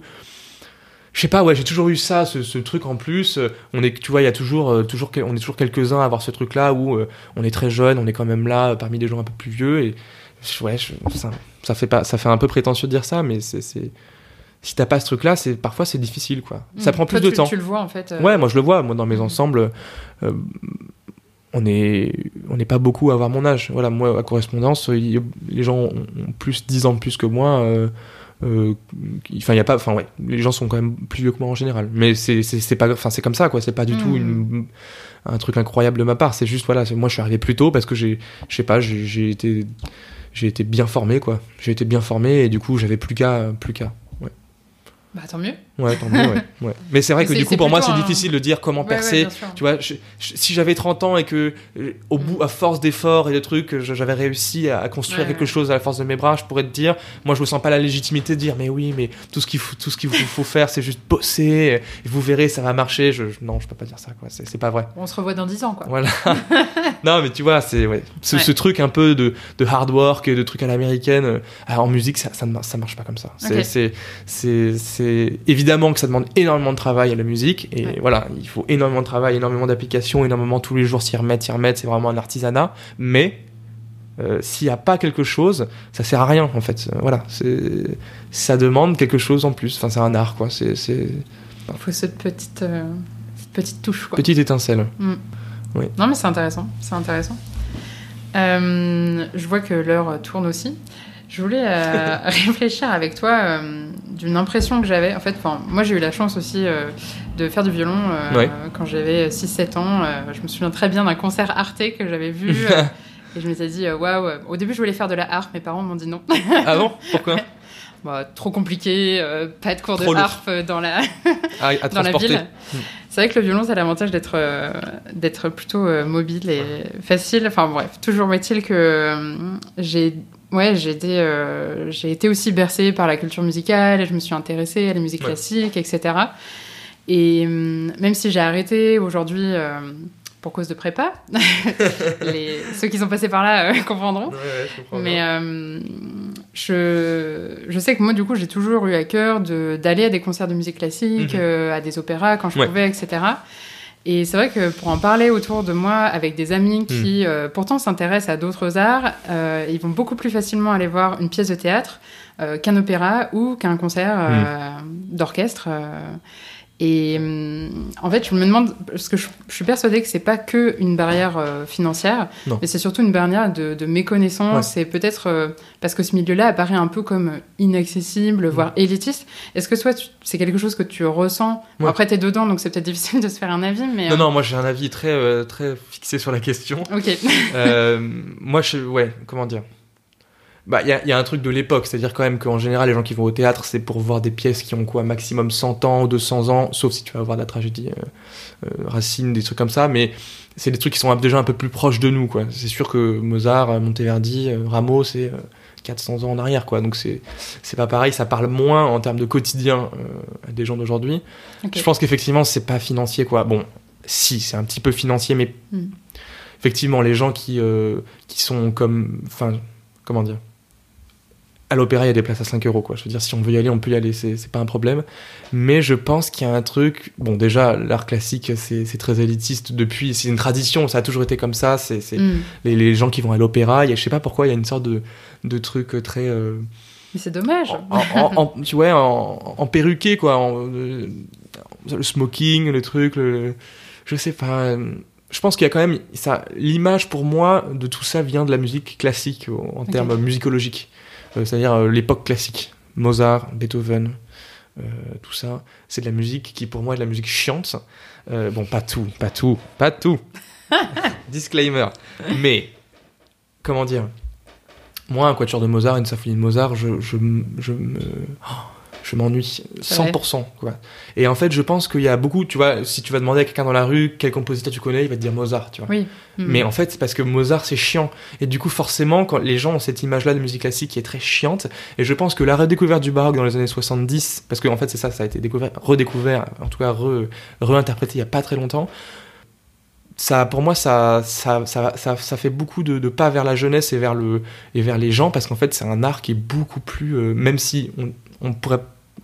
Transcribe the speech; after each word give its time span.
je 1.13 1.21
sais 1.21 1.27
pas 1.29 1.43
ouais 1.43 1.55
j'ai 1.55 1.63
toujours 1.63 1.87
eu 1.89 1.95
ça 1.95 2.25
ce, 2.25 2.43
ce 2.43 2.57
truc 2.57 2.85
en 2.85 2.95
plus 2.97 3.37
Euh, 3.37 3.49
on 3.73 3.83
est 3.83 3.97
tu 3.99 4.11
vois 4.11 4.21
il 4.21 4.25
y 4.25 4.27
a 4.27 4.31
toujours 4.33 4.69
euh, 4.69 4.83
toujours 4.83 5.11
on 5.25 5.33
est 5.35 5.39
toujours 5.39 5.55
quelques 5.55 5.93
uns 5.93 5.99
à 6.01 6.05
avoir 6.05 6.21
ce 6.21 6.31
truc 6.31 6.55
là 6.55 6.73
où 6.73 6.95
euh, 6.97 7.07
on 7.37 7.43
est 7.43 7.51
très 7.51 7.69
jeune 7.69 7.97
on 7.97 8.05
est 8.07 8.11
quand 8.13 8.25
même 8.25 8.47
là 8.47 8.71
euh, 8.71 8.75
parmi 8.75 8.99
des 8.99 9.07
gens 9.07 9.19
un 9.19 9.23
peu 9.23 9.31
plus 9.37 9.51
vieux 9.51 9.81
et 9.83 9.95
ouais 10.61 10.77
je- 10.77 10.93
ça, 11.17 11.31
ça 11.63 11.75
fait 11.75 11.87
pas 11.87 12.03
ça 12.03 12.17
fait 12.17 12.29
un 12.29 12.37
peu 12.37 12.47
prétentieux 12.47 12.87
de 12.87 12.91
dire 12.91 13.05
ça 13.05 13.23
mais 13.23 13.39
c'est 13.39 13.61
c'est 13.61 13.91
si 14.61 14.75
t'as 14.75 14.85
pas 14.85 14.99
ce 14.99 15.05
truc 15.05 15.23
là 15.23 15.35
c'est 15.35 15.55
parfois 15.55 15.85
c'est 15.85 15.97
difficile 15.99 16.41
quoi 16.41 16.65
ça 16.77 16.91
Hmm. 16.91 16.93
prend 16.95 17.05
plus 17.05 17.19
Toi, 17.19 17.25
de 17.25 17.29
tu- 17.29 17.35
temps 17.37 17.45
Tu 17.45 17.55
le 17.55 17.61
vois, 17.63 17.81
en 17.81 17.87
fait. 17.87 18.11
euh, 18.11 18.21
Ouais, 18.21 18.37
moi 18.37 18.49
je 18.49 18.55
le 18.55 18.61
vois. 18.61 18.81
Moi 18.81 18.95
dans 18.95 19.05
mes 19.05 19.17
Mhm. 19.17 19.21
ensembles, 19.21 19.71
euh, 20.23 20.31
on 21.53 21.65
est 21.65 22.11
on 22.49 22.57
n'est 22.57 22.65
pas 22.65 22.79
beaucoup 22.79 23.11
à 23.11 23.13
avoir 23.13 23.29
mon 23.29 23.45
âge. 23.45 23.69
Voilà, 23.71 23.89
moi 23.89 24.17
à 24.19 24.23
correspondance, 24.23 24.89
euh, 24.89 24.97
il- 24.97 25.21
les 25.47 25.63
gens 25.63 25.77
ont 25.77 26.05
plus 26.39 26.65
10 26.67 26.85
ans 26.85 26.93
de 26.93 26.99
plus 26.99 27.15
que 27.17 27.25
moi. 27.25 27.59
euh, 27.61 27.89
euh, 28.43 28.73
Enfin, 29.37 29.53
il 29.53 29.57
y 29.57 29.59
a 29.59 29.63
pas. 29.63 29.75
Enfin, 29.75 29.93
ouais, 29.93 30.05
les 30.19 30.39
gens 30.39 30.51
sont 30.51 30.67
quand 30.67 30.75
même 30.75 30.95
plus 30.95 31.21
vieux 31.21 31.31
que 31.31 31.39
moi 31.39 31.47
en 31.47 31.55
général. 31.55 31.89
Mais 31.93 32.13
c'est 32.15 32.75
pas. 32.75 32.91
Enfin, 32.91 33.09
c'est 33.09 33.21
comme 33.21 33.35
ça 33.35 33.47
quoi. 33.49 33.61
C'est 33.61 33.71
pas 33.71 33.85
du 33.85 33.95
tout 33.97 34.15
une 34.15 34.65
un 35.27 35.37
truc 35.37 35.57
incroyable 35.57 35.97
de 35.97 36.03
ma 36.03 36.15
part. 36.15 36.33
C'est 36.33 36.45
juste 36.45 36.65
voilà. 36.65 36.83
Moi, 36.95 37.07
je 37.09 37.13
suis 37.13 37.21
arrivé 37.21 37.37
plus 37.37 37.55
tôt 37.55 37.71
parce 37.71 37.85
que 37.85 37.95
j'ai 37.95 38.19
je 38.49 38.55
sais 38.55 38.63
pas. 38.63 38.79
J'ai 38.81 39.29
été 39.29 39.65
j'ai 40.35 40.47
été 40.47 40.63
bien 40.63 40.85
formé 40.85 41.19
quoi. 41.19 41.41
J'ai 41.59 41.71
été 41.71 41.85
bien 41.85 42.01
formé 42.01 42.43
et 42.43 42.49
du 42.49 42.59
coup 42.59 42.77
j'avais 42.77 42.97
plus 42.97 43.15
qu'à 43.15 43.53
plus 43.59 43.73
qu'à. 43.73 43.91
Bah, 45.15 45.21
tant 45.29 45.37
mieux. 45.37 45.53
Ouais, 45.77 45.95
tant 45.97 46.07
mieux, 46.09 46.21
ouais, 46.29 46.41
ouais. 46.61 46.73
Mais 46.91 47.01
c'est 47.01 47.11
vrai 47.13 47.25
que 47.25 47.33
du 47.33 47.43
coup 47.45 47.57
pour 47.57 47.69
moi 47.69 47.81
c'est 47.81 47.91
un- 47.91 47.97
difficile 47.97 48.31
de 48.31 48.39
dire 48.39 48.61
comment 48.61 48.85
percer. 48.85 49.27
Tu 49.55 49.61
vois, 49.63 49.77
je- 49.79 49.95
je- 50.19 50.33
si 50.35 50.53
j'avais 50.53 50.73
30 50.73 51.03
ans 51.03 51.17
et 51.17 51.25
que, 51.25 51.53
euh, 51.77 51.91
au 52.09 52.17
bout, 52.17 52.41
à 52.41 52.47
force 52.47 52.79
d'efforts 52.79 53.29
et 53.29 53.33
de 53.33 53.39
trucs, 53.39 53.79
j'avais 53.79 54.13
réussi 54.13 54.69
à, 54.69 54.79
à 54.79 54.87
construire 54.89 55.27
quelque 55.27 55.45
chose 55.45 55.71
à 55.71 55.73
la 55.73 55.79
force 55.81 55.97
de 55.97 56.03
mes 56.05 56.15
bras, 56.15 56.37
je 56.37 56.45
pourrais 56.45 56.63
te 56.63 56.69
dire, 56.73 56.95
moi 57.25 57.35
je 57.35 57.41
me 57.41 57.45
sens 57.45 57.61
pas 57.61 57.69
la 57.69 57.79
légitimité 57.79 58.35
de 58.35 58.39
dire, 58.39 58.55
mais 58.57 58.69
oui, 58.69 58.93
mais 58.95 59.09
tout 59.33 59.41
ce 59.41 59.47
qu'il 59.47 59.59
faut, 59.59 59.75
tout 59.75 59.91
ce 59.91 59.97
qu'il 59.97 60.09
faut 60.09 60.43
faire, 60.45 60.69
c'est 60.69 60.81
juste 60.81 60.99
bosser, 61.09 61.81
et 62.05 62.07
vous 62.07 62.21
verrez, 62.21 62.47
ça 62.47 62.61
va 62.61 62.71
marcher. 62.71 63.11
Je, 63.11 63.29
je- 63.29 63.39
non, 63.41 63.59
je 63.59 63.67
peux 63.67 63.75
pas 63.75 63.85
dire 63.85 63.99
ça, 63.99 64.11
quoi. 64.19 64.29
C'est 64.29 64.57
pas 64.57 64.69
vrai. 64.69 64.87
On 64.95 65.05
se 65.07 65.15
revoit 65.15 65.33
dans 65.33 65.45
10 65.45 65.63
ans, 65.65 65.73
quoi. 65.73 65.87
Voilà. 65.89 66.07
non, 67.03 67.21
mais 67.21 67.29
tu 67.31 67.43
vois, 67.43 67.59
c'est 67.61 67.85
ce, 68.21 68.51
truc 68.51 68.79
un 68.79 68.89
peu 68.89 69.13
de, 69.15 69.33
de 69.57 69.65
hard 69.65 69.89
work, 69.91 70.29
de 70.29 70.43
truc 70.43 70.63
à 70.63 70.67
l'américaine. 70.67 71.25
euh, 71.25 71.39
alors, 71.67 71.83
en 71.83 71.87
musique, 71.87 72.17
ça, 72.17 72.29
ça, 72.33 72.45
ne 72.45 72.55
ça 72.61 72.77
marche 72.77 72.95
pas 72.95 73.03
comme 73.03 73.17
ça. 73.17 73.33
C'est 73.37 73.59
Ok. 73.59 73.65
c'est- 74.25 74.77
c'est 74.77 75.37
évidemment 75.65 75.93
que 75.93 75.99
ça 75.99 76.07
demande 76.07 76.25
énormément 76.35 76.71
de 76.71 76.77
travail 76.77 77.11
à 77.11 77.15
la 77.15 77.23
musique. 77.23 77.67
Et 77.71 77.85
Ouais. 77.85 77.97
voilà, 77.99 78.27
il 78.37 78.47
faut 78.47 78.65
énormément 78.67 79.01
de 79.01 79.05
travail, 79.05 79.35
énormément 79.35 79.65
d'applications, 79.67 80.23
énormément 80.23 80.59
tous 80.59 80.75
les 80.75 80.85
jours 80.85 81.01
s'y 81.01 81.17
remettre, 81.17 81.43
s'y 81.43 81.51
remettre. 81.51 81.79
C'est 81.79 81.87
vraiment 81.87 82.09
un 82.09 82.17
artisanat. 82.17 82.73
Mais 82.99 83.39
euh, 84.19 84.39
s'il 84.41 84.67
n'y 84.67 84.71
a 84.73 84.77
pas 84.77 84.97
quelque 84.97 85.23
chose, 85.23 85.67
ça 85.91 86.03
sert 86.03 86.21
à 86.21 86.25
rien 86.27 86.49
en 86.53 86.61
fait. 86.61 86.87
Euh, 86.93 86.99
Voilà, 87.01 87.23
c'est 87.27 87.97
ça 88.31 88.57
demande 88.57 88.95
quelque 88.97 89.17
chose 89.17 89.43
en 89.43 89.51
plus. 89.53 89.75
Enfin, 89.77 89.89
c'est 89.89 89.99
un 89.99 90.13
art 90.15 90.35
quoi. 90.35 90.49
C'est 90.49 90.73
Il 90.73 91.77
faut 91.79 91.91
cette 91.91 92.17
petite, 92.19 92.61
euh, 92.61 92.83
cette 93.35 93.49
petite 93.49 93.81
touche, 93.81 94.07
quoi. 94.07 94.15
petite 94.17 94.37
étincelle. 94.37 94.85
Non, 94.99 96.07
mais 96.07 96.13
c'est 96.15 96.27
intéressant. 96.27 96.67
C'est 96.79 96.93
intéressant. 96.95 97.35
Euh, 98.35 99.25
je 99.33 99.47
vois 99.47 99.59
que 99.61 99.73
l'heure 99.73 100.21
tourne 100.21 100.45
aussi. 100.45 100.77
Je 101.35 101.41
voulais 101.41 101.65
euh, 101.67 102.17
réfléchir 102.23 102.89
avec 102.89 103.15
toi 103.15 103.37
euh, 103.41 103.89
d'une 104.07 104.37
impression 104.37 104.79
que 104.79 104.87
j'avais. 104.87 105.13
En 105.13 105.19
fait, 105.19 105.35
moi, 105.67 105.83
j'ai 105.83 105.95
eu 105.95 105.99
la 105.99 106.11
chance 106.11 106.37
aussi 106.37 106.65
euh, 106.65 106.85
de 107.37 107.49
faire 107.49 107.63
du 107.63 107.71
violon 107.71 107.97
Ouais. 108.33 108.49
quand 108.71 108.85
j'avais 108.85 109.27
6-7 109.27 109.77
ans. 109.77 110.03
Je 110.31 110.41
me 110.41 110.47
souviens 110.47 110.71
très 110.71 110.87
bien 110.87 111.03
d'un 111.03 111.15
concert 111.15 111.51
Arte 111.57 111.83
que 111.99 112.07
j'avais 112.07 112.31
vu. 112.31 112.55
et 113.35 113.41
je 113.41 113.47
m'étais 113.49 113.67
dit, 113.67 113.85
waouh, 113.89 114.29
au 114.47 114.55
début, 114.55 114.73
je 114.73 114.77
voulais 114.77 114.93
faire 114.93 115.09
de 115.09 115.15
la 115.15 115.29
harpe. 115.29 115.53
Mes 115.53 115.59
parents 115.59 115.81
m'ont 115.83 115.97
dit 115.97 116.07
non. 116.07 116.21
ah 116.65 116.77
bon? 116.77 116.93
Pourquoi? 117.11 117.35
Bah, 118.05 118.23
trop 118.23 118.51
compliqué, 118.51 119.17
euh, 119.19 119.47
pas 119.61 119.73
de 119.73 119.81
cours 119.81 119.99
Trop 119.99 120.13
de 120.13 120.19
harpe 120.19 120.47
dans 120.67 120.79
la, 120.79 120.99
à, 121.59 121.69
à 121.69 121.89
dans 121.89 122.03
la 122.03 122.11
ville. 122.11 122.45
C'est 123.09 123.19
vrai 123.19 123.29
que 123.29 123.39
le 123.39 123.43
violon, 123.43 123.63
ça 123.63 123.71
a 123.71 123.75
l'avantage 123.75 124.11
d'être 124.11 124.33
euh, 124.35 124.71
d'être 125.11 125.49
plutôt 125.49 125.87
euh, 125.87 126.05
mobile 126.05 126.51
et 126.51 126.61
facile. 127.01 127.47
Enfin 127.47 127.67
bref, 127.67 127.99
toujours 128.01 128.31
est-il 128.31 128.61
que 128.61 129.57
j'ai 129.79 130.17
ouais 130.55 130.75
j'ai 130.75 130.91
été 130.91 131.19
euh, 131.19 131.91
j'ai 131.91 132.11
été 132.11 132.29
aussi 132.29 132.51
bercée 132.51 132.91
par 132.91 133.07
la 133.07 133.17
culture 133.17 133.43
musicale 133.43 134.01
et 134.01 134.05
je 134.05 134.13
me 134.13 134.19
suis 134.19 134.33
intéressée 134.35 134.89
à 134.89 134.93
la 134.93 134.99
musique 134.99 135.21
Ouais. 135.21 135.27
classique, 135.27 135.77
etc. 135.77 136.15
Et 137.07 137.43
hum, 137.45 137.91
même 137.99 138.13
si 138.15 138.31
j'ai 138.31 138.39
arrêté 138.39 138.97
aujourd'hui 138.99 139.43
euh, 139.53 139.79
pour 140.41 140.51
cause 140.51 140.67
de 140.67 140.73
prépa, 140.75 141.13
les, 142.21 142.59
ceux 142.79 142.87
qui 142.87 142.97
sont 142.99 143.07
passés 143.07 143.29
par 143.29 143.43
là 143.43 143.71
euh, 143.71 143.81
comprendront. 143.87 144.29
Ouais, 144.29 144.35
ouais, 144.91 144.99
Mais 144.99 145.21
euh, 145.21 145.79
je, 146.53 147.57
je 147.67 147.79
sais 147.79 147.95
que 147.95 148.03
moi, 148.03 148.13
du 148.13 148.23
coup, 148.23 148.35
j'ai 148.35 148.47
toujours 148.47 148.85
eu 148.87 148.93
à 148.95 149.03
cœur 149.03 149.39
de- 149.39 149.77
d'aller 149.81 150.05
à 150.05 150.09
des 150.09 150.21
concerts 150.21 150.47
de 150.47 150.53
musique 150.53 150.77
classique, 150.77 151.33
Mhm. 151.33 151.39
euh, 151.39 151.75
à 151.75 151.81
des 151.81 151.97
opéras 151.97 152.37
quand 152.37 152.49
je 152.49 152.59
pouvais, 152.63 152.87
etc. 152.87 153.07
Et 154.07 154.23
c'est 154.25 154.37
vrai 154.37 154.49
que 154.49 154.69
pour 154.69 154.89
en 154.89 154.97
parler 154.99 155.29
autour 155.31 155.63
de 155.63 155.73
moi 155.73 155.95
avec 155.95 156.35
des 156.35 156.51
amis 156.51 156.79
Mhm. 156.81 156.85
qui 156.85 157.25
euh, 157.25 157.47
pourtant 157.49 157.79
s'intéressent 157.79 158.29
à 158.33 158.37
d'autres 158.37 158.77
arts, 158.77 159.13
euh, 159.29 159.65
ils 159.69 159.79
vont 159.79 159.89
beaucoup 159.89 160.15
plus 160.15 160.29
facilement 160.29 160.71
aller 160.71 160.87
voir 160.87 161.19
une 161.19 161.29
pièce 161.29 161.47
de 161.47 161.55
théâtre 161.55 161.99
euh, 162.39 162.57
qu'un 162.57 162.75
opéra 162.77 163.29
ou 163.33 163.55
qu'un 163.55 163.77
concert 163.77 164.15
euh, 164.19 164.69
d'orchestre. 165.09 165.69
Euh. 166.81 166.85
Et 166.85 167.17
hum, 167.17 167.89
en 168.01 168.11
fait, 168.11 168.27
je 168.29 168.35
me 168.35 168.45
demande, 168.45 168.75
parce 168.87 169.07
que 169.09 169.15
je, 169.17 169.27
je 169.47 169.53
suis 169.55 169.63
persuadée 169.65 170.01
que 170.01 170.07
c'est 170.07 170.19
pas 170.19 170.37
que 170.37 170.75
une 170.79 170.95
barrière 170.97 171.37
euh, 171.37 171.65
financière, 171.65 172.27
Non. 172.47 172.59
mais 172.61 172.67
c'est 172.67 172.79
surtout 172.79 173.01
une 173.01 173.11
barrière 173.11 173.51
de, 173.51 173.73
de 173.73 173.85
méconnaissance 173.85 174.75
et 174.77 174.83
peut-être 174.85 175.27
euh, 175.27 175.47
parce 175.79 175.95
que 175.95 176.03
ce 176.03 176.15
milieu-là 176.15 176.47
apparaît 176.47 176.75
un 176.75 176.87
peu 176.87 177.01
comme 177.01 177.39
inaccessible, 177.59 178.47
voire 178.49 178.73
élitiste. 178.75 179.27
Est-ce 179.55 179.67
que 179.69 179.75
toi, 179.75 179.91
c'est 180.23 180.37
quelque 180.37 180.57
chose 180.57 180.75
que 180.75 180.83
tu 180.83 181.05
ressens? 181.05 181.63
Ouais. 181.79 181.87
Après, 181.87 182.05
t'es 182.07 182.17
dedans, 182.17 182.45
donc 182.45 182.59
c'est 182.59 182.69
peut-être 182.69 182.85
difficile 182.85 183.19
de 183.21 183.27
se 183.29 183.39
faire 183.39 183.51
un 183.51 183.63
avis, 183.63 183.83
mais 183.95 184.09
Non, 184.09 184.15
euh, 184.15 184.17
non, 184.17 184.31
moi 184.31 184.41
j'ai 184.41 184.55
un 184.55 184.65
avis 184.65 184.89
très, 184.89 185.09
euh, 185.09 185.43
très 185.43 185.75
fixé 185.91 186.19
sur 186.19 186.31
la 186.31 186.39
question. 186.39 186.83
ok, 186.93 187.17
Euh, 187.55 187.99
moi, 188.39 188.61
je, 188.61 188.77
ouais, 188.79 189.13
comment 189.27 189.45
dire? 189.45 189.63
Bah 190.67 190.81
il 190.81 190.87
y 190.87 190.91
a, 190.91 191.05
y 191.05 191.11
a, 191.11 191.17
un 191.17 191.23
truc 191.23 191.41
de 191.41 191.49
l'époque, 191.49 191.85
c'est-à-dire 191.85 192.13
quand 192.13 192.23
même 192.23 192.39
qu'en 192.39 192.57
général 192.57 192.89
les 192.89 192.95
gens 192.95 193.03
qui 193.03 193.13
vont 193.13 193.23
au 193.23 193.31
théâtre 193.31 193.65
c'est 193.65 193.79
pour 193.79 193.99
voir 193.99 194.21
des 194.21 194.31
pièces 194.31 194.63
qui 194.63 194.73
ont 194.73 194.85
quoi 194.85 195.03
maximum 195.03 195.51
100 195.51 195.85
ans 195.85 196.03
ou 196.03 196.07
200 196.07 196.49
ans, 196.49 196.69
sauf 196.71 196.91
si 196.91 197.03
tu 197.03 197.13
vas 197.13 197.21
voir 197.21 197.37
de 197.37 197.41
la 197.41 197.45
tragédie 197.45 197.89
euh, 197.89 198.67
euh, 198.67 198.87
Racine, 198.87 199.33
des 199.33 199.43
trucs 199.43 199.57
comme 199.57 199.69
ça, 199.69 199.87
mais 199.87 200.11
c'est 200.55 200.71
des 200.71 200.77
trucs 200.77 200.93
qui 200.93 200.99
sont 200.99 201.13
déjà 201.15 201.37
un 201.37 201.43
peu 201.43 201.53
plus 201.53 201.69
proches 201.69 201.99
de 201.99 202.09
nous 202.09 202.27
quoi. 202.27 202.45
C'est 202.49 202.67
sûr 202.67 202.89
que 202.89 203.19
Mozart, 203.19 203.79
Monteverdi, 203.79 204.51
Rameau 204.65 205.03
c'est 205.03 205.31
400 205.83 206.23
ans 206.23 206.31
en 206.31 206.39
arrière 206.39 206.65
quoi, 206.65 206.81
donc 206.81 206.95
c'est 206.95 207.21
c'est 207.61 207.77
pas 207.77 207.87
pareil, 207.87 208.11
ça 208.13 208.25
parle 208.25 208.47
moins 208.47 208.85
en 208.85 208.99
termes 208.99 209.19
de 209.19 209.25
quotidien 209.25 209.89
à 210.47 210.51
des 210.51 210.65
gens 210.65 210.77
d'aujourd'hui. 210.77 211.21
Je 211.75 211.83
pense 211.83 211.99
qu'effectivement 211.99 212.43
c'est 212.43 212.65
pas 212.65 212.79
financier 212.79 213.25
quoi. 213.25 213.43
Bon, 213.43 213.65
si 214.05 214.39
c'est 214.39 214.57
un 214.57 214.63
petit 214.63 214.79
peu 214.79 214.91
financier, 214.91 215.35
mais 215.35 215.53
Mm. 215.75 215.89
effectivement 216.59 217.01
les 217.01 217.13
gens 217.15 217.31
qui 217.31 217.59
euh, 217.59 217.99
qui 218.27 218.41
sont 218.41 218.71
comme, 218.71 219.21
enfin 219.27 219.59
comment 220.03 220.23
dire? 220.23 220.37
À 221.69 221.75
l'opéra, 221.75 222.03
il 222.05 222.07
y 222.07 222.09
a 222.09 222.13
des 222.13 222.21
places 222.21 222.41
à 222.41 222.43
5 222.43 222.65
euros, 222.67 222.81
quoi. 222.83 222.95
Je 222.95 223.03
veux 223.03 223.09
dire, 223.09 223.21
si 223.21 223.33
on 223.33 223.41
veut 223.41 223.51
y 223.51 223.57
aller, 223.57 223.69
on 223.69 223.79
peut 223.79 223.89
y 223.91 223.95
aller, 223.95 224.13
c'est 224.13 224.51
pas 224.51 224.59
un 224.59 224.65
problème. 224.67 225.03
Mais 225.51 225.81
je 225.81 225.95
pense 225.95 226.29
qu'il 226.29 226.45
y 226.47 226.49
a 226.49 226.53
un 226.53 226.61
truc. 226.61 227.11
Bon, 227.17 227.35
déjà, 227.35 227.75
l'art 227.75 228.05
classique, 228.05 228.51
c'est 228.55 228.85
très 228.99 229.19
élitiste 229.19 229.71
depuis. 229.73 230.13
C'est 230.13 230.27
une 230.27 230.35
tradition, 230.35 230.87
ça 230.87 230.99
a 230.99 231.01
toujours 231.01 231.23
été 231.23 231.37
comme 231.37 231.53
ça. 231.55 231.77
C'est 231.77 231.99
Mm. 232.17 232.39
les, 232.65 232.75
les 232.75 232.93
gens 232.95 233.09
qui 233.09 233.21
vont 233.21 233.31
à 233.31 233.37
l'opéra. 233.37 233.85
Je 233.87 233.95
sais 233.95 234.09
pas 234.11 234.19
pourquoi, 234.19 234.45
il 234.45 234.49
y 234.49 234.53
a 234.53 234.55
une 234.57 234.65
sorte 234.65 234.83
de, 234.83 235.01
de 235.43 235.57
truc 235.57 236.01
très. 236.03 236.27
euh, 236.27 236.57
Mais 237.15 237.19
c'est 237.19 237.31
dommage. 237.31 237.71
en, 237.89 237.99
en- 238.15 238.31
en- 238.35 238.61
tu 238.61 238.75
vois, 238.75 238.93
en, 238.93 239.55
en 239.57 239.65
perruqué, 239.67 240.17
quoi. 240.17 240.37
en- 240.37 240.67
euh, 240.67 241.07
le 241.91 242.03
smoking, 242.03 242.69
le 242.71 242.81
truc, 242.81 243.15
le, 243.15 243.55
je 244.05 244.15
sais 244.15 244.33
pas. 244.33 244.59
euh, 244.65 244.91
Je 245.31 245.39
pense 245.39 245.55
qu'il 245.55 245.65
y 245.65 245.67
a 245.67 245.69
quand 245.69 245.79
même 245.79 245.99
ça. 246.13 246.45
L'image 246.55 247.09
pour 247.09 247.23
moi 247.25 247.65
de 247.73 247.87
tout 247.87 248.03
ça 248.03 248.21
vient 248.21 248.45
de 248.45 248.51
la 248.51 248.57
musique 248.57 248.97
classique 248.99 249.47
en 249.75 249.85
termes 249.85 250.15
musicologiques, 250.17 250.89
c'est-à-dire 251.43 251.73
euh, 251.73 251.89
l'époque 251.89 252.25
classique, 252.25 252.73
Mozart, 252.95 253.51
Beethoven, 253.53 254.13
euh, 254.79 254.83
tout 255.21 255.33
ça. 255.33 255.63
C'est 255.87 256.01
de 256.01 256.05
la 256.05 256.11
musique 256.11 256.53
qui 256.53 256.67
pour 256.67 256.81
moi 256.83 256.93
est 256.93 256.97
de 256.97 257.03
la 257.03 257.09
musique 257.09 257.27
chiante. 257.27 257.75
Euh, 258.31 258.51
bon, 258.51 258.65
pas 258.65 258.81
tout, 258.81 259.07
pas 259.19 259.29
tout, 259.29 259.57
pas 259.77 259.91
tout. 259.91 260.19
Disclaimer. 261.29 261.87
Mais 262.39 262.69
comment 263.63 263.85
dire? 263.85 264.07
Moi, 265.09 265.27
un 265.27 265.35
quatuor 265.35 265.61
de 265.61 265.67
Mozart, 265.67 265.97
une 265.97 266.05
symphonie 266.05 266.35
de 266.35 266.39
Mozart, 266.39 266.75
je, 266.75 266.99
je 266.99 267.17
me. 267.17 267.45
oh, 268.49 268.53
je 269.05 269.15
m'ennuie 269.15 269.63
C'est 269.81 269.97
vrai 269.97 270.11
100%. 270.11 270.45
Quoi. 270.59 270.73
Et 271.15 271.27
en 271.27 271.35
fait, 271.35 271.51
je 271.51 271.61
pense 271.61 271.87
qu'il 271.87 272.01
y 272.01 272.07
a 272.07 272.17
beaucoup, 272.17 272.43
tu 272.43 272.57
vois, 272.57 272.83
si 272.83 273.03
tu 273.03 273.13
vas 273.13 273.19
demander 273.19 273.41
à 273.41 273.45
quelqu'un 273.45 273.63
dans 273.63 273.71
la 273.71 273.85
rue 273.85 274.15
quel 274.17 274.31
compositeur 274.31 274.73
tu 274.73 274.79
connais, 274.79 275.03
il 275.03 275.09
va 275.09 275.15
te 275.15 275.21
dire 275.21 275.31
Mozart, 275.31 275.69
tu 275.69 275.81
vois. 275.81 275.89
Oui. 275.91 276.07
Mm. 276.39 276.45
Mais 276.47 276.63
en 276.63 276.71
fait, 276.71 276.91
c'est 276.91 276.97
parce 276.97 277.13
que 277.13 277.21
Mozart, 277.21 277.65
c'est 277.65 277.75
chiant. 277.75 278.09
Et 278.41 278.47
du 278.47 278.57
coup, 278.57 278.69
forcément, 278.69 279.23
quand 279.25 279.37
les 279.37 279.59
gens 279.59 279.75
ont 279.75 279.79
cette 279.79 280.01
image-là 280.01 280.33
de 280.33 280.39
musique 280.39 280.61
classique 280.61 280.89
qui 280.89 280.99
est 280.99 281.03
très 281.03 281.19
chiante, 281.19 281.67
et 281.99 282.03
je 282.03 282.13
pense 282.15 282.33
que 282.33 282.43
la 282.43 282.55
redécouverte 282.55 283.03
du 283.03 283.11
baroque 283.11 283.35
dans 283.35 283.43
les 283.43 283.55
années 283.55 283.67
70, 283.67 284.45
parce 284.49 284.59
qu'en 284.59 284.73
en 284.73 284.77
fait, 284.77 284.89
c'est 284.89 284.97
ça, 284.97 285.11
ça 285.11 285.21
a 285.21 285.25
été 285.27 285.39
découvert, 285.39 285.69
redécouvert, 285.83 286.45
en 286.59 286.67
tout 286.67 286.79
cas 286.79 286.91
re, 286.91 287.25
réinterprété 287.61 288.15
il 288.15 288.19
y 288.19 288.23
a 288.23 288.25
pas 288.25 288.41
très 288.41 288.55
longtemps, 288.55 288.89
ça, 290.17 290.45
pour 290.45 290.63
moi, 290.63 290.73
ça, 290.73 291.21
ça, 291.23 291.65
ça, 291.65 291.93
ça, 291.95 292.15
ça 292.15 292.37
fait 292.37 292.49
beaucoup 292.49 292.83
de, 292.83 292.99
de 292.99 293.09
pas 293.09 293.29
vers 293.29 293.43
la 293.43 293.55
jeunesse 293.55 293.93
et 293.93 293.97
vers, 293.97 294.15
le, 294.15 294.41
et 294.73 294.81
vers 294.81 294.97
les 294.97 295.11
gens, 295.11 295.29
parce 295.29 295.45
qu'en 295.45 295.55
fait, 295.55 295.73
c'est 295.73 295.85
un 295.85 296.03
art 296.03 296.21
qui 296.21 296.31
est 296.31 296.35
beaucoup 296.35 296.79
plus, 296.79 297.17
euh, 297.17 297.33
même 297.33 297.59
si 297.59 297.91
on, 297.97 298.13
on 298.41 298.53
pourrait 298.53 298.81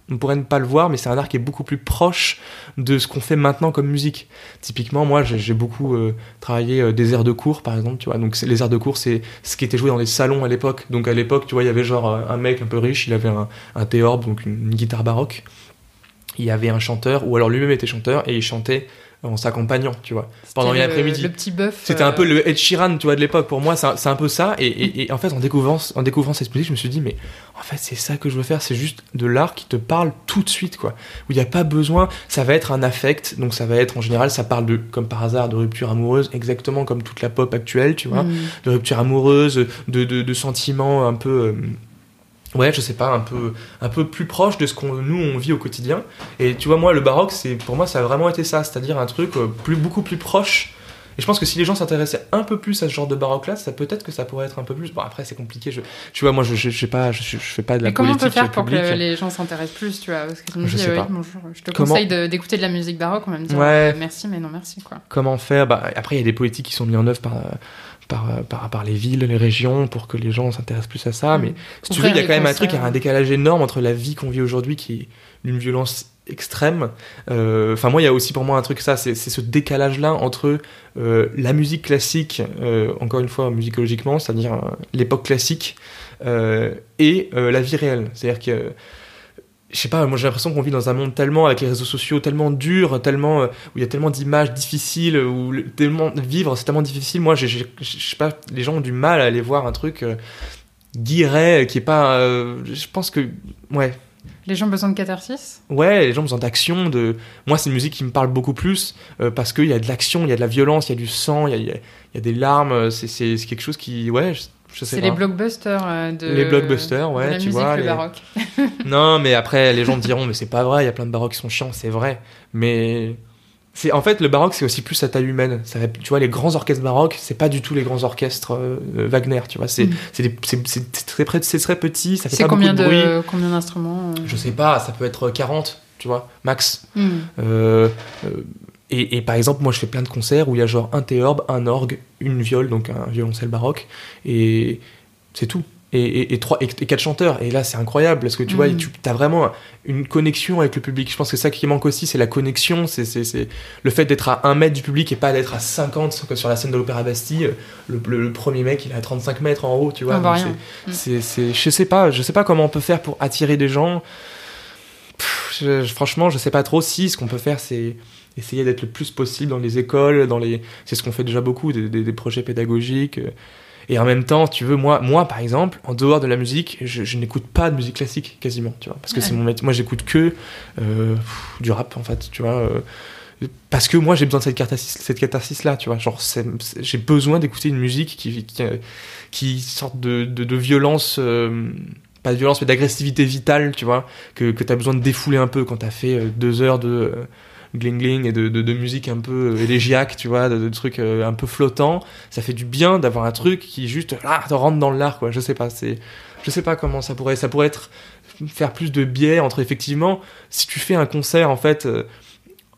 on 0.09 0.17
pourrait 0.17 0.35
ne 0.35 0.43
pas 0.43 0.59
le 0.59 0.65
voir, 0.65 0.89
mais 0.89 0.97
c'est 0.97 1.09
un 1.09 1.17
art 1.17 1.29
qui 1.29 1.37
est 1.37 1.39
beaucoup 1.39 1.63
plus 1.63 1.77
proche 1.77 2.39
de 2.77 2.97
ce 2.97 3.07
qu'on 3.07 3.21
fait 3.21 3.35
maintenant 3.35 3.71
comme 3.71 3.87
musique. 3.87 4.27
Typiquement, 4.59 5.05
moi, 5.05 5.23
j'ai 5.23 5.53
beaucoup 5.53 5.95
euh, 5.95 6.13
travaillé 6.41 6.81
euh, 6.81 6.91
des 6.91 7.13
airs 7.13 7.23
de 7.23 7.31
cours, 7.31 7.61
par 7.61 7.75
exemple, 7.77 7.97
tu 7.97 8.09
vois. 8.09 8.17
Donc, 8.17 8.39
les 8.41 8.61
airs 8.61 8.69
de 8.69 8.77
cours, 8.77 8.97
c'est 8.97 9.21
ce 9.43 9.55
qui 9.55 9.63
était 9.63 9.77
joué 9.77 9.89
dans 9.89 9.97
les 9.97 10.05
salons 10.05 10.43
à 10.43 10.47
l'époque. 10.49 10.85
Donc, 10.89 11.07
à 11.07 11.13
l'époque, 11.13 11.45
tu 11.47 11.55
vois, 11.55 11.63
il 11.63 11.67
y 11.67 11.69
avait 11.69 11.83
genre 11.85 12.09
euh, 12.09 12.21
un 12.27 12.37
mec 12.37 12.61
un 12.61 12.65
peu 12.65 12.77
riche, 12.77 13.07
il 13.07 13.13
avait 13.13 13.29
un, 13.29 13.47
un 13.75 13.85
théorbe, 13.85 14.25
donc 14.25 14.45
une, 14.45 14.53
une 14.67 14.75
guitare 14.75 15.03
baroque. 15.03 15.43
Il 16.37 16.45
y 16.45 16.51
avait 16.51 16.69
un 16.69 16.79
chanteur, 16.79 17.27
ou 17.27 17.35
alors 17.35 17.49
lui-même 17.49 17.71
était 17.71 17.87
chanteur, 17.87 18.27
et 18.27 18.35
il 18.35 18.41
chantait 18.41 18.87
en 19.23 19.37
s'accompagnant, 19.37 19.91
tu 20.01 20.13
vois. 20.15 20.29
pendant 20.55 20.73
une 20.73 20.79
le- 21.23 21.29
petit 21.29 21.51
bœuf. 21.51 21.81
C'était 21.83 22.01
euh, 22.01 22.07
un 22.07 22.11
peu 22.11 22.23
le 22.25 22.47
Ed 22.47 22.57
Sheeran, 22.57 22.97
tu 22.97 23.05
vois, 23.05 23.15
de 23.15 23.21
l'époque. 23.21 23.47
Pour 23.47 23.61
moi, 23.61 23.75
c'est 23.75 24.07
un, 24.07 24.15
peu 24.15 24.27
ça. 24.27 24.55
Et, 24.57 24.65
et- 24.65 25.03
et 25.03 25.11
en 25.11 25.17
fait, 25.19 25.31
en 25.31 25.39
découvrant, 25.39 25.77
en 25.93 26.01
découvrant 26.01 26.33
cette 26.33 26.49
musique, 26.55 26.67
je 26.67 26.71
me 26.71 26.77
suis 26.77 26.89
dit, 26.89 27.01
mais 27.01 27.15
en 27.61 27.63
fait, 27.63 27.77
c'est 27.79 27.95
ça 27.95 28.17
que 28.17 28.29
je 28.29 28.35
veux 28.35 28.43
faire. 28.43 28.61
C'est 28.61 28.75
juste 28.75 29.03
de 29.13 29.27
l'art 29.27 29.53
qui 29.55 29.65
te 29.65 29.75
parle 29.77 30.11
tout 30.25 30.41
de 30.43 30.49
suite, 30.49 30.77
quoi. 30.77 30.91
Où 31.29 31.31
il 31.31 31.35
n'y 31.35 31.41
a 31.41 31.45
pas 31.45 31.63
besoin. 31.63 32.09
Ça 32.27 32.43
va 32.43 32.55
être 32.55 32.71
un 32.71 32.81
affect. 32.83 33.39
Donc, 33.39 33.53
ça 33.53 33.65
va 33.67 33.75
être, 33.75 33.97
en 33.97 34.01
général, 34.01 34.31
ça 34.31 34.43
parle 34.43 34.65
de, 34.65 34.77
comme 34.77 35.07
par 35.07 35.23
hasard, 35.23 35.47
de 35.47 35.55
rupture 35.55 35.91
amoureuse, 35.91 36.29
exactement 36.33 36.83
comme 36.85 37.03
toute 37.03 37.21
la 37.21 37.29
pop 37.29 37.53
actuelle, 37.53 37.95
tu 37.95 38.07
vois. 38.07 38.23
mm. 38.23 38.35
De 38.65 38.71
rupture 38.71 38.97
amoureuse, 38.99 39.67
de, 39.87 40.03
de, 40.03 40.21
de 40.23 40.33
sentiments 40.33 41.07
un 41.07 41.13
peu. 41.13 41.29
euh, 41.29 41.53
Ouais, 42.53 42.73
je 42.73 42.81
sais 42.81 42.95
pas, 42.95 43.13
un 43.13 43.21
peu, 43.21 43.53
un 43.79 43.87
peu 43.87 44.07
plus 44.07 44.25
proche 44.25 44.57
de 44.57 44.65
ce 44.65 44.73
qu'on 44.73 44.93
nous 44.95 45.15
on 45.15 45.37
vit 45.37 45.53
au 45.53 45.57
quotidien. 45.57 46.03
Et 46.37 46.55
tu 46.55 46.67
vois, 46.67 46.75
moi, 46.75 46.91
le 46.91 46.99
baroque, 46.99 47.31
c'est 47.31 47.55
pour 47.55 47.77
moi, 47.77 47.87
ça 47.87 47.99
a 47.99 48.01
vraiment 48.01 48.27
été 48.27 48.43
ça, 48.43 48.65
c'est-à-dire 48.65 48.99
un 48.99 49.05
truc 49.05 49.37
euh, 49.37 49.47
plus, 49.63 49.77
beaucoup 49.77 50.01
plus 50.01 50.17
proche. 50.17 50.73
Et 51.21 51.23
je 51.23 51.27
pense 51.27 51.37
que 51.37 51.45
si 51.45 51.59
les 51.59 51.65
gens 51.65 51.75
s'intéressaient 51.75 52.25
un 52.31 52.41
peu 52.41 52.59
plus 52.59 52.81
à 52.81 52.89
ce 52.89 52.93
genre 52.95 53.05
de 53.05 53.13
baroque-là, 53.13 53.55
ça 53.55 53.71
peut-être 53.71 54.01
que 54.03 54.11
ça 54.11 54.25
pourrait 54.25 54.47
être 54.47 54.57
un 54.57 54.63
peu 54.63 54.73
plus. 54.73 54.91
Bon, 54.91 55.01
après, 55.01 55.23
c'est 55.23 55.35
compliqué. 55.35 55.71
Je, 55.71 55.81
tu 56.13 56.25
vois, 56.25 56.31
moi, 56.31 56.43
je, 56.43 56.55
je, 56.55 56.71
je 56.71 56.79
sais 56.79 56.87
pas, 56.87 57.11
je, 57.11 57.21
je 57.21 57.37
fais 57.37 57.61
pas 57.61 57.77
de 57.77 57.83
la 57.83 57.89
Mais 57.89 57.93
comment 57.93 58.09
on 58.09 58.13
politique 58.13 58.33
peut 58.33 58.41
faire 58.41 58.49
pour 58.51 58.65
que 58.65 58.71
les 58.95 59.15
gens 59.15 59.29
s'intéressent 59.29 59.77
plus, 59.77 59.99
tu 59.99 60.09
vois 60.09 60.21
Parce 60.21 60.41
que 60.41 60.51
je 60.51 60.57
me 60.57 60.65
Je 60.65 60.77
dis, 60.77 60.81
sais 60.81 60.89
euh, 60.89 60.95
pas. 60.95 61.01
oui, 61.07 61.07
bonjour, 61.11 61.41
je 61.53 61.61
te 61.61 61.69
Comment- 61.69 61.89
conseille 61.93 62.07
d'écouter 62.27 62.57
de, 62.57 62.63
la 62.63 62.69
musique 62.69 62.97
baroque, 62.97 63.25
on 63.27 63.31
va 63.31 63.37
me 63.37 63.45
dire 63.45 63.55
Ouais. 63.55 63.93
euh, 63.93 63.93
merci, 63.95 64.27
mais 64.27 64.39
non 64.39 64.49
merci, 64.51 64.81
quoi. 64.81 64.97
Comment 65.09 65.37
faire? 65.37 65.67
Bah, 65.67 65.91
Après, 65.95 66.15
il 66.15 66.19
y 66.19 66.21
a 66.23 66.25
des 66.25 66.33
politiques 66.33 66.65
qui 66.65 66.73
sont 66.73 66.87
mises 66.87 66.97
en 66.97 67.05
œuvre 67.05 67.21
par, 67.21 67.33
par, 68.07 68.25
par, 68.49 68.69
par 68.71 68.83
les 68.83 68.95
villes, 68.95 69.19
les 69.19 69.37
régions, 69.37 69.87
pour 69.87 70.07
que 70.07 70.17
les 70.17 70.31
gens 70.31 70.51
s'intéressent 70.51 70.89
plus 70.89 71.05
à 71.05 71.11
ça. 71.11 71.37
Mm. 71.37 71.41
Mais 71.43 71.53
si 71.83 71.91
tu 71.91 72.01
veux, 72.01 72.09
il 72.09 72.15
y 72.15 72.19
a 72.19 72.23
quand 72.23 72.29
même 72.29 72.47
un 72.47 72.53
truc, 72.55 72.71
il 72.73 72.77
y 72.77 72.79
a 72.79 72.83
un 72.83 72.89
décalage 72.91 73.29
énorme 73.29 73.61
entre 73.61 73.79
la 73.79 73.93
vie 73.93 74.15
qu'on 74.15 74.31
vit 74.31 74.41
aujourd'hui, 74.41 74.75
qui 74.75 74.93
est 74.93 75.07
d'une 75.45 75.59
violence 75.59 76.10
extrême. 76.27 76.89
Euh, 77.29 77.73
Enfin, 77.73 77.89
moi, 77.89 78.01
il 78.01 78.05
y 78.05 78.07
a 78.07 78.13
aussi 78.13 78.33
pour 78.33 78.43
moi 78.43 78.57
un 78.57 78.61
truc, 78.61 78.79
ça, 78.79 78.95
c'est 78.97 79.15
ce 79.15 79.41
décalage-là 79.41 80.13
entre 80.13 80.59
euh, 80.97 81.29
la 81.35 81.53
musique 81.53 81.83
classique, 81.83 82.41
euh, 82.61 82.93
encore 82.99 83.19
une 83.19 83.27
fois, 83.29 83.49
musicologiquement, 83.51 84.19
c'est-à-dire 84.19 84.59
l'époque 84.93 85.25
classique, 85.25 85.75
et 86.99 87.29
la 87.33 87.61
vie 87.61 87.75
réelle. 87.75 88.09
C'est-à-dire 88.13 88.39
que 88.39 88.71
je 89.71 89.77
sais 89.79 89.87
pas, 89.87 90.05
moi 90.05 90.17
j'ai 90.17 90.25
l'impression 90.25 90.53
qu'on 90.53 90.61
vit 90.61 90.69
dans 90.69 90.89
un 90.89 90.93
monde 90.93 91.15
tellement, 91.15 91.45
avec 91.45 91.61
les 91.61 91.67
réseaux 91.69 91.85
sociaux, 91.85 92.19
tellement 92.19 92.51
dur, 92.51 93.01
tellement, 93.01 93.45
où 93.45 93.49
il 93.77 93.81
y 93.81 93.85
a 93.85 93.87
tellement 93.87 94.09
d'images 94.09 94.53
difficiles, 94.53 95.17
où 95.17 95.51
le- 95.53 95.65
tellement 95.71 96.11
vivre 96.15 96.55
c'est 96.57 96.65
tellement 96.65 96.81
difficile. 96.81 97.21
Moi, 97.21 97.35
je 97.35 97.47
sais 97.47 98.15
pas, 98.17 98.37
les 98.53 98.63
gens 98.63 98.73
ont 98.75 98.81
du 98.81 98.91
mal 98.91 99.21
à 99.21 99.23
aller 99.23 99.39
voir 99.41 99.65
un 99.65 99.71
truc 99.71 100.03
euh, 100.03 100.15
qui 101.03 101.23
est 101.23 101.81
pas. 101.85 102.19
je 102.19 102.85
pense 102.91 103.09
que. 103.11 103.29
Ouais. 103.71 103.93
Les 104.47 104.55
gens 104.55 104.65
ont 104.65 104.69
besoin 104.69 104.89
de 104.89 104.95
catharsis 104.95 105.61
Ouais, 105.69 106.07
les 106.07 106.13
gens 106.13 106.21
ont 106.21 106.25
besoin 106.25 106.39
d'action. 106.39 106.89
De... 106.89 107.15
Moi, 107.47 107.57
c'est 107.57 107.69
une 107.69 107.73
musique 107.75 107.93
qui 107.93 108.03
me 108.03 108.09
parle 108.11 108.27
beaucoup 108.27 108.53
plus 108.53 108.95
euh, 109.19 109.29
parce 109.31 109.53
qu'il 109.53 109.65
y 109.67 109.73
a 109.73 109.79
de 109.79 109.87
l'action, 109.87 110.23
il 110.23 110.29
y 110.29 110.33
a 110.33 110.35
de 110.35 110.41
la 110.41 110.47
violence, 110.47 110.89
il 110.89 110.93
y 110.93 110.95
a 110.95 110.97
du 110.97 111.07
sang, 111.07 111.47
il 111.47 111.51
y 111.51 111.53
a, 111.53 111.57
il 111.57 111.65
y 111.67 111.71
a- 111.71 111.75
il 111.75 112.15
y 112.15 112.17
a 112.17 112.21
des 112.21 112.33
larmes. 112.33 112.71
euh, 112.71 112.89
C'est 112.89 113.07
c'est- 113.07 113.37
c'est 113.37 113.45
quelque 113.45 113.61
chose 113.61 113.77
qui. 113.77 114.09
Ouais, 114.09 114.33
je, 114.33 114.41
je 114.73 114.79
sais 114.85 114.95
C'est 114.95 115.01
pas. 115.01 115.07
les 115.07 115.11
blockbusters 115.11 115.83
euh, 115.85 116.11
de. 116.11 116.27
Les 116.27 116.45
blockbusters, 116.45 117.11
ouais, 117.11 117.25
de 117.27 117.31
la 117.31 117.37
tu 117.37 117.45
musique, 117.47 117.61
vois, 117.61 117.75
le 117.75 117.81
les- 117.83 117.87
baroque. 117.87 118.21
Non, 118.85 119.19
mais 119.19 119.33
après, 119.35 119.73
les 119.73 119.85
gens 119.85 119.95
me 119.97 120.01
diront, 120.01 120.25
mais 120.25 120.33
c'est 120.33 120.49
pas 120.49 120.63
vrai, 120.63 120.83
il 120.83 120.85
y 120.87 120.89
a 120.89 120.93
plein 120.93 121.05
de 121.05 121.11
baroques 121.11 121.33
qui 121.33 121.37
sont 121.37 121.49
chiants, 121.49 121.71
c'est 121.71 121.89
vrai. 121.89 122.19
Mais 122.53 123.15
c'est 123.73 123.91
en 123.93 124.01
fait, 124.01 124.19
le 124.19 124.27
baroque, 124.27 124.53
c'est 124.53 124.65
aussi 124.65 124.81
plus 124.81 125.01
à 125.03 125.07
taille 125.07 125.23
humaine. 125.25 125.61
Ça 125.63 125.79
tu 125.87 126.09
vois, 126.09 126.19
les 126.19 126.27
grands 126.29 126.55
orchestres 126.55 126.83
baroques, 126.83 127.15
c'est 127.19 127.37
pas 127.37 127.47
du 127.49 127.61
tout 127.61 127.73
les 127.73 127.83
grands 127.83 128.03
orchestres 128.03 128.51
euh, 128.53 128.77
euh, 128.97 129.07
Wagner, 129.07 129.41
tu 129.47 129.57
vois. 129.57 129.67
C'est 129.67 129.85
Mm. 129.85 129.93
c'est 130.11 131.05
très, 131.05 131.23
près- 131.25 131.41
c'est 131.41 131.59
très 131.59 131.77
petit, 131.77 132.17
ça 132.17 132.29
fait 132.29 132.37
pas 132.37 132.43
beaucoup 132.43 132.55
combien 132.55 132.73
de 132.73 132.83
bruit. 132.83 133.01
combien 133.27 133.49
d'instruments 133.49 134.11
euh 134.17 134.21
Je 134.25 134.35
sais 134.35 134.51
pas, 134.51 134.79
ça 134.79 134.91
peut 134.91 135.05
être 135.05 135.29
40, 135.29 135.79
tu 135.99 136.07
vois, 136.09 136.29
max. 136.43 136.85
Euh, 136.97 137.87
euh, 138.25 138.29
et, 138.89 139.15
et 139.17 139.21
par 139.21 139.35
exemple, 139.35 139.63
moi, 139.63 139.71
je 139.71 139.79
fais 139.79 139.87
plein 139.87 140.01
de 140.01 140.09
concerts 140.09 140.49
où 140.49 140.55
il 140.55 140.59
y 140.59 140.61
a 140.61 140.65
genre 140.67 140.89
un 140.91 141.01
théorbe, 141.01 141.43
un 141.47 141.65
orgue, 141.65 141.97
une 142.19 142.41
viole, 142.41 142.67
donc 142.69 142.89
un 142.89 143.09
violoncelle 143.09 143.47
baroque, 143.47 143.87
et 144.25 144.81
c'est 145.33 145.47
tout. 145.47 145.63
Et, 145.93 146.01
et, 146.03 146.33
et 146.33 146.39
trois, 146.39 146.57
et, 146.61 146.65
et 146.79 146.85
quatre 146.85 147.01
chanteurs. 147.01 147.41
Et 147.43 147.51
là, 147.51 147.65
c'est 147.65 147.75
incroyable 147.75 148.21
parce 148.21 148.37
que 148.37 148.43
tu 148.43 148.55
vois, 148.55 148.69
Mhm. 148.69 148.77
tu 148.77 148.89
as 149.05 149.11
vraiment 149.13 149.51
une 149.83 150.07
connexion 150.07 150.61
avec 150.61 150.73
le 150.77 150.81
public. 150.81 151.11
Je 151.11 151.17
pense 151.17 151.29
que 151.29 151.35
ça 151.35 151.49
qui 151.49 151.67
manque 151.67 151.85
aussi, 151.85 152.07
c'est 152.07 152.17
la 152.17 152.27
connexion. 152.27 152.87
C'est 152.87 153.03
c'est- 153.03 153.25
c'est 153.25 153.49
le 153.83 153.91
fait 153.91 154.05
d'être 154.05 154.29
à 154.29 154.47
un 154.47 154.55
mètre 154.55 154.73
du 154.73 154.83
public 154.83 155.11
et 155.11 155.17
pas 155.17 155.33
d'être 155.33 155.53
à 155.53 155.59
50 155.59 156.23
comme 156.29 156.37
sur 156.37 156.47
la 156.47 156.55
scène 156.55 156.71
de 156.71 156.77
l'Opéra 156.77 157.03
Bastille. 157.03 157.49
Le, 157.89 157.99
le- 158.07 158.21
le 158.21 158.31
premier 158.31 158.63
mec, 158.63 158.85
il 158.85 158.93
est 158.93 158.95
à 158.95 159.01
35 159.01 159.41
mètres 159.41 159.65
en 159.65 159.75
haut, 159.75 159.91
tu 159.91 160.05
vois. 160.05 160.15
Donc 160.19 160.33
rien. 160.35 160.55
c'est- 160.87 160.93
c'est- 160.93 161.21
c'est- 161.21 161.53
je 161.53 161.69
sais 161.69 161.85
pas, 161.85 162.09
je 162.09 162.21
sais 162.21 162.31
pas 162.31 162.45
comment 162.45 162.63
on 162.63 162.69
peut 162.69 162.79
faire 162.79 163.01
pour 163.01 163.17
attirer 163.19 163.57
des 163.57 163.67
gens. 163.67 164.01
Pff, 165.17 165.57
je- 165.61 165.83
je- 165.83 165.93
franchement, 165.93 166.29
je 166.29 166.37
sais 166.37 166.51
pas 166.51 166.63
trop 166.63 166.81
si 166.81 167.09
ce 167.09 167.17
qu'on 167.17 167.27
peut 167.27 167.37
faire, 167.37 167.59
c'est 167.59 167.95
essayer 168.37 168.63
d'être 168.63 168.81
le 168.81 168.87
plus 168.87 169.11
possible 169.11 169.49
dans 169.51 169.57
les 169.59 169.77
écoles, 169.77 170.25
dans 170.27 170.39
les, 170.39 170.61
c'est 170.85 170.95
ce 170.95 171.03
qu'on 171.03 171.11
fait 171.11 171.25
déjà 171.25 171.41
beaucoup, 171.41 171.73
des, 171.73 171.89
des- 171.89 172.03
des 172.03 172.13
projets 172.13 172.43
pédagogiques. 172.43 173.19
Euh. 173.89 173.93
Et 173.93 173.99
en 173.99 174.05
même 174.05 174.23
temps, 174.23 174.47
tu 174.47 174.65
veux, 174.65 174.75
moi, 174.75 174.99
moi 175.01 175.27
par 175.27 175.39
exemple, 175.39 175.79
en 175.83 175.93
dehors 175.93 176.19
de 176.19 176.27
la 176.27 176.37
musique, 176.37 176.77
je, 176.81 177.03
je 177.03 177.17
n'écoute 177.17 177.45
pas 177.47 177.69
de 177.69 177.75
musique 177.75 177.95
classique 177.95 178.37
quasiment, 178.39 178.73
tu 178.79 178.89
vois, 178.89 178.97
parce 179.01 179.13
que 179.13 179.21
c'est 179.21 179.33
mon 179.33 179.43
métier. 179.43 179.63
Moi, 179.63 179.73
j'écoute 179.73 180.03
que 180.03 180.33
euh, 180.81 181.15
pff, 181.15 181.55
du 181.61 181.71
rap 181.71 181.95
en 181.97 182.03
fait, 182.03 182.29
tu 182.31 182.41
vois. 182.41 182.53
euh, 182.59 182.79
parce 183.71 183.87
que 183.87 183.97
moi 183.97 184.13
j'ai 184.15 184.25
besoin 184.25 184.39
de 184.39 184.43
cette 184.43 184.55
catharsis, 184.55 184.97
cette 184.99 185.19
catharsis 185.19 185.63
là, 185.63 185.75
tu 185.75 185.89
vois. 185.89 185.97
Genre, 185.97 186.19
j'ai 186.79 186.97
besoin 186.99 187.39
d'écouter 187.39 187.69
une 187.69 187.77
musique 187.79 188.15
qui, 188.15 188.45
qui, 188.45 188.63
qui 189.31 189.59
sorte 189.61 189.99
de, 189.99 190.25
de, 190.25 190.43
de 190.43 190.55
violence, 190.55 191.17
euh, 191.19 191.71
pas 192.21 192.33
de 192.33 192.37
violence, 192.37 192.61
mais 192.61 192.67
d'agressivité 192.67 193.25
vitale, 193.25 193.73
tu 193.75 193.83
vois, 193.85 194.05
que, 194.35 194.51
que 194.51 194.63
t'as 194.63 194.75
besoin 194.75 194.93
de 194.93 194.99
défouler 194.99 195.37
un 195.37 195.47
peu 195.47 195.65
quand 195.65 195.77
t'as 195.77 195.89
fait 195.89 196.19
euh, 196.19 196.29
deux 196.35 196.61
heures 196.61 196.77
de 196.77 196.87
euh, 196.89 197.25
gling 197.75 197.97
gling 197.97 198.25
et 198.25 198.31
de, 198.31 198.49
de, 198.49 198.73
musique 198.73 199.07
un 199.07 199.19
peu 199.19 199.53
euh, 199.53 199.63
élégiaque, 199.63 200.15
tu 200.17 200.27
vois, 200.27 200.49
de, 200.49 200.69
trucs 200.69 200.99
euh, 200.99 201.25
un 201.25 201.33
peu 201.33 201.47
flottants. 201.47 202.01
Ça 202.29 202.41
fait 202.41 202.53
du 202.53 202.65
bien 202.65 202.99
d'avoir 202.99 203.25
un 203.25 203.31
truc 203.31 203.59
qui 203.61 203.87
juste 203.87 204.15
là 204.23 204.43
te 204.47 204.53
rentre 204.53 204.77
dans 204.77 204.91
l'art, 204.91 205.19
quoi. 205.19 205.31
Je 205.31 205.39
sais 205.39 205.53
pas, 205.53 205.69
c'est, 205.69 205.99
je 206.43 206.51
sais 206.51 206.61
pas 206.61 206.75
comment 206.75 207.01
ça 207.01 207.15
pourrait, 207.15 207.35
ça 207.35 207.49
pourrait 207.49 207.67
être 207.67 207.89
faire 208.47 208.73
plus 208.73 208.91
de 208.91 209.03
biais 209.03 209.39
entre 209.39 209.59
effectivement, 209.61 210.21
si 210.49 210.67
tu 210.67 210.79
fais 210.79 210.95
un 210.95 211.05
concert 211.05 211.49
en 211.49 211.57
fait. 211.57 211.85
euh, 211.85 212.03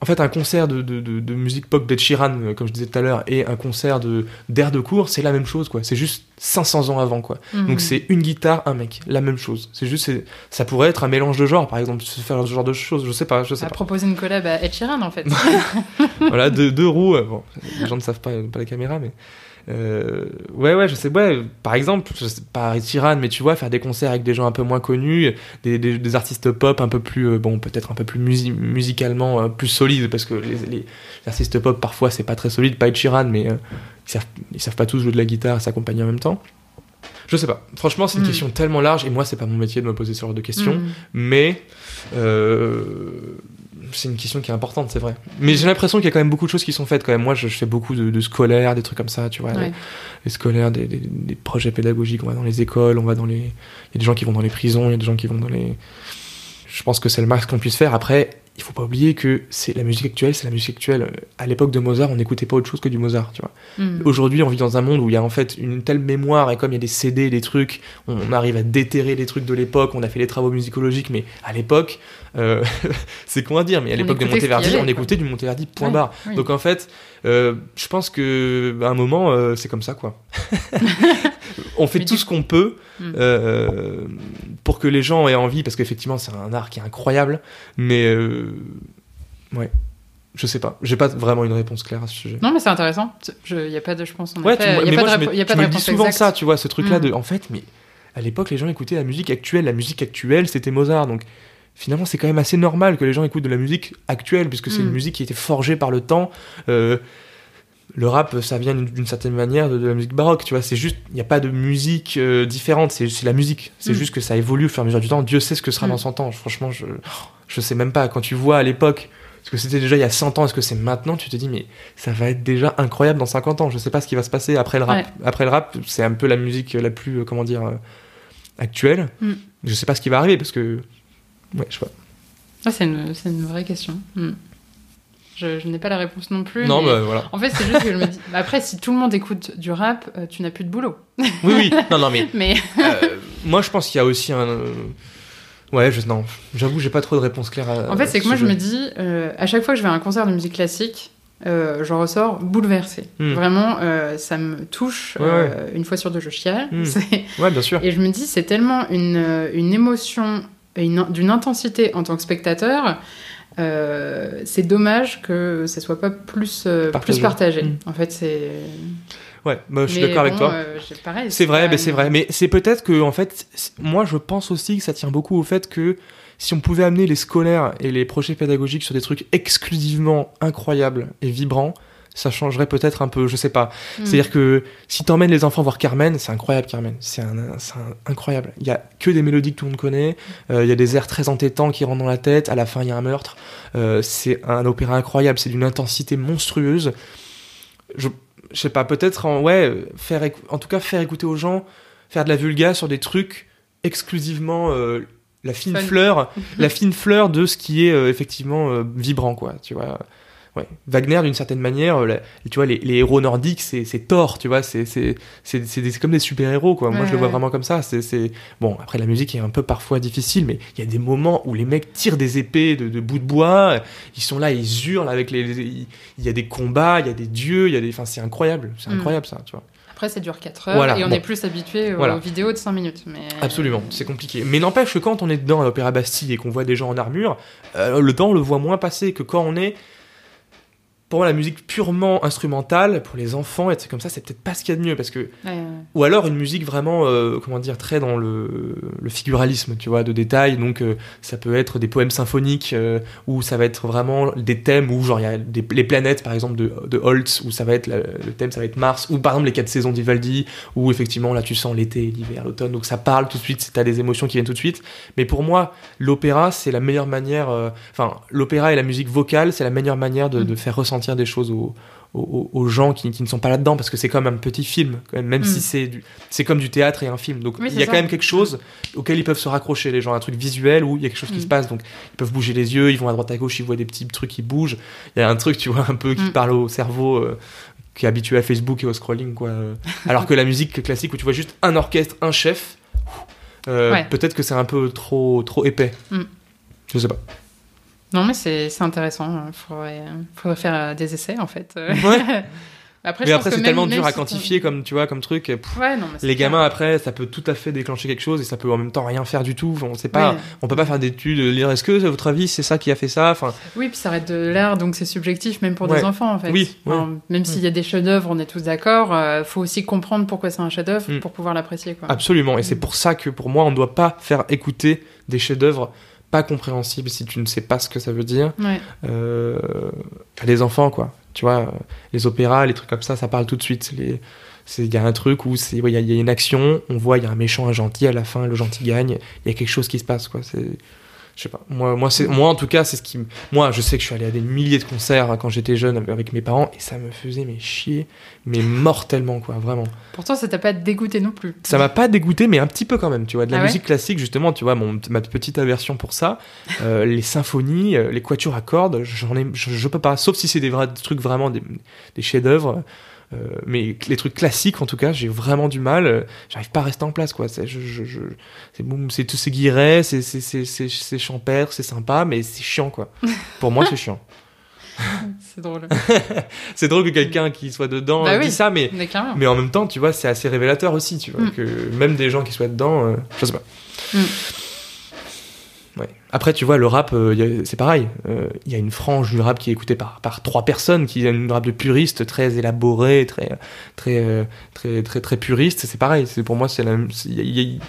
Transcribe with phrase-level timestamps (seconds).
[0.04, 2.74] en fait, un concert de, de, de, de musique pop d'Ed Sheeran, euh, comme je
[2.74, 5.70] disais tout à l'heure, et un concert de d'air de cours, c'est la même chose,
[5.70, 5.82] quoi.
[5.82, 7.38] C'est juste 500 ans avant, quoi.
[7.54, 7.68] Mhm.
[7.68, 9.70] Donc c'est une guitare, un mec, la même chose.
[9.72, 10.12] C'est juste,
[10.50, 13.06] ça pourrait être un mélange de genres, par exemple, se faire ce genre de choses,
[13.06, 13.76] je sais pas, je sais à pas.
[13.76, 15.26] proposer une collab à Ed Sheeran en fait.
[16.20, 17.16] voilà, deux, deux roues.
[17.16, 17.42] euh, Bon,
[17.80, 19.12] les gens ne savent pas, pas la caméra, mais
[19.70, 21.10] euh, ouais, ouais, je sais.
[21.10, 24.34] Ouais, par exemple, je sais pas Tyrann, mais tu vois, faire des concerts avec des
[24.34, 25.34] gens un peu moins connus,
[25.64, 28.52] des, des, des artistes pop un peu plus, euh, bon, peut-être un peu plus musi-
[28.52, 30.86] musicalement euh, plus solides, parce que les, les, les
[31.28, 33.58] artistes pop parfois c'est pas très solide, pas Tyrann, mais ils
[34.06, 36.42] savent, ils savent pas tous jouer de la guitare, et s'accompagner en même temps.
[37.28, 37.66] Je sais pas.
[37.78, 38.28] Franchement, c'est une Mm.
[38.28, 40.42] question tellement large, et moi, c'est pas mon métier de me poser ce genre de
[40.42, 40.90] questions Mhm.
[41.14, 41.62] mais
[43.96, 45.16] c'est une question qui est importante, c'est vrai.
[45.40, 47.12] Mais j'ai l'impression qu'il y a quand même beaucoup de choses qui sont faites quand
[47.12, 47.22] même.
[47.24, 49.68] Moi, je, je fais beaucoup de, de scolaires, des trucs comme ça, tu vois, Ouais.
[49.68, 49.72] les,
[50.26, 52.24] les scolaires, des, des- des projets pédagogiques.
[52.24, 53.36] On va dans les écoles, on va dans les.
[53.38, 55.16] Il y a des gens qui vont dans les prisons, il y a des gens
[55.16, 55.76] qui vont dans les.
[56.68, 57.94] Je pense que c'est le max qu'on puisse faire.
[57.94, 61.12] Après, il faut pas oublier que c'est la musique actuelle, c'est la musique actuelle.
[61.40, 63.52] À l'époque de Mozart, on n'écoutait pas autre chose que du Mozart, tu vois.
[63.80, 64.04] Mhm.
[64.06, 66.52] Aujourd'hui, on vit dans un monde où il y a en fait une telle mémoire
[66.52, 69.46] et comme il y a des CD, des trucs, on, arrive à déterrer les trucs
[69.46, 69.96] de l'époque.
[69.96, 72.00] On a fait les travaux musicologiques, mais à l'époque,
[72.38, 72.64] euh,
[73.26, 75.94] c'est con à dire, mais à l'époque de Monteverdi, on écoutait du Monteverdi, point Ouais,
[75.94, 76.14] barre.
[76.28, 76.36] oui.
[76.36, 76.90] Donc en fait,
[77.26, 80.22] euh, je pense que à un moment, euh, c'est comme ça, quoi.
[81.78, 83.14] on fait tout ce qu'on peut Mm.
[83.18, 84.02] euh,
[84.64, 87.42] pour que les gens aient envie, parce qu'effectivement, c'est un art qui est incroyable,
[87.78, 88.54] mais euh,
[89.56, 89.72] ouais.
[90.36, 92.40] Je sais pas, j'ai pas vraiment une réponse claire à ce sujet.
[92.42, 93.14] Non, mais c'est intéressant.
[93.52, 95.08] Il n'y a pas de, je pense, en Ouais, y a mais pas moi de
[95.24, 97.02] je répo- me, y a pas de réponse souvent ça, tu vois, ce truc-là Mm.
[97.04, 97.64] de, en fait, mais
[98.16, 101.22] à l'époque les gens écoutaient la musique actuelle, la musique actuelle c'était Mozart, donc
[101.76, 104.70] finalement c'est quand même assez normal que les gens écoutent de la musique actuelle puisque
[104.72, 106.30] c'est une musique qui a été forgée par le temps.
[106.70, 106.98] Euh,
[107.96, 110.64] le rap, ça vient d'une- certaine manière de, de la musique baroque, tu vois.
[110.64, 113.72] C'est juste, il n'y a pas de musique euh, différente, c'est la musique.
[113.80, 113.96] C'est Mm.
[113.96, 115.22] juste que ça évolue au fur et à mesure du temps.
[115.24, 115.92] Dieu sait ce que sera Mm.
[115.92, 116.32] dans 100 ans.
[116.32, 116.86] Franchement, je,
[117.48, 118.08] je sais même pas.
[118.08, 119.10] Quand tu vois à l'époque
[119.44, 121.36] ce que c'était déjà il y a 100 ans, est-ce que c'est maintenant, tu te
[121.36, 121.66] dis, mais
[121.96, 123.70] ça va être déjà incroyable dans 50 ans.
[123.70, 125.06] Je sais pas ce qui va se passer après le rap.
[125.06, 125.14] Ouais.
[125.26, 127.72] Après le rap, c'est un peu la musique la plus, euh, comment dire, euh,
[128.58, 129.10] actuelle.
[129.22, 129.34] Mm.
[129.66, 130.80] Je sais pas ce qui va arriver parce que,
[131.58, 131.92] ouais, je sais pas.
[132.66, 134.00] Ah, c'est une, c'est une vraie question.
[135.36, 136.66] Je, je n'ai pas la réponse non plus.
[136.66, 137.24] Non, mais- bah voilà.
[137.32, 138.20] En fait, c'est juste que je me dis.
[138.32, 140.96] bah, Après, si tout le monde écoute du rap, euh, tu n'as plus de boulot.
[141.18, 141.72] Oui, oui.
[141.92, 144.38] Non, non, mais Mais Euh, moi, je pense qu'il y a aussi un.
[144.48, 144.74] euh,
[145.72, 146.06] Ouais, je...
[146.06, 146.24] non,
[146.56, 147.92] j'avoue, j'ai pas trop de réponse claire à.
[147.92, 149.84] en fait, c'est ce que moi, je me dis, euh, à chaque fois que je
[149.84, 151.10] vais à un concert de musique classique,
[151.48, 153.06] euh, je ressors bouleversée.
[153.20, 153.34] Hmm.
[153.34, 155.18] Vraiment, euh, ça me touche.
[155.20, 156.68] Ouais, Une fois sur deux, je chiale.
[156.72, 156.84] Hmm.
[157.40, 157.80] Ouais, bien sûr.
[157.84, 160.44] Et je me dis, c'est tellement une, une émotion
[160.78, 162.98] d'une intensité en tant que spectateur.
[163.60, 167.20] Euh, c'est dommage que ça soit pas plus, euh, Partagé.
[167.20, 167.64] plus partagé.
[167.64, 167.78] Mm.
[167.86, 168.50] En fait, c'est.
[169.46, 170.52] Ouais, bah, je suis d'accord avec toi.
[170.54, 172.10] euh, pareil, C'est vrai, mais c'est vrai.
[172.10, 173.46] Mais c'est peut-être que, en fait,
[173.80, 175.98] moi, je pense aussi que ça tient beaucoup au fait que
[176.38, 181.08] si on pouvait amener les scolaires et les projets pédagogiques sur des trucs exclusivement incroyables
[181.22, 181.74] et vibrants,
[182.16, 183.66] ça changerait peut-être un peu, je sais pas.
[184.00, 184.06] Mm.
[184.06, 187.96] C'est-à-dire que si t'emmènes les enfants voir Carmen, c'est incroyable Carmen, c'est un, c'est un-
[188.06, 188.54] incroyable.
[188.60, 190.16] Il y a que des mélodies que tout le monde connaît,
[190.52, 192.66] euh, il y a des airs très entêtants qui rentrent dans la tête, à la
[192.68, 193.36] fin il y a un meurtre,
[193.76, 196.92] Euh, c'est un opéra incroyable, c'est d'une intensité monstrueuse.
[197.96, 198.08] Je,
[198.52, 201.66] je sais pas, peut-être en, ouais, faire, en tout cas faire écouter aux gens,
[202.10, 203.48] faire de la vulga sur des trucs
[203.84, 205.08] exclusivement euh,
[205.44, 205.82] la fine Fun.
[205.82, 210.00] fleur, la fine fleur de ce qui est effectivement vibrant quoi, tu vois.
[210.56, 210.68] Ouais.
[210.88, 212.20] Wagner, d'une certaine manière, euh, la-
[212.52, 215.82] tu vois, les, les héros nordiques, c'est c'est Thor, tu vois, c'est c'est c'est c'est
[215.82, 216.92] des- comme des super-héros, quoi.
[216.92, 217.82] Moi, Ouais, je le vois vraiment comme ça.
[217.82, 218.32] C'est c'est
[218.62, 218.78] bon.
[218.80, 221.56] Après, la musique est un peu parfois difficile, mais il y a des moments où
[221.56, 223.80] les mecs tirent des épées de, de bouts de bois.
[224.16, 225.42] Ils sont là, ils hurlent avec les.
[225.42, 225.88] il
[226.24, 227.90] y a des combats, il y a des dieux, il y a des.
[227.90, 228.94] Enfin, c'est incroyable, c'est Mm.
[229.00, 229.64] incroyable ça, tu vois.
[229.92, 231.16] Après, ça dure 4 heures Voilà, et on bon.
[231.16, 232.18] est plus habitué aux Voilà.
[232.18, 233.04] vidéos de 5 minutes.
[233.08, 233.20] Mais...
[233.42, 234.44] Absolument, c'est compliqué.
[234.46, 236.90] Mais n'empêche que quand on est dedans à l'Opéra Bastille et qu'on voit des gens
[236.90, 237.38] en armure,
[237.76, 239.76] euh, le temps on le voit moins passer que quand on est
[241.14, 244.56] pour moi, la musique purement instrumentale, pour les enfants, et comme ça, c'est peut-être pas
[244.56, 245.20] ce qu'il y a de mieux, parce que...
[245.20, 245.58] Ouais, ouais.
[245.94, 250.04] Ou alors une musique vraiment, euh, comment dire, très dans le, le figuralisme, tu vois,
[250.04, 252.98] de détails, donc euh, ça peut être des poèmes symphoniques, euh,
[253.28, 256.24] ou ça va être vraiment des thèmes, où genre il y a des- les planètes,
[256.24, 258.78] par exemple, de, de Holtz, où ça va être, la- le thème, ça va être
[258.78, 262.44] Mars, ou par exemple les quatre saisons d'Ivaldi, où effectivement, là, tu sens l'été, l'hiver,
[262.44, 264.82] l'automne, donc ça parle tout de suite, t'as des émotions qui viennent tout de suite,
[265.16, 267.50] mais pour moi, l'opéra, c'est la meilleure manière.
[267.52, 270.46] euh, Enfin, l'opéra et la musique vocale, c'est la meilleure manière de, Mm.
[270.46, 271.74] de faire ressentir des choses aux,
[272.14, 274.64] aux, aux gens qui, qui ne sont pas là-dedans, parce que c'est comme un petit
[274.64, 275.46] film, quand même, même Mm.
[275.46, 277.40] si c'est du- c'est comme du théâtre et un film.
[277.42, 277.92] Donc Oui, il y a ça.
[277.92, 278.60] quand même quelque chose
[278.96, 281.18] auquel ils peuvent se raccrocher, les gens, un truc visuel où il y a quelque
[281.18, 281.42] chose qui Mm.
[281.42, 281.68] se passe.
[281.68, 281.82] Donc
[282.14, 284.06] ils peuvent bouger les yeux, ils vont à droite à gauche, ils voient des petits
[284.08, 284.78] trucs qui bougent.
[285.16, 286.32] Il y a un truc, tu vois, un peu qui Mm.
[286.32, 287.18] parle au cerveau.
[287.18, 287.38] euh,
[287.96, 289.50] qui est habitué à Facebook et au scrolling quoi.
[289.50, 289.76] Euh,
[290.08, 292.78] Alors que la musique classique où tu vois juste un orchestre, un chef,
[293.68, 294.08] euh, Ouais.
[294.10, 295.92] peut-être que c'est un peu trop trop épais.
[296.10, 296.22] Mm.
[296.92, 297.18] Je sais pas.
[298.14, 299.44] Non, mais c'est intéressant.
[299.48, 300.04] Il faudrait,
[300.36, 301.74] faudrait faire euh, des essais, en fait.
[301.78, 301.90] Ouais.
[303.06, 305.50] après, mais je après, c'est tellement dur à ton- quantifier comme, tu vois, comme truc.
[305.50, 306.50] et, pff, Ouais, non, les clair.
[306.52, 308.92] gamins, après, ça peut tout à fait déclencher quelque chose et ça peut en même
[308.94, 309.78] temps rien faire du tout.
[309.84, 310.38] On sait pas, Ouais.
[310.62, 312.96] on peut pas faire d'études, lire est-ce que, à votre avis, c'est ça qui a
[312.96, 313.32] fait ça?
[313.32, 315.98] Enfin, Oui, puis ça reste de l'art, donc c'est subjectif, même pour Ouais.
[316.00, 316.52] des enfants, en fait.
[316.52, 319.84] Oui, Enfin, Même s'il y a des chefs-d'œuvre, on est tous d'accord, euh, faut aussi
[319.84, 321.20] comprendre pourquoi c'est un chef-d'œuvre Mm.
[321.20, 321.98] pour pouvoir l'apprécier.
[322.08, 322.58] Absolument.
[322.58, 322.64] Et Mm.
[322.64, 325.92] c'est pour ça que pour moi, on ne doit pas faire écouter des chefs-d'œuvre
[326.34, 328.82] pas compréhensibles si tu ne sais pas ce que ça veut dire Ouais.
[329.08, 329.60] euh,
[330.64, 331.14] enfants, quoi.
[331.36, 331.66] Tu vois, euh,
[332.12, 333.94] les opéras, les trucs comme ça, ça parle tout de suite.
[333.98, 334.20] Les-
[334.78, 337.18] Il y a un truc où ouais, il y, y a une action, on voit
[337.20, 339.52] il y a un méchant, un gentil, à la fin le gentil gagne, il y
[339.52, 340.42] a quelque chose qui se passe quoi.
[340.42, 340.66] C'est,
[341.36, 341.62] je sais pas.
[341.70, 344.02] Moi, moi, c'est, moi en tout cas, c'est ce qui, m- moi, je sais que
[344.02, 346.70] je suis allé à des milliers de concerts hein, quand j'étais jeune avec mes parents
[346.76, 348.06] et ça me faisait mais chier,
[348.46, 349.86] mais mortellement quoi, vraiment.
[350.14, 351.56] Pourtant, ça t'a pas dégoûté non plus?
[351.64, 353.26] Ça m'a pas dégoûté, mais un petit peu quand même.
[353.26, 353.66] Tu vois, de la Ah ouais?
[353.68, 356.38] musique classique, justement, tu vois, mon, ma petite aversion pour ça,
[356.82, 360.18] euh, les symphonies, euh, les quatuors à cordes, j'en ai, je, je peux pas.
[360.18, 361.64] Sauf si c'est des vrais trucs vraiment des,
[362.16, 362.84] des chefs-d'œuvre.
[363.32, 366.06] Euh, mais les trucs classiques, en tout cas, j'ai vraiment du mal.
[366.06, 367.48] euh, J'arrive pas à rester en place, quoi.
[367.48, 368.20] C'est, je, je, je-
[368.74, 372.44] c'est boum, c'est tout, c'est guiré, c'est, c'est, c'est, c'est, c'est champêtre, c'est sympa, mais
[372.44, 373.12] c'est chiant, quoi.
[373.60, 374.20] Pour moi, c'est chiant.
[375.56, 375.88] C'est drôle.
[376.76, 378.46] C'est drôle que quelqu'un qui soit dedans Bah euh, oui.
[378.46, 378.92] dise ça, mais
[379.36, 381.52] Mais en même temps, tu vois, c'est assez révélateur aussi, tu vois, Mm.
[381.52, 383.64] que même des gens qui soient dedans, euh, je sais pas.
[384.14, 384.18] Mm.
[386.36, 388.08] Après, tu vois, le rap, euh, c'est pareil.
[388.28, 391.06] Euh, Il y a une frange du rap qui est écoutée par, par trois personnes,
[391.06, 393.52] qui est une rap de puristes, très élaboré, très,
[393.96, 395.86] très, euh, très, très, très puriste.
[395.86, 396.26] C'est pareil.
[396.26, 396.84] C'est pour moi, c'est
[397.26, 397.80] Il y, a- y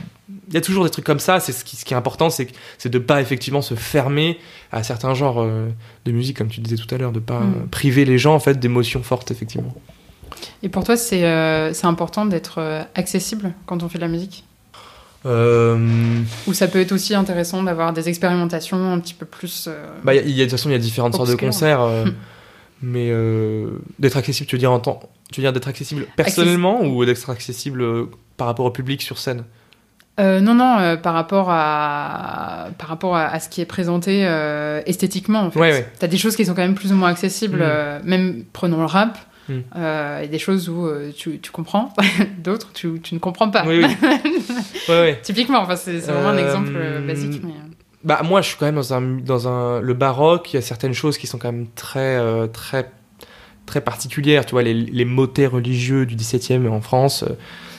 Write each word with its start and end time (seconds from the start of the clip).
y 0.52 0.60
toujours 0.60 0.84
des 0.84 0.90
trucs 0.90 1.06
comme 1.06 1.20
ça. 1.20 1.40
C'est 1.40 1.52
ce 1.52 1.64
qui, 1.64 1.76
ce 1.76 1.86
qui 1.86 1.94
est 1.94 1.96
important, 1.96 2.28
c'est 2.28 2.48
c'est 2.76 2.90
de 2.90 2.98
pas 2.98 3.22
effectivement 3.22 3.62
se 3.62 3.74
fermer 3.74 4.38
à 4.72 4.82
certains 4.82 5.14
genres 5.14 5.40
euh, 5.40 5.68
de 6.04 6.12
musique, 6.12 6.36
comme 6.36 6.48
tu 6.48 6.60
disais 6.60 6.76
tout 6.76 6.94
à 6.94 6.98
l'heure, 6.98 7.12
de 7.12 7.20
pas 7.20 7.40
Mm. 7.40 7.54
euh, 7.56 7.66
priver 7.70 8.04
les 8.04 8.18
gens 8.18 8.34
en 8.34 8.40
fait 8.40 8.60
d'émotions 8.60 9.02
fortes, 9.02 9.30
effectivement. 9.30 9.74
Et 10.62 10.68
pour 10.68 10.84
toi, 10.84 10.96
c'est 10.98 11.24
euh, 11.24 11.72
c'est 11.72 11.86
important 11.86 12.26
d'être 12.26 12.58
euh, 12.58 12.82
accessible 12.94 13.54
quand 13.64 13.82
on 13.82 13.88
fait 13.88 13.96
de 13.98 14.02
la 14.04 14.08
musique? 14.08 14.44
Euh, 15.26 15.78
Ou 16.46 16.52
ça 16.52 16.68
peut 16.68 16.80
être 16.80 16.92
aussi 16.92 17.14
intéressant 17.14 17.62
d'avoir 17.62 17.92
des 17.92 18.08
expérimentations 18.08 18.92
un 18.92 18.98
petit 19.00 19.14
peu 19.14 19.26
plus. 19.26 19.66
euh, 19.68 19.86
Bah, 20.04 20.14
il 20.14 20.18
y 20.18 20.20
a, 20.20 20.22
y 20.22 20.32
a- 20.34 20.36
de 20.36 20.42
toute 20.42 20.58
façon, 20.58 20.68
il 20.68 20.72
y 20.72 20.76
a 20.76 20.78
différentes 20.78 21.14
sortes 21.14 21.30
de 21.30 21.34
concerts, 21.34 21.80
euh, 21.80 22.04
Hmm. 22.04 22.12
mais 22.82 23.08
euh, 23.10 23.70
d'être 23.98 24.16
accessible, 24.16 24.46
tu 24.48 24.56
veux 24.56 24.60
dire 24.60 24.72
en 24.72 24.80
temps, 24.80 25.00
tu 25.32 25.40
veux 25.40 25.44
dire 25.44 25.52
d'être 25.52 25.68
accessible 25.68 26.06
personnellement 26.16 26.82
ou 26.82 27.04
d'être 27.04 27.30
accessible 27.30 27.84
par 28.36 28.46
rapport 28.48 28.66
au 28.66 28.70
public 28.70 29.00
sur 29.02 29.18
scène? 29.18 29.44
Non, 30.18 30.54
non, 30.54 30.96
par 31.02 31.12
rapport 31.14 31.48
à 31.50 32.68
par 32.78 32.88
rapport 32.88 33.16
à, 33.16 33.26
à 33.26 33.40
ce 33.40 33.48
qui 33.48 33.60
est 33.60 33.64
présenté 33.66 34.22
esthétiquement. 34.86 35.40
En 35.40 35.50
fait. 35.50 35.58
Ouais, 35.58 35.72
ouais. 35.72 35.92
T'as 35.98 36.06
des 36.06 36.18
choses 36.18 36.36
qui 36.36 36.44
sont 36.44 36.54
quand 36.54 36.62
même 36.62 36.76
plus 36.76 36.92
ou 36.92 36.96
moins 36.96 37.08
accessibles. 37.10 37.58
Mm. 37.58 37.62
euh, 37.62 37.98
même 38.04 38.44
prenons 38.52 38.78
le 38.78 38.84
rap. 38.86 39.18
Mm. 39.48 39.52
euh, 39.76 40.20
et 40.20 40.28
des 40.28 40.38
choses 40.38 40.68
où 40.68 40.86
euh, 40.86 41.12
tu, 41.14 41.38
tu 41.40 41.50
comprends, 41.50 41.92
d'autres 42.38 42.72
tu, 42.72 43.00
tu 43.02 43.14
ne 43.14 43.18
comprends 43.20 43.50
pas. 43.50 43.64
Oui, 43.66 43.82
oui. 43.84 43.96
Ouais, 44.88 45.00
ouais. 45.00 45.20
Typiquement, 45.22 45.60
enfin, 45.60 45.76
c'est 45.76 45.98
vraiment 45.98 46.28
un 46.30 46.36
Euh, 46.36 46.44
exemple 46.46 46.72
euh, 46.76 47.06
basique. 47.06 47.40
Mais... 47.44 47.52
Bah 48.04 48.20
moi, 48.22 48.42
je 48.42 48.48
suis 48.48 48.56
quand 48.58 48.66
même 48.66 48.74
dans 48.74 48.92
un 48.92 49.00
dans 49.00 49.48
un 49.48 49.80
le 49.80 49.94
baroque. 49.94 50.52
Il 50.52 50.56
y 50.56 50.58
a 50.58 50.62
certaines 50.62 50.92
choses 50.92 51.16
qui 51.16 51.26
sont 51.26 51.38
quand 51.38 51.50
même 51.50 51.66
très 51.74 52.16
euh, 52.16 52.46
très 52.46 52.90
très 53.64 53.80
particulières. 53.80 54.44
Tu 54.44 54.52
vois, 54.52 54.62
les, 54.62 54.74
les 54.74 55.04
motets 55.06 55.46
religieux 55.46 56.04
du 56.04 56.14
XVIIe 56.14 56.68
en 56.68 56.82
France, 56.82 57.22
euh, 57.22 57.32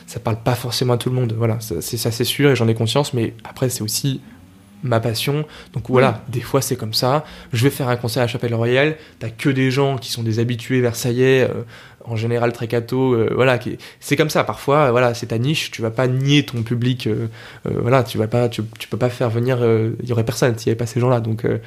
ça 0.07 0.19
parle 0.19 0.37
pas 0.41 0.55
forcément 0.55 0.93
à 0.93 0.97
tout 0.97 1.09
le 1.09 1.15
monde. 1.15 1.33
Voilà, 1.37 1.59
ça 1.59 1.79
c'est 1.81 2.23
sûr 2.23 2.49
et 2.49 2.55
j'en 2.55 2.67
ai 2.67 2.73
conscience. 2.73 3.13
Mais 3.13 3.35
après, 3.43 3.69
c'est 3.69 3.83
aussi 3.83 4.19
ma 4.85 4.99
passion. 4.99 5.45
Donc 5.73 5.89
voilà, 5.89 6.23
des 6.29 6.41
fois 6.41 6.61
c'est 6.61 6.75
comme 6.75 6.93
ça. 6.93 7.25
Je 7.53 7.63
vais 7.63 7.69
faire 7.69 7.89
un 7.89 7.95
concert 7.97 8.21
à 8.21 8.25
la 8.25 8.27
Chapelle 8.27 8.55
Royale. 8.55 8.95
T'as 9.19 9.29
que 9.29 9.49
des 9.49 9.71
gens 9.71 9.97
qui 9.97 10.11
sont 10.11 10.23
des 10.23 10.39
habitués 10.39 10.81
versaillais, 10.81 11.43
euh, 11.49 11.63
en 12.05 12.15
général 12.15 12.53
très 12.53 12.67
catho. 12.67 13.13
euh, 13.15 13.31
voilà, 13.35 13.57
qui- 13.57 13.77
c'est 13.99 14.15
comme 14.15 14.29
ça. 14.29 14.43
Parfois, 14.43 14.85
euh, 14.87 14.91
voilà, 14.91 15.13
c'est 15.13 15.27
ta 15.27 15.37
niche. 15.39 15.71
Tu 15.71 15.81
vas 15.81 15.89
pas 15.91 16.07
nier 16.07 16.43
ton 16.43 16.61
public. 16.63 17.07
euh, 17.07 17.27
euh, 17.67 17.71
voilà, 17.81 18.03
tu 18.03 18.17
vas 18.17 18.27
pas, 18.27 18.47
tu, 18.49 18.61
tu 18.79 18.87
peux 18.87 18.97
pas 18.97 19.09
faire 19.09 19.29
venir. 19.29 19.57
euh, 19.61 19.91
Il 20.03 20.09
y 20.09 20.11
aurait 20.13 20.23
personne 20.25 20.57
s'il 20.57 20.67
y 20.67 20.69
avait 20.71 20.77
pas 20.77 20.85
ces 20.85 20.99
gens-là. 20.99 21.19
Donc 21.19 21.45
euh, 21.45 21.57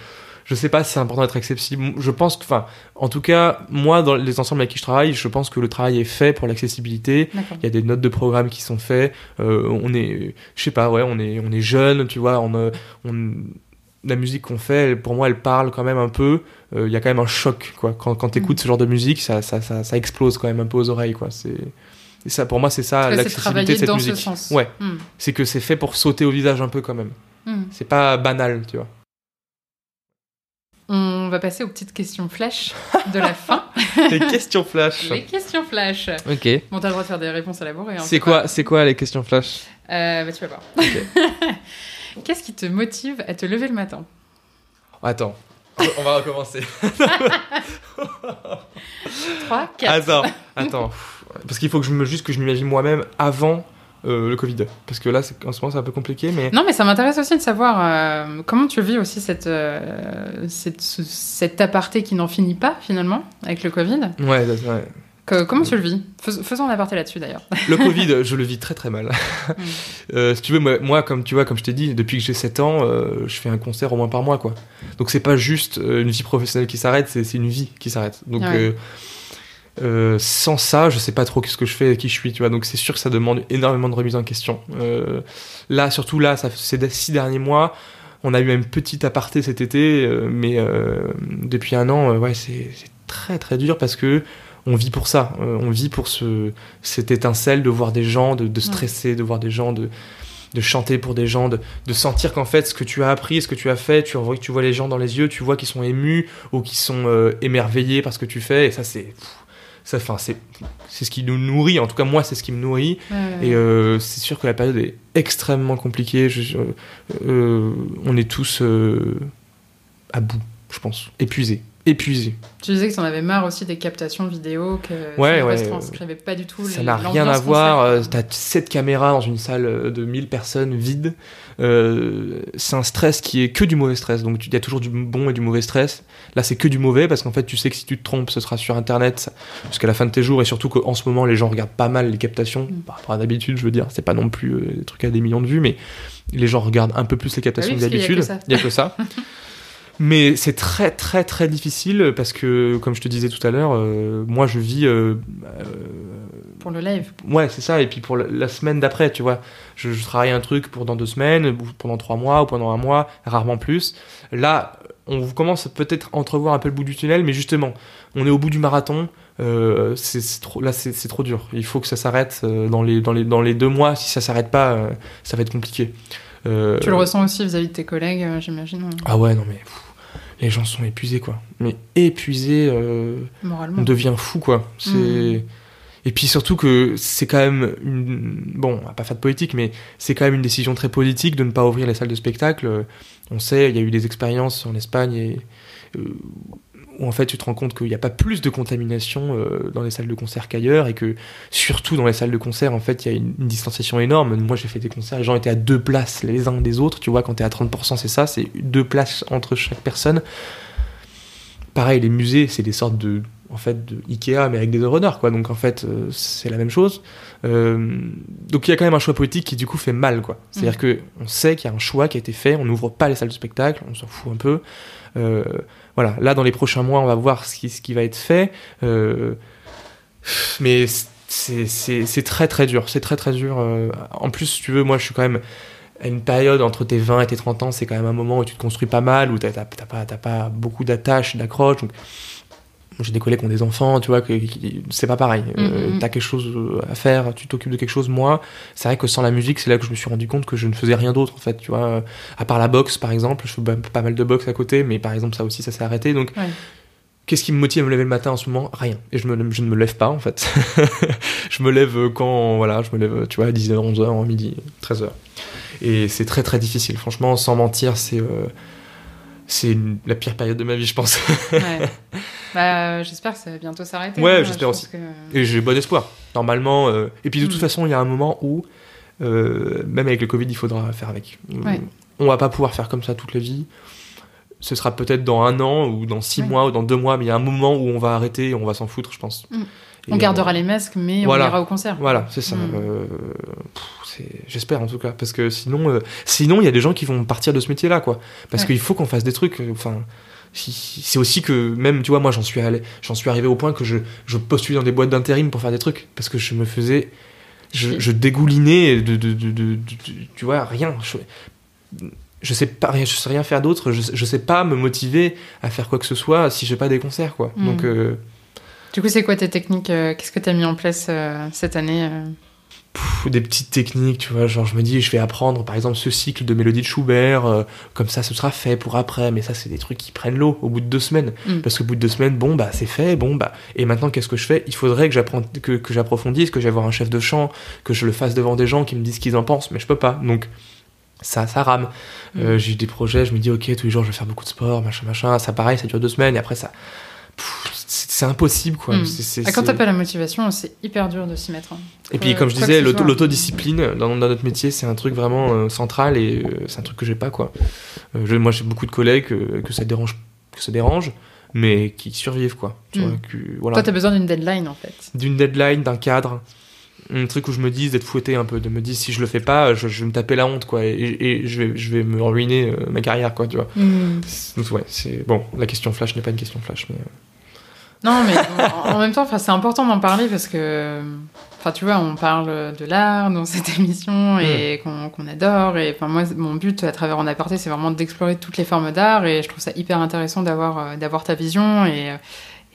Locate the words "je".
0.48-0.54, 1.98-2.10, 4.78-4.82, 5.12-5.28, 10.56-10.62, 51.86-51.92, 52.32-52.40, 68.24-68.34, 71.58-71.64, 73.26-73.34, 80.90-80.98, 81.66-81.74, 82.08-82.14, 116.28-116.58, 120.70-120.78, 143.56-143.62, 152.94-153.00, 154.46-154.58, 159.76-159.92, 159.92-160.04, 234.96-235.06, 249.84-249.90, 250.56-250.66, 253.46-253.52, 259.18-259.28, 259.50-259.60, 261.50-261.62, 262.82-262.88, 270.86-270.94, 274.72-274.78, 289.12-289.18, 303.84-303.98, 304.26-304.36, 306.38-306.54, 307.72-308.00, 308.00-308.10, 311.02-311.18, 312.42-312.54, 313.04-313.14, 313.92-314.02, 314.12-314.24, 324.64-324.74, 325.00-325.10, 334.36-334.44, 337.94-338.06, 339.78-339.86, 343.26-343.32, 344.02-344.10, 352.50-352.56, 358.24-358.34, 367.52-367.60, 369.12-369.20, 369.74-369.86, 369.86-370.00, 371.46-371.62, 371.76-371.90, 389.42-389.48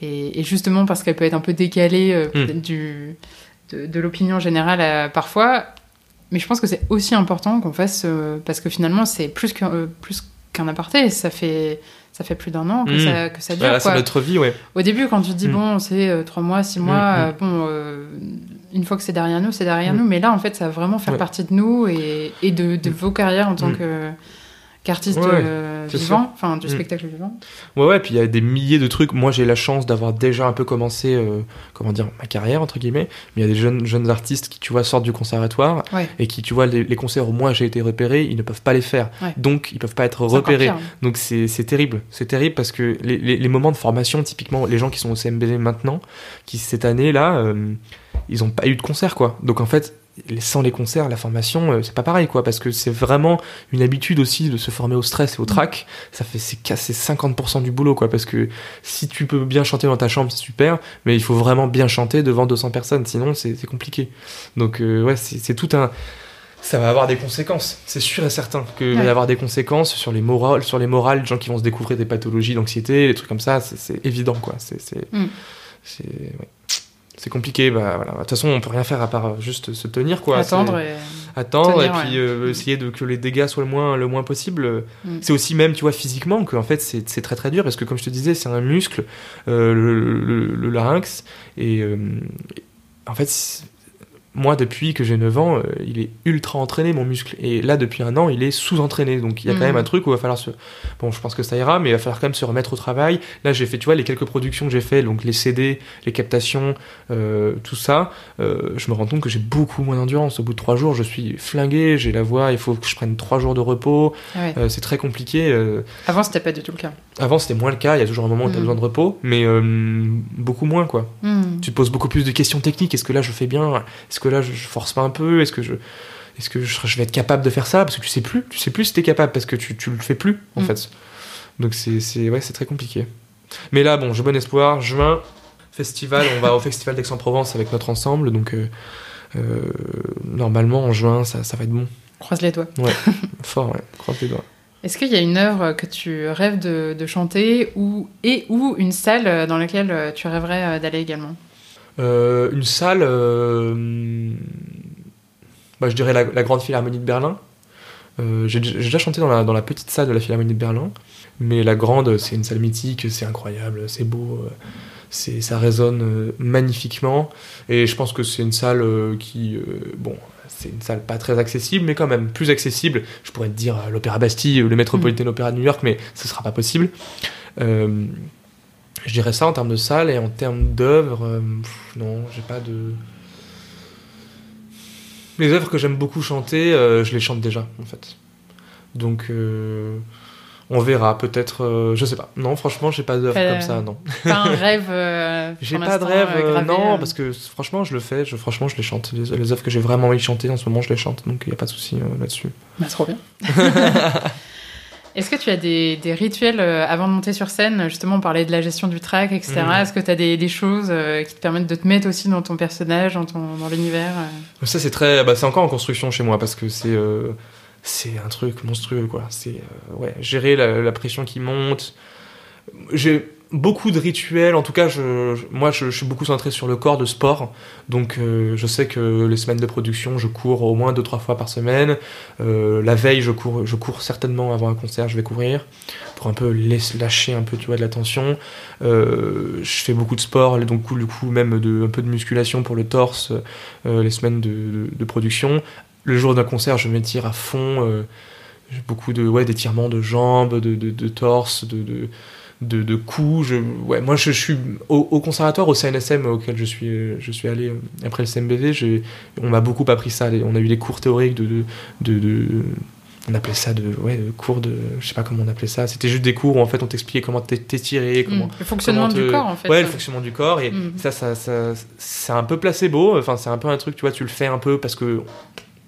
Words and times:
et, 0.02 0.40
et 0.40 0.42
justement 0.44 0.84
parce 0.84 1.02
qu'elle 1.02 1.16
peut 1.16 1.24
être 1.24 1.34
un 1.34 1.40
peu 1.40 1.54
décalée 1.54 2.12
euh, 2.12 2.26
Mm. 2.26 2.30
peut-être 2.32 2.62
du 2.62 3.16
de, 3.72 3.86
de 3.86 4.00
l'opinion 4.00 4.40
générale 4.40 4.80
euh, 4.82 5.08
parfois. 5.08 5.64
Mais 6.30 6.38
je 6.38 6.46
pense 6.46 6.60
que 6.60 6.66
c'est 6.66 6.82
aussi 6.90 7.14
important 7.14 7.60
qu'on 7.60 7.72
fasse 7.72 8.04
parce 8.44 8.60
que 8.60 8.68
finalement, 8.68 9.06
c'est 9.06 9.28
plus 9.28 9.52
qu'un 9.54 9.70
euh, 9.72 9.86
plus 10.02 10.22
qu'un 10.52 10.68
aparté. 10.68 11.08
Ça 11.08 11.30
fait 11.30 11.80
ça 12.16 12.22
fait 12.22 12.36
plus 12.36 12.50
d'un 12.52 12.70
an 12.70 12.84
que 12.84 12.92
Mm. 12.92 12.98
ça 13.00 13.28
que 13.28 13.42
ça 13.42 13.54
dure. 13.54 13.64
voilà, 13.64 13.80
c'est 13.80 13.92
notre 13.94 14.20
vie, 14.20 14.38
ouais. 14.38 14.54
Au 14.76 14.82
début, 14.82 15.08
quand 15.08 15.20
tu 15.20 15.32
te 15.32 15.36
dis, 15.36 15.48
Mm. 15.48 15.52
bon, 15.52 15.78
c'est 15.80 16.08
euh, 16.08 16.22
trois 16.22 16.42
mois, 16.44 16.62
six 16.62 16.78
mois, 16.78 16.94
Mm, 16.94 17.18
mm. 17.18 17.24
euh, 17.26 17.32
bon, 17.40 17.66
euh, 17.68 18.06
une 18.72 18.84
fois 18.84 18.96
que 18.96 19.02
c'est 19.02 19.12
derrière 19.12 19.40
nous, 19.40 19.50
c'est 19.50 19.64
derrière 19.64 19.92
nous. 19.94 20.04
Mais 20.04 20.20
là, 20.20 20.30
en 20.32 20.38
fait, 20.38 20.54
ça 20.54 20.66
va 20.66 20.70
vraiment 20.70 20.98
faire 21.00 21.14
Ouais. 21.14 21.18
partie 21.18 21.42
de 21.44 21.52
nous 21.52 21.88
et, 21.88 22.32
et 22.42 22.52
de, 22.52 22.76
de 22.76 22.90
vos 22.90 23.10
carrières 23.10 23.48
en 23.48 23.56
tant 23.56 23.72
que 23.72 24.10
qu'artiste 24.84 25.18
Ouais, 25.18 25.26
euh, 25.32 25.86
vivant, 25.90 26.30
enfin, 26.34 26.56
du 26.58 26.66
Mm. 26.66 26.70
spectacle 26.70 27.06
vivant. 27.06 27.36
Ouais, 27.76 27.86
ouais, 27.86 28.00
puis 28.00 28.14
il 28.14 28.16
y 28.18 28.20
a 28.20 28.26
des 28.26 28.40
milliers 28.42 28.78
de 28.78 28.86
trucs. 28.86 29.12
Moi, 29.12 29.30
j'ai 29.32 29.44
la 29.44 29.54
chance 29.54 29.86
d'avoir 29.86 30.12
déjà 30.12 30.46
un 30.46 30.52
peu 30.52 30.64
commencé, 30.64 31.14
euh, 31.14 31.40
comment 31.72 31.92
dire, 31.92 32.08
ma 32.18 32.26
carrière, 32.26 32.60
entre 32.62 32.78
guillemets. 32.78 33.08
Mais 33.34 33.42
il 33.42 33.48
y 33.48 33.50
a 33.50 33.52
des 33.52 33.58
jeunes, 33.58 33.84
jeunes 33.86 34.10
artistes 34.10 34.48
qui, 34.48 34.60
tu 34.60 34.72
vois, 34.72 34.84
sortent 34.84 35.04
du 35.04 35.12
conservatoire 35.12 35.82
Ouais. 35.92 36.08
et 36.18 36.26
qui, 36.26 36.42
tu 36.42 36.52
vois, 36.54 36.66
les, 36.66 36.84
les 36.84 36.96
concerts 36.96 37.28
où 37.28 37.32
moi 37.32 37.52
j'ai 37.54 37.64
été 37.64 37.80
repéré, 37.80 38.22
ils 38.24 38.36
ne 38.36 38.42
peuvent 38.42 38.62
pas 38.62 38.72
les 38.74 38.82
faire. 38.82 39.10
Ouais. 39.22 39.32
Donc, 39.38 39.70
ils 39.72 39.78
peuvent 39.78 39.94
pas 39.94 40.04
être 40.04 40.24
repérés. 40.26 40.66
pire. 40.66 40.76
Donc, 41.02 41.16
c'est 41.16 41.46
terrible. 41.64 42.02
C'est 42.10 42.26
terrible 42.26 42.54
parce 42.54 42.70
que 42.70 42.96
les, 43.02 43.16
les, 43.18 43.36
les 43.38 43.48
moments 43.48 43.72
de 43.72 43.76
formation, 43.76 44.22
typiquement, 44.22 44.66
les 44.66 44.78
gens 44.78 44.90
qui 44.90 44.98
sont 45.00 45.10
au 45.10 45.16
CMBV 45.16 45.58
maintenant, 45.58 46.00
qui 46.46 46.58
cette 46.58 46.84
année-là, 46.84 47.38
euh, 47.38 47.72
ils 48.28 48.44
ont 48.44 48.50
pas 48.50 48.66
eu 48.66 48.76
de 48.76 48.82
concert, 48.82 49.14
quoi. 49.14 49.38
Donc, 49.42 49.60
en 49.60 49.66
fait, 49.66 49.94
sans 50.38 50.62
les 50.62 50.70
concerts, 50.70 51.08
la 51.08 51.16
formation, 51.16 51.72
euh, 51.72 51.82
c'est 51.82 51.94
pas 51.94 52.02
pareil, 52.04 52.28
quoi, 52.28 52.44
parce 52.44 52.58
que 52.60 52.70
c'est 52.70 52.90
vraiment 52.90 53.40
une 53.72 53.82
habitude 53.82 54.20
aussi 54.20 54.48
de 54.48 54.56
se 54.56 54.70
former 54.70 54.94
au 54.94 55.02
stress 55.02 55.36
et 55.36 55.40
au 55.40 55.44
trac. 55.44 55.86
Ça 56.12 56.24
fait, 56.24 56.38
c'est 56.38 56.56
casser 56.62 56.92
50% 56.92 57.62
du 57.62 57.70
boulot, 57.72 57.94
quoi, 57.94 58.08
parce 58.08 58.24
que 58.24 58.48
si 58.82 59.08
tu 59.08 59.26
peux 59.26 59.44
bien 59.44 59.64
chanter 59.64 59.86
dans 59.88 59.96
ta 59.96 60.08
chambre, 60.08 60.30
c'est 60.30 60.38
super, 60.38 60.78
mais 61.04 61.16
il 61.16 61.22
faut 61.22 61.34
vraiment 61.34 61.66
bien 61.66 61.88
chanter 61.88 62.22
devant 62.22 62.46
200 62.46 62.70
personnes, 62.70 63.04
sinon 63.06 63.34
c'est 63.34 63.66
compliqué. 63.66 64.08
Donc, 64.56 64.80
euh, 64.80 65.02
ouais, 65.02 65.16
c'est 65.16 65.54
tout 65.54 65.68
un. 65.72 65.90
Ça 66.62 66.78
va 66.78 66.88
avoir 66.88 67.06
des 67.06 67.16
conséquences, 67.16 67.76
c'est 67.84 68.00
sûr 68.00 68.24
et 68.24 68.30
certain 68.30 68.64
qu'il 68.78 68.94
va 68.94 69.00
Ouais. 69.00 69.06
y 69.06 69.08
avoir 69.10 69.26
des 69.26 69.36
conséquences 69.36 69.94
sur 69.94 70.12
les 70.12 70.22
morales, 70.22 70.62
sur 70.62 70.78
les 70.78 70.86
morales, 70.86 71.20
des 71.20 71.26
gens 71.26 71.36
qui 71.36 71.50
vont 71.50 71.58
se 71.58 71.62
découvrir 71.62 71.98
des 71.98 72.06
pathologies 72.06 72.54
d'anxiété, 72.54 73.06
des 73.08 73.12
trucs 73.14 73.28
comme 73.28 73.40
ça, 73.40 73.60
c'est- 73.60 74.00
évident, 74.06 74.32
quoi. 74.40 74.54
C'est 74.58 74.80
c'est 74.80 75.12
Mm. 75.12 75.24
ouais. 76.40 76.48
C'est 77.24 77.30
compliqué, 77.30 77.70
bah 77.70 77.94
voilà. 77.96 78.12
De 78.12 78.18
toute 78.18 78.28
façon, 78.30 78.48
on 78.48 78.60
peut 78.60 78.68
rien 78.68 78.84
faire 78.84 79.00
à 79.00 79.08
part 79.08 79.40
juste 79.40 79.72
se 79.72 79.88
tenir, 79.88 80.20
quoi. 80.20 80.36
Attendre 80.36 80.78
et... 80.78 80.94
attendre 81.36 81.76
Tenir, 81.82 81.84
et 81.96 82.00
puis 82.02 82.10
ouais. 82.10 82.18
euh, 82.18 82.50
essayer 82.50 82.76
de 82.76 82.90
que 82.90 83.02
les 83.06 83.16
dégâts 83.16 83.46
soient 83.46 83.64
le 83.64 83.70
moins 83.70 83.96
le 83.96 84.06
moins 84.06 84.22
possible 84.24 84.84
Mm. 85.06 85.18
c'est 85.22 85.32
aussi 85.32 85.54
même 85.54 85.72
tu 85.72 85.80
vois 85.80 85.92
physiquement 85.92 86.44
que 86.44 86.54
en 86.56 86.62
fait 86.62 86.82
c'est 86.82 87.22
très 87.22 87.34
très 87.34 87.50
dur 87.50 87.62
parce 87.64 87.76
que 87.76 87.86
comme 87.86 87.96
je 87.96 88.04
te 88.04 88.10
disais 88.10 88.34
c'est 88.34 88.50
un 88.50 88.60
muscle 88.60 89.04
euh, 89.48 89.72
le, 89.72 90.18
le- 90.20 90.54
le 90.54 90.68
larynx 90.70 91.24
et 91.56 91.80
euh, 91.80 91.96
en 93.06 93.14
fait 93.14 93.62
moi 94.34 94.56
depuis 94.56 94.94
que 94.94 95.04
j'ai 95.04 95.16
9 95.16 95.38
ans 95.38 95.56
euh, 95.58 95.62
il 95.86 95.98
est 96.00 96.10
ultra 96.24 96.58
entraîné 96.58 96.92
mon 96.92 97.04
muscle 97.04 97.36
et 97.40 97.62
là 97.62 97.76
depuis 97.76 98.02
un 98.02 98.16
an 98.16 98.28
il 98.28 98.42
est 98.42 98.50
sous-entraîné 98.50 99.20
donc 99.20 99.44
il 99.44 99.48
y 99.48 99.50
a 99.50 99.54
quand 99.54 99.60
Mm. 99.60 99.62
même 99.66 99.76
un 99.76 99.82
truc 99.84 100.06
où 100.06 100.10
il 100.10 100.14
va 100.14 100.18
falloir 100.18 100.38
se 100.38 100.50
bon 101.00 101.10
je 101.12 101.20
pense 101.20 101.34
que 101.34 101.42
ça 101.42 101.56
ira 101.56 101.78
mais 101.78 101.90
il 101.90 101.92
va 101.92 101.98
falloir 101.98 102.20
quand 102.20 102.26
même 102.26 102.34
se 102.34 102.44
remettre 102.44 102.72
au 102.72 102.76
travail 102.76 103.20
là 103.44 103.52
j'ai 103.52 103.66
fait 103.66 103.78
tu 103.78 103.84
vois 103.84 103.94
les 103.94 104.04
quelques 104.04 104.24
productions 104.24 104.66
que 104.66 104.72
j'ai 104.72 104.80
fait 104.80 105.02
donc 105.02 105.24
les 105.24 105.32
CD 105.32 105.78
les 106.06 106.12
captations 106.12 106.74
euh, 107.10 107.54
tout 107.62 107.76
ça 107.76 108.10
euh, 108.40 108.70
je 108.76 108.90
me 108.90 108.94
rends 108.96 109.06
compte 109.06 109.20
que 109.20 109.28
j'ai 109.28 109.38
beaucoup 109.38 109.82
moins 109.82 109.96
d'endurance. 109.96 110.40
Au 110.40 110.42
bout 110.42 110.52
de 110.52 110.56
trois 110.58 110.76
jours, 110.76 110.94
je 110.94 111.02
suis 111.02 111.36
flingué, 111.38 111.96
j'ai 111.98 112.10
la 112.12 112.22
voix, 112.22 112.50
il 112.52 112.58
faut 112.58 112.74
que 112.74 112.86
je 112.86 112.96
prenne 112.96 113.16
trois 113.16 113.38
jours 113.38 113.54
de 113.54 113.60
repos. 113.60 114.12
Ouais. 114.34 114.52
C'est 114.68 114.80
très 114.80 114.98
compliqué. 114.98 115.52
Avant, 116.06 116.22
c'était 116.22 116.40
pas 116.40 116.52
du 116.52 116.62
tout 116.62 116.72
le 116.72 116.76
cas. 116.76 116.92
Avant, 117.18 117.38
c'était 117.38 117.54
moins 117.54 117.70
le 117.70 117.76
cas. 117.76 117.96
Il 117.96 118.00
y 118.00 118.02
a 118.02 118.06
toujours 118.06 118.24
un 118.24 118.28
moment 118.28 118.46
où 118.46 118.50
tu 118.50 118.54
as 118.56 118.58
Mm. 118.58 118.60
besoin 118.62 118.74
de 118.74 118.80
repos, 118.80 119.18
mais 119.22 119.44
beaucoup 120.36 120.66
moins, 120.66 120.86
quoi. 120.86 121.10
Mm. 121.22 121.60
Tu 121.60 121.70
te 121.70 121.76
poses 121.76 121.90
beaucoup 121.90 122.08
plus 122.08 122.24
de 122.24 122.30
questions 122.30 122.60
techniques. 122.60 122.94
Est-ce 122.94 123.04
que 123.04 123.12
là, 123.12 123.22
je 123.22 123.30
fais 123.32 123.46
bien? 123.46 123.84
Que 124.24 124.28
là, 124.28 124.42
je, 124.42 124.52
je 124.52 124.66
force 124.66 124.92
pas 124.92 125.02
un 125.02 125.10
peu 125.10 125.40
Est-ce 125.40 125.52
que 125.52 125.62
je 125.62 125.74
est-ce 126.36 126.50
que 126.50 126.64
je, 126.64 126.80
je 126.84 126.96
vais 126.96 127.04
être 127.04 127.12
capable 127.12 127.44
de 127.44 127.50
faire 127.50 127.66
ça? 127.68 127.84
Parce 127.84 127.96
que 127.96 128.02
tu 128.02 128.08
sais 128.08 128.20
plus. 128.20 128.42
Tu 128.50 128.58
sais 128.58 128.72
plus 128.72 128.86
si 128.86 128.92
t'es 128.92 129.04
capable 129.04 129.30
parce 129.30 129.46
que 129.46 129.54
tu, 129.54 129.76
tu 129.76 129.90
le 129.90 129.98
fais 129.98 130.16
plus, 130.16 130.40
en 130.56 130.62
Mm. 130.62 130.64
fait. 130.66 130.90
Donc 131.60 131.74
c'est 131.74 132.00
c'est- 132.00 132.28
ouais, 132.28 132.40
c'est 132.40 132.52
très 132.52 132.66
compliqué. 132.66 133.06
Mais 133.70 133.84
là, 133.84 133.96
bon, 133.96 134.12
j'ai 134.12 134.24
bon 134.24 134.34
espoir. 134.34 134.80
Juin, 134.80 135.20
festival. 135.70 136.26
on 136.36 136.40
va 136.40 136.54
au 136.56 136.58
festival 136.60 136.96
d'Aix-en-Provence 136.96 137.54
avec 137.54 137.70
notre 137.72 137.88
ensemble. 137.90 138.32
Donc 138.32 138.52
euh, 138.52 138.66
euh, 139.36 139.70
normalement, 140.24 140.84
en 140.84 140.92
juin, 140.92 141.22
ça, 141.24 141.44
ça 141.44 141.56
va 141.56 141.64
être 141.64 141.70
bon. 141.70 141.86
Croise 142.18 142.40
les 142.42 142.50
doigts. 142.52 142.66
Fort, 143.42 143.70
ouais. 143.72 143.80
Croise 143.98 144.20
les 144.20 144.28
doigts. 144.28 144.44
Est-ce 144.82 144.98
qu'il 144.98 145.08
y 145.12 145.16
a 145.16 145.20
une 145.20 145.36
œuvre 145.38 145.72
que 145.72 145.86
tu 145.86 146.28
rêves 146.28 146.58
de, 146.58 146.94
de 146.98 147.06
chanter 147.06 147.70
ou, 147.74 148.08
et 148.22 148.44
ou 148.50 148.74
une 148.76 148.92
salle 148.92 149.46
dans 149.46 149.56
laquelle 149.56 150.12
tu 150.14 150.26
rêverais 150.28 150.78
d'aller 150.80 150.98
également? 151.00 151.34
Euh, 151.98 152.50
une 152.52 152.64
salle, 152.64 153.02
euh, 153.02 154.32
bah, 155.80 155.88
je 155.88 155.94
dirais 155.94 156.12
la, 156.12 156.24
la 156.24 156.42
Grande 156.42 156.60
Philharmonie 156.60 156.98
de 156.98 157.04
Berlin. 157.04 157.38
Euh, 158.20 158.46
j'ai 158.46 158.60
déjà 158.60 158.98
chanté 158.98 159.20
dans 159.20 159.28
la, 159.28 159.44
dans 159.44 159.52
la 159.52 159.62
petite 159.62 159.90
salle 159.90 160.06
de 160.06 160.12
la 160.12 160.20
Philharmonie 160.20 160.54
de 160.54 160.58
Berlin, 160.58 160.90
mais 161.40 161.62
la 161.64 161.74
grande, 161.74 162.16
c'est 162.18 162.36
une 162.36 162.44
salle 162.44 162.60
mythique, 162.60 163.06
c'est 163.10 163.26
incroyable, 163.26 163.88
c'est 163.88 164.04
beau, 164.04 164.40
euh, 164.44 164.50
c'est 165.10 165.40
ça 165.40 165.58
résonne 165.58 166.32
magnifiquement, 166.38 167.28
et 167.68 167.88
je 167.88 167.96
pense 167.96 168.12
que 168.12 168.22
c'est 168.22 168.42
une 168.42 168.52
salle 168.52 168.84
qui, 169.18 169.58
bon, 169.98 170.16
c'est 170.46 170.68
une 170.68 170.80
salle 170.80 171.02
pas 171.02 171.18
très 171.18 171.40
accessible, 171.40 171.84
mais 171.84 171.96
quand 171.96 172.06
même 172.06 172.28
plus 172.28 172.50
accessible. 172.50 173.02
Je 173.24 173.32
pourrais 173.32 173.48
te 173.48 173.56
dire 173.56 173.76
l'Opéra 173.90 174.20
Bastille, 174.20 174.62
ou 174.62 174.68
le 174.68 174.76
Metropolitan 174.76 175.26
Opera 175.26 175.50
de 175.50 175.56
New 175.56 175.64
York, 175.64 175.80
mais 175.82 175.96
ce 176.14 176.28
sera 176.28 176.42
pas 176.42 176.52
possible. 176.52 176.90
Je 179.06 179.12
dirais 179.12 179.32
ça 179.32 179.46
en 179.46 179.52
termes 179.52 179.68
de 179.68 179.76
salle 179.76 180.10
et 180.10 180.18
en 180.18 180.28
termes 180.28 180.74
d'œuvres, 180.74 181.24
euh, 181.26 181.40
non, 181.96 182.24
j'ai 182.34 182.42
pas 182.42 182.60
de. 182.60 182.94
Les 185.38 185.52
œuvres 185.52 185.68
que 185.68 185.78
j'aime 185.78 185.96
beaucoup 185.96 186.22
chanter, 186.22 186.72
euh, 186.72 187.04
je 187.04 187.12
les 187.12 187.20
chante 187.20 187.40
déjà 187.40 187.66
en 187.80 187.84
fait. 187.84 188.16
Donc 188.94 189.26
euh, 189.30 189.98
on 190.70 190.80
verra 190.80 191.18
peut-être, 191.18 191.64
euh, 191.64 191.94
je 191.94 192.04
sais 192.04 192.16
pas. 192.16 192.30
Non, 192.36 192.56
franchement, 192.56 192.90
j'ai 192.90 193.02
pas 193.02 193.18
d'œuvre 193.18 193.34
comme 193.34 193.60
ça, 193.60 193.82
non. 193.82 193.96
Pas 194.22 194.36
un 194.36 194.44
rêve 194.54 194.86
euh, 194.88 195.52
J'ai 195.60 195.78
pas 195.78 195.98
de 195.98 196.04
rêve, 196.04 196.28
gravé, 196.28 196.66
non, 196.66 196.94
euh. 196.94 196.98
parce 196.98 197.12
que 197.12 197.32
franchement, 197.32 197.84
je 197.84 197.92
le 197.92 198.00
fais, 198.00 198.24
je, 198.24 198.36
franchement, 198.36 198.68
je 198.68 198.76
les 198.76 198.82
chante. 198.82 199.12
Les, 199.12 199.36
les 199.36 199.52
œuvres 199.52 199.62
que 199.62 199.70
j'ai 199.70 199.80
vraiment 199.80 200.08
envie 200.08 200.16
de 200.16 200.22
chanter 200.22 200.48
en 200.48 200.56
ce 200.56 200.68
moment, 200.68 200.80
je 200.80 200.88
les 200.88 200.96
chante, 200.96 201.22
donc 201.26 201.42
il 201.46 201.50
n'y 201.50 201.54
a 201.54 201.56
pas 201.56 201.66
de 201.66 201.70
souci 201.70 201.96
euh, 201.96 202.18
là-dessus. 202.18 202.48
Bah, 202.78 202.86
trop 202.88 203.06
bien. 203.06 203.16
Est-ce 205.16 205.30
que 205.30 205.36
tu 205.36 205.50
as 205.50 205.56
des, 205.56 205.96
des 205.96 206.12
rituels 206.14 206.58
euh, 206.60 206.86
avant 206.86 207.06
de 207.06 207.12
monter 207.12 207.32
sur 207.32 207.48
scène 207.48 207.88
Justement, 207.88 208.16
on 208.16 208.20
parlait 208.20 208.44
de 208.44 208.50
la 208.50 208.60
gestion 208.60 208.88
du 208.88 209.00
track, 209.00 209.32
etc. 209.32 209.62
Mhm. 209.64 209.72
Est-ce 209.72 209.92
que 209.92 210.00
tu 210.00 210.10
as 210.10 210.16
des, 210.16 210.36
des 210.36 210.48
choses 210.48 210.88
euh, 210.90 211.22
qui 211.22 211.34
te 211.34 211.40
permettent 211.40 211.66
de 211.66 211.74
te 211.74 211.86
mettre 211.86 212.08
aussi 212.08 212.28
dans 212.28 212.42
ton 212.42 212.56
personnage, 212.56 213.14
dans, 213.14 213.24
ton, 213.24 213.56
dans 213.56 213.68
l'univers 213.68 214.12
euh? 214.16 214.66
Ça, 214.66 214.78
c'est 214.78 214.90
très. 214.90 215.24
Bah, 215.24 215.36
c'est 215.36 215.46
encore 215.46 215.62
en 215.62 215.68
construction 215.68 216.10
chez 216.10 216.24
moi 216.24 216.38
parce 216.38 216.54
que 216.54 216.68
c'est. 216.68 216.96
c'est 217.82 218.14
un 218.24 218.28
truc 218.28 218.64
monstrueux, 218.64 219.06
quoi. 219.06 219.24
C'est. 219.30 219.60
ouais, 219.96 220.14
gérer 220.20 220.56
la, 220.56 220.80
la 220.82 220.92
pression 220.92 221.24
qui 221.24 221.38
monte. 221.38 221.94
J'ai 222.92 223.28
beaucoup 223.54 223.92
de 223.92 223.98
rituels. 223.98 224.56
En 224.56 224.62
tout 224.62 224.72
cas, 224.72 224.88
je, 224.88 225.36
moi, 225.50 225.70
je, 225.70 225.88
suis 225.90 226.04
beaucoup 226.04 226.24
centré 226.24 226.50
sur 226.50 226.66
le 226.66 226.76
corps 226.76 226.98
de 226.98 227.04
sport. 227.04 227.52
Donc, 227.88 228.18
euh, 228.18 228.56
je 228.56 228.66
sais 228.66 228.86
que 228.86 229.26
les 229.26 229.36
semaines 229.36 229.58
de 229.58 229.66
production, 229.66 230.18
je 230.18 230.26
cours 230.26 230.62
au 230.62 230.74
moins 230.74 230.92
deux, 230.92 231.02
trois 231.02 231.20
fois 231.20 231.36
par 231.36 231.48
semaine. 231.48 231.96
Euh, 232.40 232.82
la 232.82 232.96
veille, 232.96 233.22
je 233.22 233.30
cours, 233.30 233.64
je 233.64 233.76
cours 233.76 234.02
certainement 234.02 234.52
avant 234.52 234.68
un 234.68 234.74
concert, 234.74 235.08
je 235.08 235.16
vais 235.16 235.22
courir 235.22 235.64
pour 236.16 236.26
un 236.26 236.34
peu 236.34 236.52
lâcher 236.98 237.34
un 237.34 237.42
peu, 237.42 237.56
tu 237.56 237.66
vois, 237.66 237.76
de 237.76 237.80
la 237.80 237.88
tension. 237.88 238.36
Euh, 238.82 239.60
je 239.62 239.82
fais 239.82 239.94
beaucoup 239.94 240.16
de 240.16 240.20
sport, 240.20 240.58
donc 240.58 240.96
du 240.98 241.06
coup, 241.06 241.30
même 241.30 241.60
de, 241.60 241.84
un 241.84 241.88
peu 241.88 242.02
de 242.02 242.08
musculation 242.08 242.62
pour 242.62 242.74
le 242.74 242.84
torse, 242.84 243.32
les 243.84 244.10
semaines 244.10 244.40
de, 244.40 245.04
production. 245.04 245.62
Le 246.02 246.18
jour 246.18 246.34
d'un 246.34 246.44
concert, 246.44 246.76
je 246.76 246.88
m'étire 246.88 247.26
à 247.26 247.32
fond. 247.32 248.04
beaucoup 248.88 249.12
de 249.12 249.26
ouais, 249.26 249.44
d'étirements 249.44 249.88
de 249.88 250.00
jambes, 250.00 250.58
de, 250.60 250.74
de, 250.74 250.90
de 250.90 251.08
torse, 251.08 251.66
de, 251.66 252.08
de, 252.60 252.82
de, 252.82 252.96
coups. 252.96 253.48
Je, 253.48 253.56
ouais, 253.86 254.00
moi, 254.00 254.16
je, 254.16 254.30
je 254.32 254.40
suis 254.40 254.56
au, 254.88 255.08
au 255.10 255.20
conservatoire, 255.20 255.68
au 255.68 255.74
CNSM 255.74 256.26
auquel 256.26 256.56
je 256.56 256.64
suis, 256.64 256.88
je 257.20 257.32
suis 257.32 257.48
allé 257.48 257.68
euh, 257.68 257.74
après 258.06 258.22
le 258.22 258.26
CMBV. 258.26 259.02
On 259.42 259.48
m'a 259.50 259.60
beaucoup 259.60 259.84
appris 259.90 260.10
ça. 260.10 260.30
On 260.44 260.54
a 260.54 260.58
eu 260.60 260.68
des 260.68 260.78
cours 260.78 261.00
théoriques 261.00 261.34
de, 261.34 261.64
de, 262.00 262.46
on 263.28 263.34
appelait 263.34 263.54
ça 263.54 263.72
de, 263.72 263.82
ouais, 264.00 264.16
de 264.18 264.30
cours 264.32 264.60
de, 264.60 264.72
je 265.00 265.06
sais 265.08 265.14
pas 265.14 265.22
comment 265.22 265.44
on 265.44 265.48
appelait 265.48 265.66
ça. 265.66 265.86
C'était 265.86 266.08
juste 266.08 266.22
des 266.22 266.34
cours 266.34 266.56
où 266.56 266.60
en 266.60 266.66
fait 266.66 266.82
on 266.82 266.86
t'expliquait 266.86 267.22
comment 267.22 267.40
t'é- 267.40 267.56
t'étirer, 267.58 268.24
comment 268.24 268.46
Mm. 268.46 268.50
Le 268.58 268.64
fonctionnement 268.66 269.08
comment 269.08 269.20
du 269.24 269.30
corps, 269.30 269.46
en 269.46 269.56
fait. 269.56 269.68
Ouais, 269.68 269.80
le 269.82 269.88
fonctionnement 269.88 270.20
du 270.20 270.30
corps. 270.32 270.60
Et 270.60 270.70
Mm. 270.70 270.92
ça, 270.98 271.10
ça, 271.10 271.34
ça- 271.34 271.72
c'est 271.98 272.32
un 272.32 272.42
peu 272.44 272.58
placebo. 272.58 273.18
Enfin, 273.18 273.36
c'est 273.36 273.50
un 273.50 273.58
peu 273.58 273.68
un 273.68 273.76
truc, 273.78 273.96
tu 273.96 274.02
vois, 274.02 274.12
tu 274.12 274.22
le 274.24 274.28
fais 274.28 274.46
un 274.46 274.58
peu 274.58 274.78
parce 274.78 274.94
que 274.94 275.16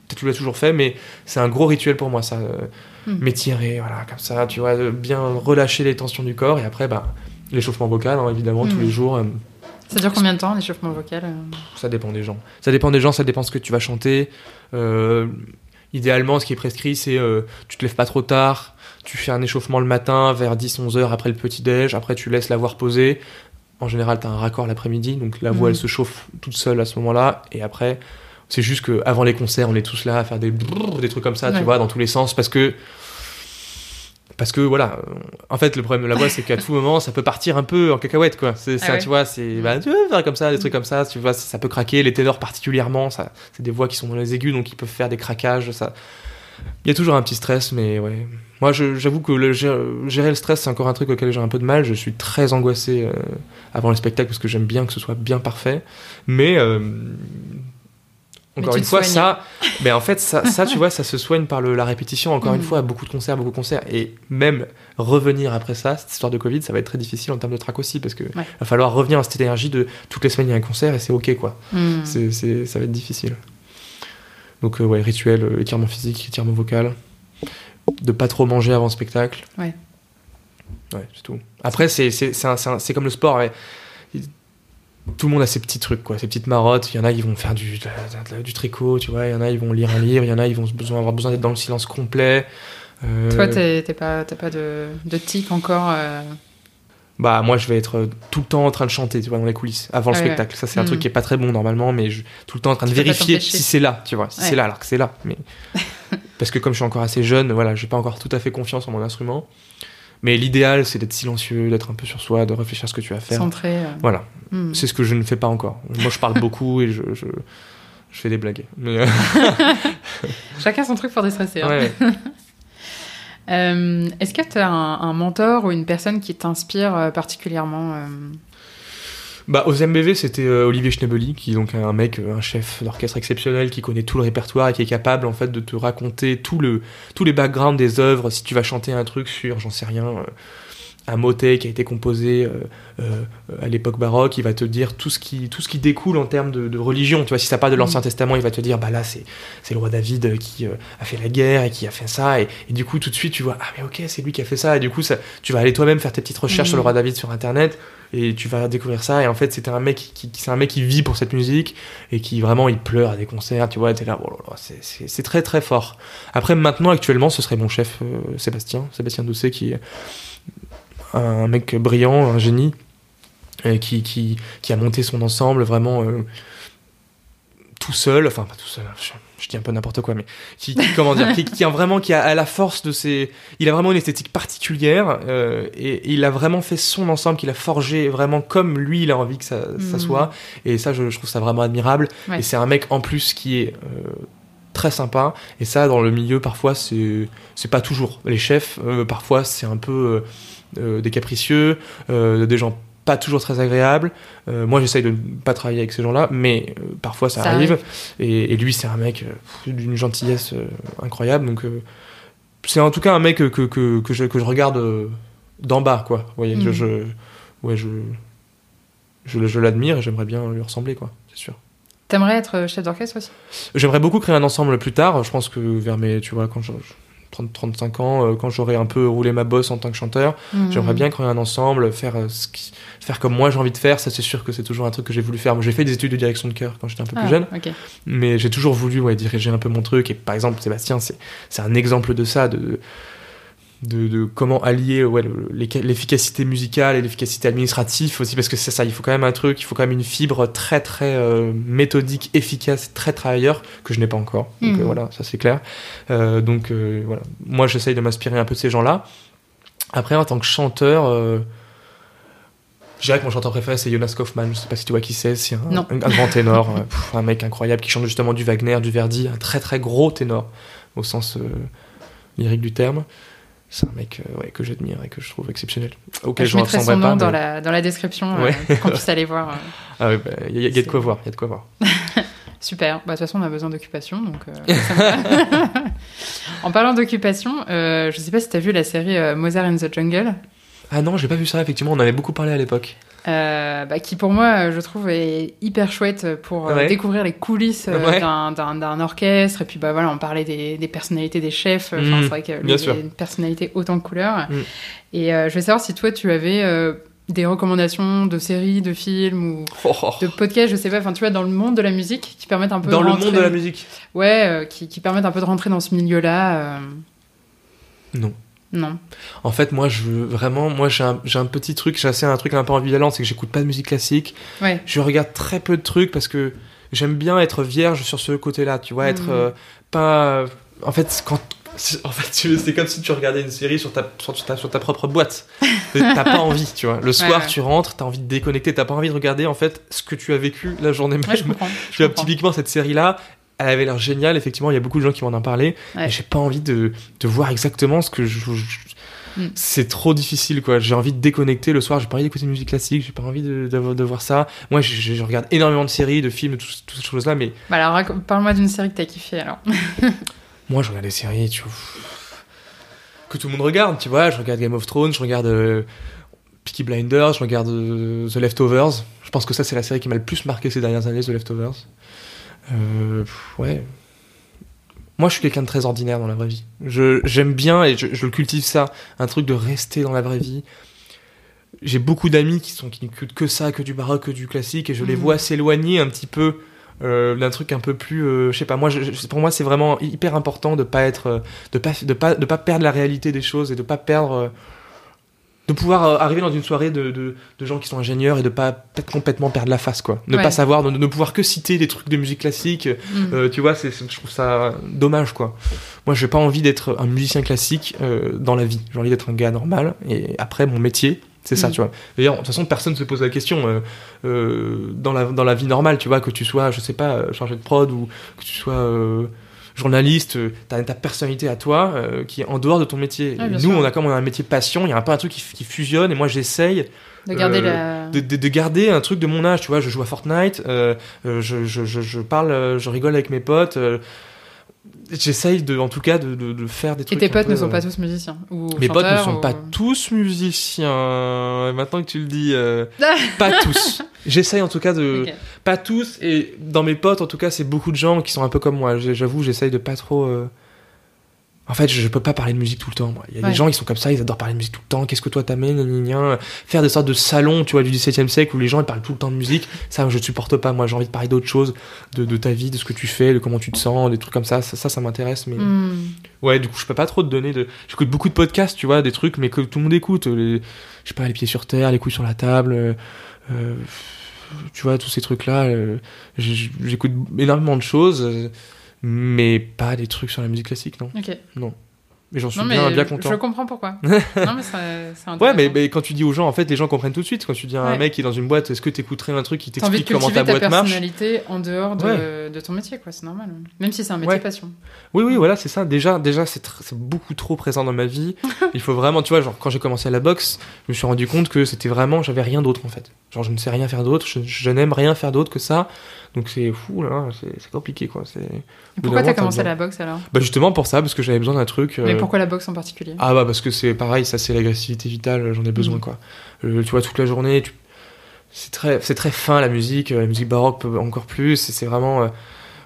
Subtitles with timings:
[0.09, 2.39] peut-être tu l'as toujours fait, mais c'est un gros rituel pour moi, ça.
[3.09, 3.19] Euh, Mm.
[3.21, 6.59] M'étirer, voilà, comme ça, tu vois, de bien relâcher les tensions du corps.
[6.59, 7.15] Et après, bah,
[7.53, 8.69] l'échauffement vocal, hein, évidemment, Mm.
[8.71, 9.17] tous les jours.
[9.17, 9.25] euh,
[9.89, 12.37] Ça dure combien de temps, l'échauffement vocal euh ça dépend des gens.
[12.61, 14.31] Ça dépend des gens, ça dépend ce que tu vas chanter.
[14.75, 15.27] Euh,
[15.93, 18.75] idéalement, ce qui est prescrit, c'est euh, tu te lèves pas trop tard,
[19.05, 22.49] tu fais un échauffement le matin vers 10-11 heures après le petit-déj, après tu laisses
[22.49, 23.21] la voix reposer.
[23.79, 25.75] En général, tu as un raccord l'après-midi, donc la voix Mhm.
[25.75, 27.43] elle se chauffe toute seule à ce moment-là.
[27.53, 28.01] Et après,
[28.49, 31.25] c'est juste qu'avant les concerts, on est tous là à faire des, brrr, des trucs
[31.25, 31.59] comme ça, Ouais.
[31.59, 32.75] tu vois, dans tous les sens, parce que.
[34.37, 35.13] Parce que voilà, euh,
[35.49, 37.63] en fait, le problème de la voix, c'est qu'à tout moment, ça peut partir un
[37.63, 38.53] peu en cacahuète, quoi.
[38.55, 38.99] C'est, ça, Ah ouais.
[38.99, 41.33] tu vois, c'est, bah, tu veux faire comme ça, des trucs comme ça, tu vois,
[41.33, 42.03] ça, peut craquer.
[42.03, 44.89] Les ténors particulièrement, ça, c'est des voix qui sont dans les aigus, donc ils peuvent
[44.91, 45.71] faire des craquages.
[45.71, 45.95] Ça,
[46.85, 48.27] il y a toujours un petit stress, mais ouais.
[48.61, 51.59] Moi, j'avoue que le, gérer le stress, c'est encore un truc auquel j'ai un peu
[51.59, 51.85] de mal.
[51.85, 53.13] Je suis très angoissé euh,
[53.75, 55.83] avant le spectacle parce que j'aime bien que ce soit bien parfait,
[56.27, 56.79] mais euh,
[58.57, 59.15] encore une fois, soignes.
[59.15, 59.45] ça,
[59.85, 62.35] mais en fait, ça, ça, tu vois, ça se soigne par le- la répétition.
[62.35, 62.67] Encore une Mhm.
[62.67, 64.67] fois, beaucoup de concerts, beaucoup de concerts, et même
[64.99, 67.59] revenir après ça, cette histoire de Covid, ça va être très difficile en termes de
[67.59, 68.47] track aussi, parce que Ouais.
[68.61, 70.95] va falloir revenir à cette énergie de toutes les semaines il y a un concert
[70.95, 71.59] et c'est ok quoi.
[71.73, 72.05] Mm.
[72.05, 73.37] C'est, c'est- ça va être difficile.
[74.63, 76.95] Donc euh, ouais, rituel, euh, étirement physique, étirement vocal,
[78.03, 79.45] de pas trop manger avant le spectacle.
[79.59, 79.75] Ouais.
[80.95, 81.39] Ouais, c'est tout.
[81.63, 83.37] Après, c'est, c'est, c'est, un- c'est un- c'est comme le sport.
[83.37, 83.53] ouais.
[85.17, 86.93] Tout le monde a ses petits trucs, quoi, ses petites marottes.
[86.93, 87.79] Il y en a, ils vont faire du,
[88.43, 89.27] du tricot, tu vois.
[89.27, 90.25] Il y en a, ils vont lire un livre.
[90.25, 92.45] Il y en a, ils vont besoin, avoir besoin d'être dans le silence complet.
[93.05, 96.23] Euh, Toi, t'es pas, t'as pas de, de tic encore euh,
[97.19, 99.39] Bah moi je vais être euh, tout le temps en train de chanter, tu vois,
[99.39, 100.57] dans les coulisses, avant le Ouais, spectacle.
[100.57, 102.71] Ça c'est un truc qui est pas très bon normalement, mais je, tout le temps
[102.71, 104.47] en train de Tu vérifier si c'est là, tu vois, si Ouais.
[104.49, 105.13] c'est là alors que c'est là.
[105.25, 105.37] Mais
[106.39, 108.51] parce que comme je suis encore assez jeune, voilà, j'ai pas encore tout à fait
[108.51, 109.47] confiance en mon instrument.
[110.23, 113.01] Mais l'idéal c'est d'être silencieux, d'être un peu sur soi, de réfléchir à ce que
[113.01, 113.39] tu vas faire.
[113.39, 113.77] centré.
[113.79, 113.85] euh.
[114.01, 114.75] Voilà, Mm.
[114.75, 115.81] c'est ce que je ne fais pas encore.
[116.01, 117.27] Moi je parle beaucoup et je, je,
[118.13, 118.65] je fais des blagues.
[118.79, 119.07] Mais, euh,
[120.61, 121.63] Chacun son truc pour déstresser.
[121.63, 121.69] hein.
[121.69, 121.93] ouais.
[123.49, 127.95] Euh, Est-ce que tu as un, un mentor ou une personne qui t'inspire particulièrement
[129.49, 132.83] Bah, aux MBV, c'était euh, Olivier Schnebeli, qui est donc un mec, euh, un chef
[132.83, 135.77] d'orchestre exceptionnel, qui connaît tout le répertoire et qui est capable en fait de te
[135.77, 136.83] raconter tout le,
[137.15, 138.29] tous les backgrounds des œuvres.
[138.31, 140.23] Si tu vas chanter un truc sur, j'en sais rien, euh,
[141.07, 142.49] un motet qui a été composé
[143.63, 146.27] à l'époque baroque, il va te dire tout ce qui, tout ce qui découle en
[146.27, 147.23] termes de, de religion.
[147.23, 149.23] Tu vois, si ça part de l'Ancien Testament, il va te dire, bah là, c'est,
[149.63, 152.41] c'est le roi David qui a fait la guerre et qui a fait ça.
[152.41, 154.43] Et, et du coup, tout de suite, tu vois, ah mais ok, c'est lui qui
[154.43, 154.79] a fait ça.
[154.79, 156.71] Et du coup, ça, tu vas aller toi-même faire tes petites recherches Mhm.
[156.71, 157.79] sur le roi David sur Internet
[158.13, 159.23] et tu vas découvrir ça.
[159.23, 161.75] Et en fait c'était un mec qui, c'est un mec qui vit pour cette musique
[162.13, 165.43] et qui vraiment il pleure à des concerts tu vois t'es là oh c'est- très
[165.43, 165.97] très fort.
[166.35, 169.81] Après maintenant actuellement ce serait mon chef euh, Sébastien Sébastien Doucet qui est
[171.15, 172.75] un mec brillant un génie
[173.81, 174.37] qui,
[174.69, 176.25] a monté son ensemble vraiment euh,
[177.81, 180.25] tout seul enfin pas tout seul je, je dis un peu n'importe quoi mais
[180.57, 183.69] qui, qui- comment dire qui, qui a vraiment qui a la force de ses il
[183.69, 187.55] a vraiment une esthétique particulière euh, et, il a vraiment fait son ensemble qu'il a
[187.55, 189.99] forgé vraiment comme lui il a envie que ça, ça Mhm.
[189.99, 190.31] soit
[190.65, 192.39] et ça je, je trouve ça vraiment admirable Ouais.
[192.39, 194.09] et c'est un mec en plus qui est euh,
[194.73, 199.05] très sympa et ça dans le milieu parfois c'est c'est pas toujours les chefs euh,
[199.05, 200.25] parfois c'est un peu
[200.77, 202.77] des capricieux des gens
[203.07, 204.11] pas toujours très agréables
[204.49, 207.43] Euh, moi j'essaye de ne pas travailler avec ces gens là mais euh, parfois ça,
[207.43, 207.85] Ça arrive, arrive.
[208.21, 210.53] Et, et lui c'est un mec euh, d'une gentillesse
[211.03, 211.63] incroyable donc
[212.67, 214.79] c'est en tout cas un mec que, que, que, que je, que je regarde
[215.61, 216.73] d'en bas quoi vous voyez je, Mhm.
[216.73, 216.87] je
[217.63, 217.89] ouais je
[219.25, 221.55] je, je l'admire et j'aimerais bien lui ressembler quoi c'est sûr
[222.09, 223.31] T'aimerais être chef d'orchestre aussi?
[223.75, 225.25] J'aimerais beaucoup créer un ensemble plus tard.
[225.25, 226.71] Je pense que vers mes, tu vois, quand je,
[227.31, 230.35] 30, 35 ans, euh, quand j'aurai un peu roulé ma bosse en tant que chanteur,
[230.53, 230.71] Mm.
[230.73, 233.77] j'aimerais bien créer un ensemble, faire, euh, ce qui- faire comme moi j'ai envie de
[233.79, 234.01] faire.
[234.01, 235.61] Ça, c'est sûr que c'est toujours un truc que j'ai voulu faire.
[235.63, 237.47] J'ai fait des études de direction de chœur quand j'étais un peu Ah, plus jeune,
[237.55, 237.69] ok.
[238.07, 240.11] mais j'ai toujours voulu ouais, diriger un peu mon truc.
[240.11, 242.81] Et par exemple, Sébastien, c'est c'est un exemple de ça, de,
[243.83, 248.71] de, de comment allier ouais, le- l'efficacité musicale et l'efficacité administrative aussi, parce que c'est
[248.71, 251.15] ça, il faut quand même un truc, il faut quand même une fibre très très
[251.15, 254.49] euh, méthodique, efficace, très travailleur, que je n'ai pas encore.
[254.63, 254.81] Donc Mhm.
[254.81, 255.61] euh, voilà, ça c'est clair.
[256.11, 259.05] Euh, donc voilà, moi j'essaye de m'inspirer un peu de ces gens-là.
[259.93, 261.05] Après, en tant que chanteur,
[262.99, 264.49] je dirais que mon chanteur préféré c'est Jonas Kaufmann.
[264.55, 265.37] Je sais pas si tu vois qui c'est.
[265.37, 265.87] C'est un, Non.
[265.91, 269.29] un- un grand ténor, pff, un mec incroyable qui chante justement du Wagner, du Verdi,
[269.29, 270.51] un très très gros ténor
[270.97, 271.37] au sens
[272.39, 273.05] lyrique du terme.
[273.69, 275.91] C'est un mec euh, ouais, que j'admire et que je trouve exceptionnel.
[276.23, 279.25] Auquel je mettrai son nom dans, la, dans la description euh, pour qu'on puisse aller
[279.25, 279.51] voir.
[279.51, 279.53] Euh.
[279.99, 281.65] Ah il bah, y, y, a de quoi voir, il y a de quoi voir.
[282.61, 282.97] Super.
[283.07, 284.21] Bah, de toute façon, on a besoin d'occupation.
[284.21, 284.45] Donc,
[286.63, 289.91] en parlant d'occupation, je sais pas si tu as vu la série Mozart in the
[289.91, 290.35] Jungle.
[290.91, 291.93] Ah non, j'ai pas vu ça, effectivement.
[291.93, 292.97] On avait beaucoup parlé à l'époque.
[293.29, 297.89] Euh, bah, qui pour moi, je trouve, est hyper chouette pour euh, découvrir les coulisses
[297.89, 299.63] euh, d'un orchestre.
[299.63, 301.93] Et puis, bah, voilà, on parlait des, des personnalités des chefs.
[301.93, 302.23] Mmh.
[302.23, 304.49] c'est vrai que y a une personnalité autant de couleurs.
[304.49, 304.55] Mmh.
[305.15, 306.63] Et je veux savoir si toi, tu avais
[307.29, 310.11] des recommandations de séries, de films ou oh.
[310.23, 312.47] de podcasts, je sais pas, enfin tu vois, dans le monde de la musique qui
[312.47, 313.87] permettent un peu dans de le monde de la musique.
[314.15, 316.79] Ouais, qui, qui, permettent un peu de rentrer dans ce milieu-là.
[318.15, 318.33] Non.
[318.77, 318.99] Non.
[319.43, 322.37] En fait, moi, je veux vraiment, moi, j'ai un, un, petit truc, j'ai assez un
[322.37, 324.35] truc un peu ambivalent, c'est que j'écoute pas de musique classique.
[324.61, 324.81] Ouais.
[324.87, 326.53] Je regarde très peu de trucs parce que
[326.93, 329.31] j'aime bien être vierge sur ce côté-là, tu vois, être mm.
[329.31, 329.51] euh,
[329.91, 330.45] pas.
[330.83, 331.41] En fait, quand.
[332.05, 334.79] En fait, c'est comme si tu regardais une série sur ta, sur ta, sur ta
[334.79, 335.47] propre boîte.
[335.93, 337.01] t'as pas envie, tu vois.
[337.03, 339.83] Le soir, tu rentres, t'as envie de déconnecter, t'as pas envie de regarder, en fait,
[339.91, 341.37] ce que tu as vécu la journée même.
[341.37, 341.69] je comprends.
[341.91, 343.19] Je vois, typiquement, cette série-là,
[343.59, 345.77] elle avait l'air géniale, effectivement, il y a beaucoup de gens qui vont en parler,
[345.95, 348.39] mais j'ai pas envie de, de, voir exactement ce que je...
[349.37, 349.49] Mm.
[349.55, 350.79] C'est trop difficile, quoi.
[350.79, 353.23] J'ai envie de déconnecter le soir, j'ai pas envie d'écouter de musique classique, j'ai pas
[353.23, 354.47] envie de, de, voir ça.
[354.71, 357.53] Moi, je, je, regarde énormément de séries, de films, toutes, toutes ces choses-là, mais...
[357.71, 359.59] Bah alors, parle-moi d'une série que t'as kiffé, alors.
[360.69, 361.73] Moi, je regarde des séries, tu vois...
[363.29, 364.31] Que tout le monde regarde, tu vois.
[364.31, 365.47] Je regarde Game of Thrones, je regarde...
[365.47, 365.83] Euh,
[366.67, 369.05] Peaky Blinders, je regarde euh, The Leftovers.
[369.23, 371.21] Je pense que ça, c'est la série qui m'a le plus marqué ces dernières années,
[371.21, 371.87] The Leftovers.
[372.73, 373.25] Euh,
[373.59, 373.85] ouais.
[375.19, 376.65] Moi, je suis quelqu'un de très ordinaire dans la vraie vie.
[376.85, 380.63] J'aime bien, et je, le cultive ça, un truc de rester dans la vraie vie.
[381.83, 384.91] J'ai beaucoup d'amis qui sont qui n'écoutent que ça, que du baroque, que du classique,
[384.91, 385.23] et je les mhm.
[385.23, 386.61] vois s'éloigner un petit peu
[387.03, 388.77] euh, d'un truc un peu plus, euh, je sais pas.
[388.77, 388.91] Moi,
[389.29, 392.59] pour moi, c'est vraiment hyper important de pas être, de pas, de pas, de pas
[392.59, 394.53] perdre la réalité des choses et de pas perdre
[395.69, 398.43] de pouvoir euh, arriver dans une soirée de, de, de, gens qui sont ingénieurs et
[398.43, 400.23] de pas peut-être complètement perdre la face quoi.
[400.29, 403.35] Ne pas savoir de ne pouvoir que citer des trucs de musique classique mm.
[403.35, 405.57] euh, tu vois c'est je trouve ça dommage quoi.
[406.07, 408.81] Moi j'ai pas envie d'être un musicien classique euh, dans la vie.
[408.93, 411.73] J'ai envie d'être un gars normal et après mon métier c'est ça mm.
[411.73, 411.91] tu vois.
[412.17, 413.83] D'ailleurs de toute façon personne se pose la question
[414.23, 417.57] dans la dans la vie normale tu vois que tu sois je sais pas chargé
[417.57, 418.89] de prod ou que tu sois
[419.77, 422.97] journaliste, euh, tu as ta personnalité à toi euh, qui est en dehors de ton
[422.97, 423.37] métier.
[423.63, 425.17] nous, on a comme on a un métier passion, il y a un peu un
[425.17, 426.87] truc qui, fusionne et moi j'essaye
[427.27, 429.61] de garder, euh, de, garder un truc de mon âge.
[429.61, 433.79] Tu vois, je joue à Fortnite, je, je, je, parle, je rigole avec mes potes
[435.11, 437.69] j'essaye de en tout cas de, de, faire des trucs et tes potes ne sont
[437.69, 441.73] pas tous musiciens ou mes potes ne sont pas tous musiciens.
[441.73, 442.55] Maintenant que tu le dis
[443.39, 444.03] pas tous.
[444.27, 445.27] J'essaye en tout cas de
[445.65, 446.19] pas tous.
[446.21, 448.59] Et dans mes potes en tout cas c'est beaucoup de gens qui sont un peu
[448.59, 448.99] comme moi.
[448.99, 450.49] J'avoue j'essaye de pas trop euh,
[451.69, 453.11] en fait, je, peux pas parler de musique tout le temps.
[453.11, 453.25] Moi.
[453.29, 454.83] Il y a des gens, ils sont comme ça, ils adorent parler de musique tout
[454.85, 455.05] le temps.
[455.05, 458.59] Qu'est-ce que toi t'amènes Faire des sortes de salons, tu vois, du 17 siècle où
[458.61, 460.73] les gens ils parlent tout le temps de musique, ça, je ne supporte pas.
[460.73, 461.75] Moi, j'ai envie de parler d'autres choses,
[462.15, 464.19] de, de, ta vie, de ce que tu fais, de comment tu te sens, des
[464.19, 464.63] trucs comme ça.
[464.63, 465.49] Ça, ça, m'intéresse.
[465.49, 465.97] Mais hmm.
[466.43, 467.67] ouais, du coup, je peux pas trop te donner de.
[467.89, 470.27] J'écoute beaucoup de podcasts, tu vois, des trucs, mais que tout le monde écoute.
[470.27, 470.63] Les...
[471.03, 472.73] Je sais pas, les pieds sur terre, les couilles sur la table.
[472.73, 472.93] Euh...
[473.51, 473.75] euh
[474.73, 475.65] tu vois, tous ces trucs-là.
[475.65, 475.97] Euh...
[476.39, 478.51] J'écoute énormément de choses
[479.03, 481.11] mais pas des trucs sur la musique classique, non.
[481.17, 481.37] Ok.
[481.57, 481.75] Non.
[482.33, 483.31] Mais j'en suis bien, bien content.
[483.31, 483.99] Je comprends pourquoi.
[484.03, 486.89] non, mais c'est Ouais, mais, mais, quand tu dis aux gens, en fait, les gens
[486.89, 487.47] comprennent tout de suite.
[487.47, 489.33] Quand tu dis à un mec qui est dans une boîte, est-ce que tu écouterais
[489.33, 492.73] un truc qui t'explique comment ta boîte marche ta personnalité en dehors de, de ton
[492.73, 493.13] métier, quoi.
[493.13, 493.51] C'est normal.
[493.79, 494.71] Même si c'est un métier passion.
[495.15, 495.85] Oui, oui, voilà, c'est ça.
[495.85, 498.35] Déjà, déjà c'est beaucoup trop présent dans ma vie.
[498.75, 500.59] Il faut vraiment, tu vois, genre, quand j'ai commencé à la boxe,
[500.89, 503.13] je me suis rendu compte que c'était vraiment, j'avais rien d'autre, en fait.
[503.31, 505.89] Genre, je ne sais rien faire d'autre, je, je n'aime rien faire d'autre que ça.
[506.37, 508.23] Donc c'est fou, là, c'est compliqué, quoi.
[509.03, 510.21] Pourquoi t'as commencé la boxe alors?
[510.35, 511.97] Bah justement pour ça, parce que j'avais besoin d'un truc.
[511.97, 513.15] Mais euh, pourquoi la boxe en particulier?
[513.19, 516.01] Ah bah parce que c'est pareil, ça c'est l'agressivité vitale, j'en ai besoin, mhm.
[516.03, 516.19] quoi.
[516.65, 517.73] Euh, tu vois, toute la journée, tu...
[518.51, 522.31] c'est très, très fin la musique, euh, la musique baroque encore plus, c'est vraiment...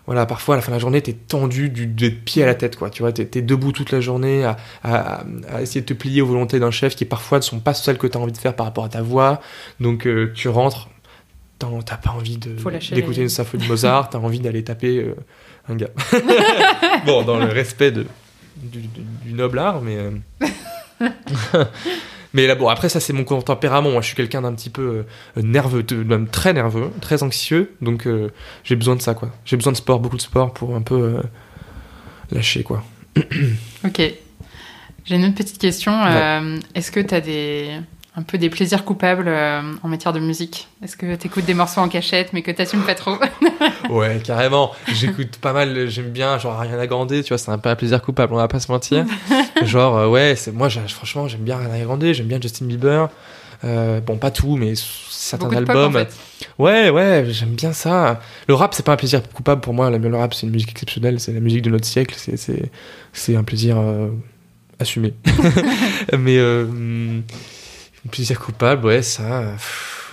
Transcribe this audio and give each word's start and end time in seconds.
voilà, 0.06 0.26
parfois 0.26 0.54
à 0.54 0.58
la 0.58 0.62
fin 0.62 0.70
de 0.70 0.76
la 0.76 0.80
journée, 0.80 1.02
t'es 1.02 1.14
tendu 1.14 1.70
du, 1.70 1.88
des 1.88 2.12
pieds 2.12 2.44
à 2.44 2.46
la 2.46 2.54
tête, 2.54 2.76
quoi. 2.76 2.88
Tu 2.88 3.02
vois, 3.02 3.10
t'es 3.10 3.28
es 3.36 3.42
debout 3.42 3.72
toute 3.72 3.90
la 3.90 4.00
journée 4.00 4.44
à, 4.44 4.58
à, 4.84 5.24
à, 5.52 5.60
essayer 5.60 5.80
de 5.80 5.86
te 5.86 5.94
plier 5.94 6.22
aux 6.22 6.26
volontés 6.26 6.60
d'un 6.60 6.70
chef 6.70 6.94
qui 6.94 7.04
parfois 7.04 7.38
ne 7.38 7.42
sont 7.42 7.58
pas 7.58 7.74
celles 7.74 7.98
que 7.98 8.06
t'as 8.06 8.20
envie 8.20 8.30
de 8.30 8.38
faire 8.38 8.54
par 8.54 8.66
rapport 8.66 8.84
à 8.84 8.88
ta 8.88 9.02
voix. 9.02 9.40
Donc 9.80 10.06
tu 10.34 10.48
rentres, 10.48 10.88
t'as 11.84 11.96
pas 11.96 12.10
envie 12.10 12.38
d'écouter 12.38 13.22
une 13.22 13.28
symphonie 13.28 13.64
de 13.64 13.68
Mozart, 13.68 14.10
t'as 14.10 14.18
envie 14.18 14.40
d'aller 14.40 14.64
taper 14.64 14.98
euh, 14.98 15.14
un 15.68 15.76
gars. 15.76 15.90
bon, 17.06 17.22
dans 17.22 17.38
le 17.38 17.46
respect 17.46 17.92
de, 17.92 18.06
du, 18.56 19.32
noble 19.32 19.58
art, 19.58 19.80
mais. 19.82 19.96
Euh, 19.96 21.08
mais 22.34 22.46
là, 22.46 22.54
bon, 22.54 22.68
après, 22.68 22.88
ça, 22.88 23.00
c'est 23.00 23.12
mon 23.12 23.24
tempérament. 23.24 23.90
Moi, 23.90 24.00
je 24.00 24.08
suis 24.08 24.16
quelqu'un 24.16 24.42
d'un 24.42 24.54
petit 24.54 24.70
peu 24.70 25.04
euh, 25.36 25.42
nerveux, 25.42 25.84
même 26.04 26.28
très 26.28 26.52
nerveux, 26.52 26.90
très 27.00 27.22
anxieux. 27.22 27.74
Donc, 27.80 28.08
j'ai 28.64 28.76
besoin 28.76 28.96
de 28.96 29.02
ça, 29.02 29.14
quoi. 29.14 29.30
J'ai 29.44 29.56
besoin 29.56 29.72
de 29.72 29.78
sport, 29.78 30.00
beaucoup 30.00 30.16
de 30.16 30.22
sport 30.22 30.52
pour 30.52 30.74
un 30.74 30.82
peu 30.82 31.20
lâcher, 32.32 32.62
quoi. 32.62 32.82
ok. 33.84 34.02
J'ai 35.04 35.16
une 35.16 35.24
autre 35.24 35.34
petite 35.34 35.58
question. 35.58 35.92
Est-ce 36.74 36.90
que 36.90 37.00
tu 37.00 37.14
as 37.14 37.20
des 37.20 37.80
un 38.16 38.22
peu 38.22 38.38
des 38.38 38.50
plaisirs 38.50 38.84
coupables 38.84 39.28
euh, 39.28 39.62
en 39.82 39.88
matière 39.88 40.12
de 40.12 40.18
musique 40.18 40.68
Est-ce 40.82 40.96
que 40.96 41.14
tu 41.14 41.28
écoutes 41.28 41.44
des 41.44 41.54
morceaux 41.54 41.80
en 41.80 41.88
cachette 41.88 42.32
mais 42.32 42.42
que 42.42 42.50
t'assumes 42.50 42.82
pas 42.82 42.96
trop 42.96 43.16
Ouais, 43.90 44.20
carrément. 44.24 44.72
J'écoute 44.88 45.36
pas 45.40 45.52
mal, 45.52 45.88
j'aime 45.88 46.10
bien, 46.10 46.36
genre 46.38 46.54
Ariana 46.54 46.86
Grande, 46.86 47.22
tu 47.22 47.28
vois, 47.28 47.38
c'est 47.38 47.52
un 47.52 47.58
peu 47.58 47.68
un 47.68 47.76
plaisir 47.76 48.02
coupable, 48.02 48.34
on 48.34 48.38
va 48.38 48.48
pas 48.48 48.58
se 48.58 48.70
mentir. 48.70 49.04
genre, 49.62 49.96
euh, 49.96 50.08
ouais, 50.08 50.34
c'est 50.34 50.52
moi, 50.52 50.68
franchement, 50.68 51.28
j'aime 51.28 51.42
bien 51.42 51.56
Ariana 51.56 51.84
Grande, 51.84 52.04
j'aime 52.12 52.26
bien 52.26 52.40
Justin 52.40 52.66
Bieber. 52.66 53.08
Euh, 53.62 54.00
bon, 54.00 54.16
pas 54.16 54.30
tout, 54.30 54.56
mais 54.56 54.72
certains 54.74 55.50
albums. 55.50 56.04
Ouais, 56.58 56.90
ouais, 56.90 57.26
j'aime 57.28 57.50
bien 57.50 57.72
ça. 57.72 58.20
Le 58.48 58.54
rap, 58.54 58.74
c'est 58.74 58.84
pas 58.84 58.92
un 58.92 58.96
plaisir 58.96 59.22
coupable 59.34 59.60
pour 59.60 59.74
moi. 59.74 59.90
Le 59.90 60.16
rap, 60.16 60.34
c'est 60.34 60.46
une 60.46 60.52
musique 60.52 60.70
exceptionnelle, 60.70 61.20
c'est 61.20 61.32
la 61.32 61.40
musique 61.40 61.62
de 61.62 61.70
notre 61.70 61.84
siècle, 61.84 62.16
c'est 63.12 63.36
un 63.36 63.44
plaisir 63.44 63.76
assumé. 64.78 65.12
mais 66.18 66.38
Plaisir 68.10 68.40
coupable, 68.40 68.86
ouais, 68.86 69.02
ça. 69.02 69.44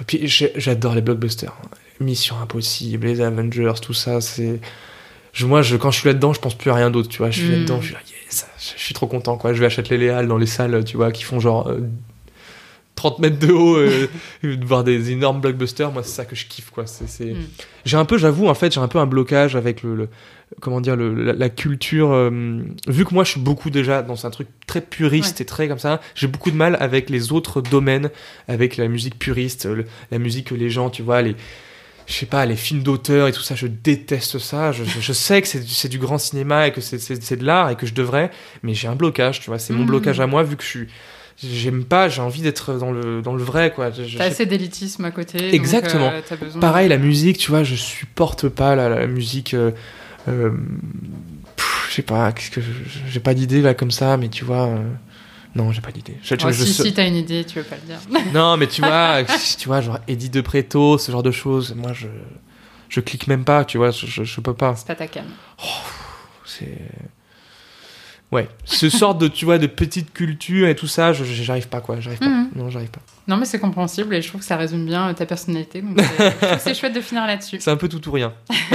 puis 0.05 0.27
j'adore 0.27 0.95
les 0.95 1.01
blockbusters. 1.01 1.55
Mission 1.99 2.35
Impossible, 2.41 3.07
les 3.07 3.21
Avengers, 3.21 3.73
tout 3.81 3.93
ça, 3.93 4.21
c'est. 4.21 4.59
Moi, 5.41 5.61
je, 5.61 5.77
quand 5.77 5.91
je 5.91 5.99
suis 5.99 6.07
là-dedans, 6.07 6.33
je 6.33 6.39
pense 6.39 6.55
plus 6.55 6.71
à 6.71 6.75
rien 6.75 6.89
d'autre, 6.89 7.09
tu 7.09 7.19
vois. 7.19 7.29
Je 7.29 7.39
suis 7.39 7.51
là-dedans, 7.51 7.77
hmm. 7.77 7.81
je 7.81 7.85
suis 7.85 7.93
là, 7.93 7.99
yes, 8.25 8.47
je 8.75 8.81
suis 8.81 8.93
trop 8.93 9.07
content, 9.07 9.37
quoi. 9.37 9.53
Je 9.53 9.59
vais 9.59 9.67
acheter 9.67 9.97
les 9.97 10.09
Halles 10.09 10.27
dans 10.27 10.37
les 10.37 10.47
salles, 10.47 10.83
tu 10.83 10.97
vois, 10.97 11.11
qui 11.11 11.23
font 11.23 11.39
genre 11.39 11.71
30 12.97 13.19
euh, 13.19 13.21
mètres 13.21 13.39
de 13.39 13.53
haut, 13.53 13.77
euh, 13.77 14.07
voir 14.65 14.83
des 14.83 15.11
énormes 15.11 15.39
blockbusters. 15.39 15.91
Moi, 15.91 16.03
c'est 16.03 16.15
ça 16.15 16.25
que 16.25 16.35
je 16.35 16.45
kiffe, 16.45 16.71
quoi. 16.71 16.85
C'est, 16.85 17.25
hmm. 17.25 17.45
J'ai 17.85 17.95
un 17.95 18.03
peu, 18.03 18.17
j'avoue, 18.17 18.47
en 18.47 18.53
fait, 18.53 18.73
j'ai 18.73 18.81
un 18.81 18.89
peu 18.89 18.99
un 18.99 19.05
blocage 19.05 19.55
avec 19.55 19.83
le 19.83 20.09
comment 20.61 20.79
dire 20.79 20.95
le, 20.95 21.33
la, 21.33 21.49
culture 21.49 22.13
euh, 22.13 22.29
vu 22.87 23.03
que 23.03 23.13
moi 23.13 23.25
je 23.25 23.31
suis 23.31 23.39
beaucoup 23.41 23.69
déjà 23.69 24.01
dans 24.01 24.25
un 24.25 24.29
truc 24.29 24.47
très 24.65 24.79
puriste 24.79 25.41
et 25.41 25.45
très 25.45 25.67
comme 25.67 25.77
ça 25.77 25.99
j'ai 26.15 26.27
beaucoup 26.27 26.51
de 26.51 26.55
mal 26.55 26.77
avec 26.79 27.09
les 27.09 27.33
autres 27.33 27.59
domaines 27.59 28.09
avec 28.47 28.77
la 28.77 28.87
musique 28.87 29.19
puriste 29.19 29.67
la 30.09 30.19
musique 30.19 30.47
que 30.47 30.55
les 30.55 30.69
gens 30.69 30.89
tu 30.89 31.01
vois 31.01 31.21
les 31.21 31.35
je 32.05 32.13
sais 32.13 32.25
pas 32.25 32.45
les 32.45 32.55
films 32.55 32.81
d'auteur 32.81 33.27
et 33.27 33.33
tout 33.33 33.41
ça 33.41 33.55
je 33.55 33.67
déteste 33.67 34.39
ça 34.39 34.71
je, 34.71 34.85
je, 34.85 35.13
sais 35.13 35.41
que 35.41 35.49
c'est 35.49 35.89
du 35.89 35.97
grand 35.99 36.17
cinéma 36.17 36.67
et 36.67 36.71
que 36.71 36.79
c'est 36.79 37.35
de 37.35 37.45
l'art 37.45 37.69
et 37.69 37.75
que 37.75 37.85
je 37.85 37.93
devrais 37.93 38.31
mais 38.63 38.73
j'ai 38.73 38.87
un 38.87 38.95
blocage 38.95 39.41
tu 39.41 39.49
vois 39.49 39.59
c'est 39.59 39.73
mon 39.73 39.83
mmh. 39.83 39.87
blocage 39.87 40.19
à 40.21 40.27
moi 40.27 40.43
vu 40.43 40.55
que 40.55 40.63
je 40.63 40.69
suis 40.69 40.87
j'aime 41.43 41.85
pas, 41.85 42.09
j'ai 42.09 42.21
envie 42.21 42.41
d'être 42.41 42.73
dans 42.73 42.91
le, 42.91 43.21
dans 43.21 43.35
le 43.35 43.43
vrai, 43.43 43.71
quoi. 43.71 43.91
T'as 43.91 44.25
assez 44.25 44.45
d'élitisme 44.45 45.05
à 45.05 45.11
côté. 45.11 45.53
Exactement. 45.53 46.11
Euh, 46.11 46.59
Pareil, 46.59 46.89
la 46.89 46.97
musique, 46.97 47.37
tu 47.37 47.51
vois, 47.51 47.63
je 47.63 47.75
supporte 47.75 48.49
pas 48.49 48.75
la, 48.75 48.89
la 48.89 49.07
musique. 49.07 49.53
Euh, 49.53 49.71
euh, 50.27 50.51
je 51.89 51.93
sais 51.93 52.01
pas, 52.01 52.31
qu'est-ce 52.31 52.51
que 52.51 52.61
j'ai 53.09 53.19
pas 53.19 53.33
d'idée 53.33 53.61
là 53.61 53.73
comme 53.73 53.91
ça, 53.91 54.17
mais 54.17 54.29
tu 54.29 54.45
vois. 54.45 54.69
Non, 55.55 55.71
j'ai 55.71 55.81
pas 55.81 55.91
d'idée. 55.91 56.17
Je, 56.21 56.35
oh, 56.45 56.51
si, 56.51 56.71
si 56.71 56.93
t'as 56.93 57.07
une 57.07 57.15
idée, 57.15 57.43
tu 57.43 57.59
veux 57.59 57.65
pas 57.65 57.77
le 57.77 57.81
dire. 57.81 58.31
non, 58.33 58.57
mais 58.57 58.67
tu 58.67 58.81
vois, 58.81 59.23
tu 59.57 59.67
vois, 59.67 59.81
genre 59.81 59.99
Eddie 60.07 60.29
de 60.29 60.41
Preto, 60.41 60.97
ce 60.97 61.11
genre 61.11 61.23
de 61.23 61.31
choses. 61.31 61.73
Moi, 61.75 61.93
je, 61.93 62.07
je 62.89 62.99
clique 62.99 63.27
même 63.27 63.43
pas, 63.43 63.65
tu 63.65 63.77
vois, 63.77 63.91
je, 63.91 64.23
je, 64.23 64.41
peux 64.41 64.53
pas. 64.53 64.75
C'est 64.75 64.87
pas 64.87 64.95
ta 64.95 65.07
cam. 65.07 65.25
Oh, 65.63 65.67
c'est. 66.45 66.77
Ouais, 68.31 68.49
ce 68.65 68.89
sort 68.91 69.15
de, 69.15 69.27
tu 69.27 69.45
vois, 69.45 69.57
de 69.57 69.67
petite 69.67 70.11
culture 70.13 70.67
et 70.67 70.75
tout 70.75 70.87
ça, 70.87 71.13
j'arrive 71.13 71.69
pas, 71.69 71.81
quoi. 71.81 71.99
J'arrive 71.99 72.19
pas. 72.19 72.27
Mhm. 72.27 72.49
Non, 72.55 72.69
j'arrive 72.69 72.89
pas. 72.89 73.01
Non, 73.27 73.37
mais 73.37 73.45
c'est 73.45 73.59
compréhensible 73.59 74.15
et 74.15 74.21
je 74.21 74.27
trouve 74.27 74.41
que 74.41 74.47
ça 74.47 74.57
résume 74.57 74.85
bien 74.85 75.09
euh, 75.09 75.13
ta 75.13 75.25
personnalité. 75.25 75.81
Donc 75.81 75.99
c'est 76.59 76.73
chouette 76.73 76.93
de 76.93 77.01
finir 77.01 77.25
là-dessus. 77.25 77.57
C'est 77.59 77.71
un 77.71 77.77
peu 77.77 77.89
tout 77.89 78.05
ou 78.07 78.11
rien. 78.11 78.33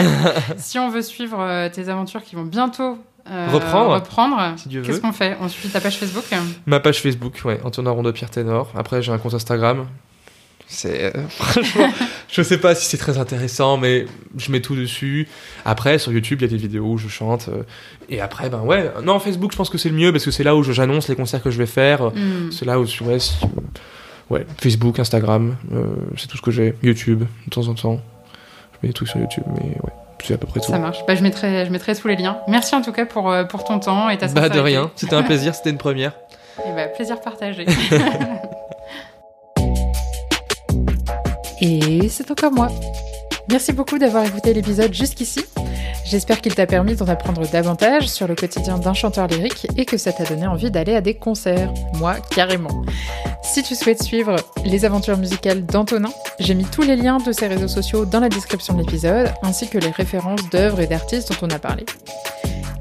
si 0.56 0.78
on 0.78 0.90
veut 0.90 1.02
suivre 1.02 1.40
euh, 1.40 1.68
tes 1.68 1.88
aventures 1.88 2.22
qui 2.22 2.34
vont 2.34 2.44
bientôt 2.44 2.98
euh, 3.30 3.48
reprendre, 3.52 3.94
reprendre 3.94 4.56
qu'est-ce 4.68 5.00
qu'on 5.00 5.12
fait? 5.12 5.36
On 5.40 5.48
suit 5.48 5.68
ta 5.68 5.80
page 5.80 5.96
Facebook? 5.96 6.24
Ma 6.66 6.80
page 6.80 7.00
Facebook, 7.00 7.40
ouais, 7.44 7.60
Antonin 7.64 7.90
Rondeau 7.90 8.12
Pierre 8.12 8.30
Ténor. 8.30 8.72
Après, 8.76 9.00
j'ai 9.00 9.12
un 9.12 9.18
compte 9.18 9.34
Instagram. 9.34 9.86
C'est 10.72 11.12
franchement, 11.28 11.88
je 12.28 12.42
sais 12.42 12.58
pas 12.58 12.74
si 12.74 12.86
c'est 12.86 12.96
très 12.96 13.18
intéressant, 13.18 13.76
mais 13.76 14.06
je 14.36 14.50
mets 14.50 14.60
tout 14.60 14.74
dessus. 14.74 15.28
Après, 15.64 15.98
sur 15.98 16.12
YouTube, 16.12 16.38
il 16.40 16.42
y 16.42 16.48
a 16.48 16.50
des 16.50 16.56
vidéos 16.56 16.86
où 16.86 16.98
je 16.98 17.08
chante. 17.08 17.50
et 18.08 18.20
après, 18.20 18.48
ben 18.48 18.60
ouais, 18.60 18.90
non, 19.04 19.18
Facebook, 19.18 19.52
je 19.52 19.56
pense 19.56 19.70
que 19.70 19.78
c'est 19.78 19.90
le 19.90 19.96
mieux 19.96 20.12
parce 20.12 20.24
que 20.24 20.30
c'est 20.30 20.44
là 20.44 20.56
où 20.56 20.62
j'annonce 20.62 21.08
les 21.08 21.16
concerts 21.16 21.42
que 21.42 21.50
je 21.50 21.58
vais 21.58 21.66
faire. 21.66 22.06
Hmm. 22.06 22.50
C'est 22.50 22.64
là 22.64 22.80
où, 22.80 22.84
ouais, 23.04 23.18
ouais, 24.30 24.46
Facebook, 24.58 24.98
Instagram, 24.98 25.56
euh, 25.72 25.84
c'est 26.16 26.26
tout 26.26 26.36
ce 26.36 26.42
que 26.42 26.50
j'ai. 26.50 26.74
YouTube, 26.82 27.24
de 27.46 27.50
temps 27.50 27.68
en 27.68 27.74
temps. 27.74 28.00
Je 28.72 28.78
mets 28.82 28.88
des 28.88 28.94
trucs 28.94 29.08
sur 29.08 29.20
YouTube, 29.20 29.44
mais 29.54 29.68
ouais. 29.68 29.92
C'est 30.24 30.34
à 30.34 30.38
peu 30.38 30.46
près 30.46 30.60
tout. 30.60 30.70
Ça 30.70 30.78
marche. 30.78 31.04
Bah, 31.06 31.14
je, 31.14 31.22
mettrai, 31.22 31.66
je 31.66 31.70
mettrai 31.70 31.96
tous 31.96 32.06
les 32.08 32.16
liens. 32.16 32.38
Merci 32.48 32.74
en 32.74 32.82
tout 32.82 32.92
cas 32.92 33.06
pour, 33.06 33.30
euh, 33.30 33.44
pour 33.44 33.64
ton 33.64 33.80
temps 33.80 34.08
et 34.08 34.18
ta 34.18 34.28
Bah 34.28 34.48
de 34.48 34.60
rien. 34.60 34.90
C'était 34.94 35.16
un 35.16 35.22
plaisir. 35.22 35.54
C'était 35.54 35.70
une 35.70 35.78
première. 35.78 36.12
Et 36.66 36.72
bah, 36.76 36.86
plaisir 36.86 37.20
partagé. 37.20 37.66
et 41.62 42.08
c'est 42.08 42.30
encore 42.30 42.52
moi. 42.52 42.68
Merci 43.48 43.72
beaucoup 43.72 43.98
d'avoir 43.98 44.24
écouté 44.24 44.52
l'épisode 44.52 44.92
jusqu'ici. 44.92 45.44
J'espère 46.04 46.40
qu'il 46.40 46.54
t'a 46.54 46.66
permis 46.66 46.96
d'en 46.96 47.06
apprendre 47.06 47.48
davantage 47.48 48.08
sur 48.08 48.26
le 48.26 48.34
quotidien 48.34 48.78
d'un 48.78 48.94
chanteur 48.94 49.28
lyrique 49.28 49.68
et 49.76 49.84
que 49.84 49.96
ça 49.96 50.12
t'a 50.12 50.24
donné 50.24 50.46
envie 50.46 50.70
d'aller 50.70 50.94
à 50.94 51.00
des 51.00 51.14
concerts. 51.14 51.72
Moi, 51.94 52.16
carrément. 52.34 52.82
Si 53.42 53.62
tu 53.62 53.74
souhaites 53.74 54.02
suivre 54.02 54.36
les 54.64 54.84
aventures 54.84 55.16
musicales 55.16 55.64
d'Antonin, 55.64 56.10
j'ai 56.40 56.54
mis 56.54 56.64
tous 56.64 56.82
les 56.82 56.96
liens 56.96 57.18
de 57.18 57.32
ses 57.32 57.46
réseaux 57.46 57.68
sociaux 57.68 58.04
dans 58.04 58.20
la 58.20 58.28
description 58.28 58.74
de 58.74 58.80
l'épisode, 58.80 59.32
ainsi 59.42 59.68
que 59.68 59.78
les 59.78 59.90
références 59.90 60.48
d'œuvres 60.50 60.80
et 60.80 60.86
d'artistes 60.86 61.30
dont 61.30 61.46
on 61.46 61.50
a 61.50 61.58
parlé. 61.58 61.84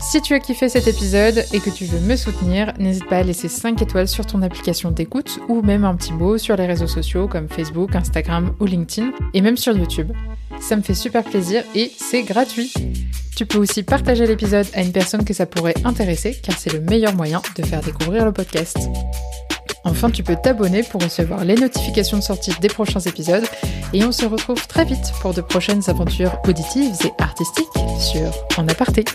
Si 0.01 0.19
tu 0.19 0.33
as 0.33 0.39
kiffé 0.39 0.67
cet 0.67 0.87
épisode 0.87 1.45
et 1.53 1.59
que 1.59 1.69
tu 1.69 1.85
veux 1.85 1.99
me 1.99 2.15
soutenir, 2.15 2.73
n'hésite 2.79 3.07
pas 3.07 3.17
à 3.17 3.23
laisser 3.23 3.47
5 3.47 3.81
étoiles 3.81 4.07
sur 4.07 4.25
ton 4.25 4.41
application 4.41 4.89
d'écoute 4.89 5.39
ou 5.47 5.61
même 5.61 5.85
un 5.85 5.95
petit 5.95 6.11
mot 6.11 6.39
sur 6.39 6.55
les 6.55 6.65
réseaux 6.65 6.87
sociaux 6.87 7.27
comme 7.27 7.47
Facebook, 7.47 7.95
Instagram 7.95 8.55
ou 8.59 8.65
LinkedIn 8.65 9.11
et 9.35 9.41
même 9.41 9.57
sur 9.57 9.77
YouTube. 9.77 10.11
Ça 10.59 10.75
me 10.75 10.81
fait 10.81 10.95
super 10.95 11.23
plaisir 11.23 11.63
et 11.75 11.91
c'est 11.95 12.23
gratuit. 12.23 12.73
Tu 13.35 13.45
peux 13.45 13.59
aussi 13.59 13.83
partager 13.83 14.25
l'épisode 14.25 14.65
à 14.73 14.81
une 14.81 14.91
personne 14.91 15.23
que 15.23 15.33
ça 15.33 15.45
pourrait 15.45 15.75
intéresser 15.85 16.35
car 16.41 16.57
c'est 16.57 16.73
le 16.73 16.81
meilleur 16.81 17.15
moyen 17.15 17.41
de 17.55 17.63
faire 17.63 17.81
découvrir 17.81 18.25
le 18.25 18.33
podcast. 18.33 18.77
Enfin, 19.83 20.09
tu 20.11 20.23
peux 20.23 20.35
t'abonner 20.35 20.83
pour 20.83 21.01
recevoir 21.01 21.43
les 21.43 21.55
notifications 21.55 22.17
de 22.17 22.23
sortie 22.23 22.51
des 22.61 22.67
prochains 22.67 22.99
épisodes 22.99 23.45
et 23.93 24.03
on 24.03 24.11
se 24.11 24.25
retrouve 24.25 24.67
très 24.67 24.85
vite 24.85 25.11
pour 25.21 25.33
de 25.33 25.41
prochaines 25.41 25.81
aventures 25.89 26.37
auditives 26.47 26.93
et 27.03 27.21
artistiques 27.21 27.67
sur 27.99 28.31
En 28.57 28.67
aparté. 28.67 29.05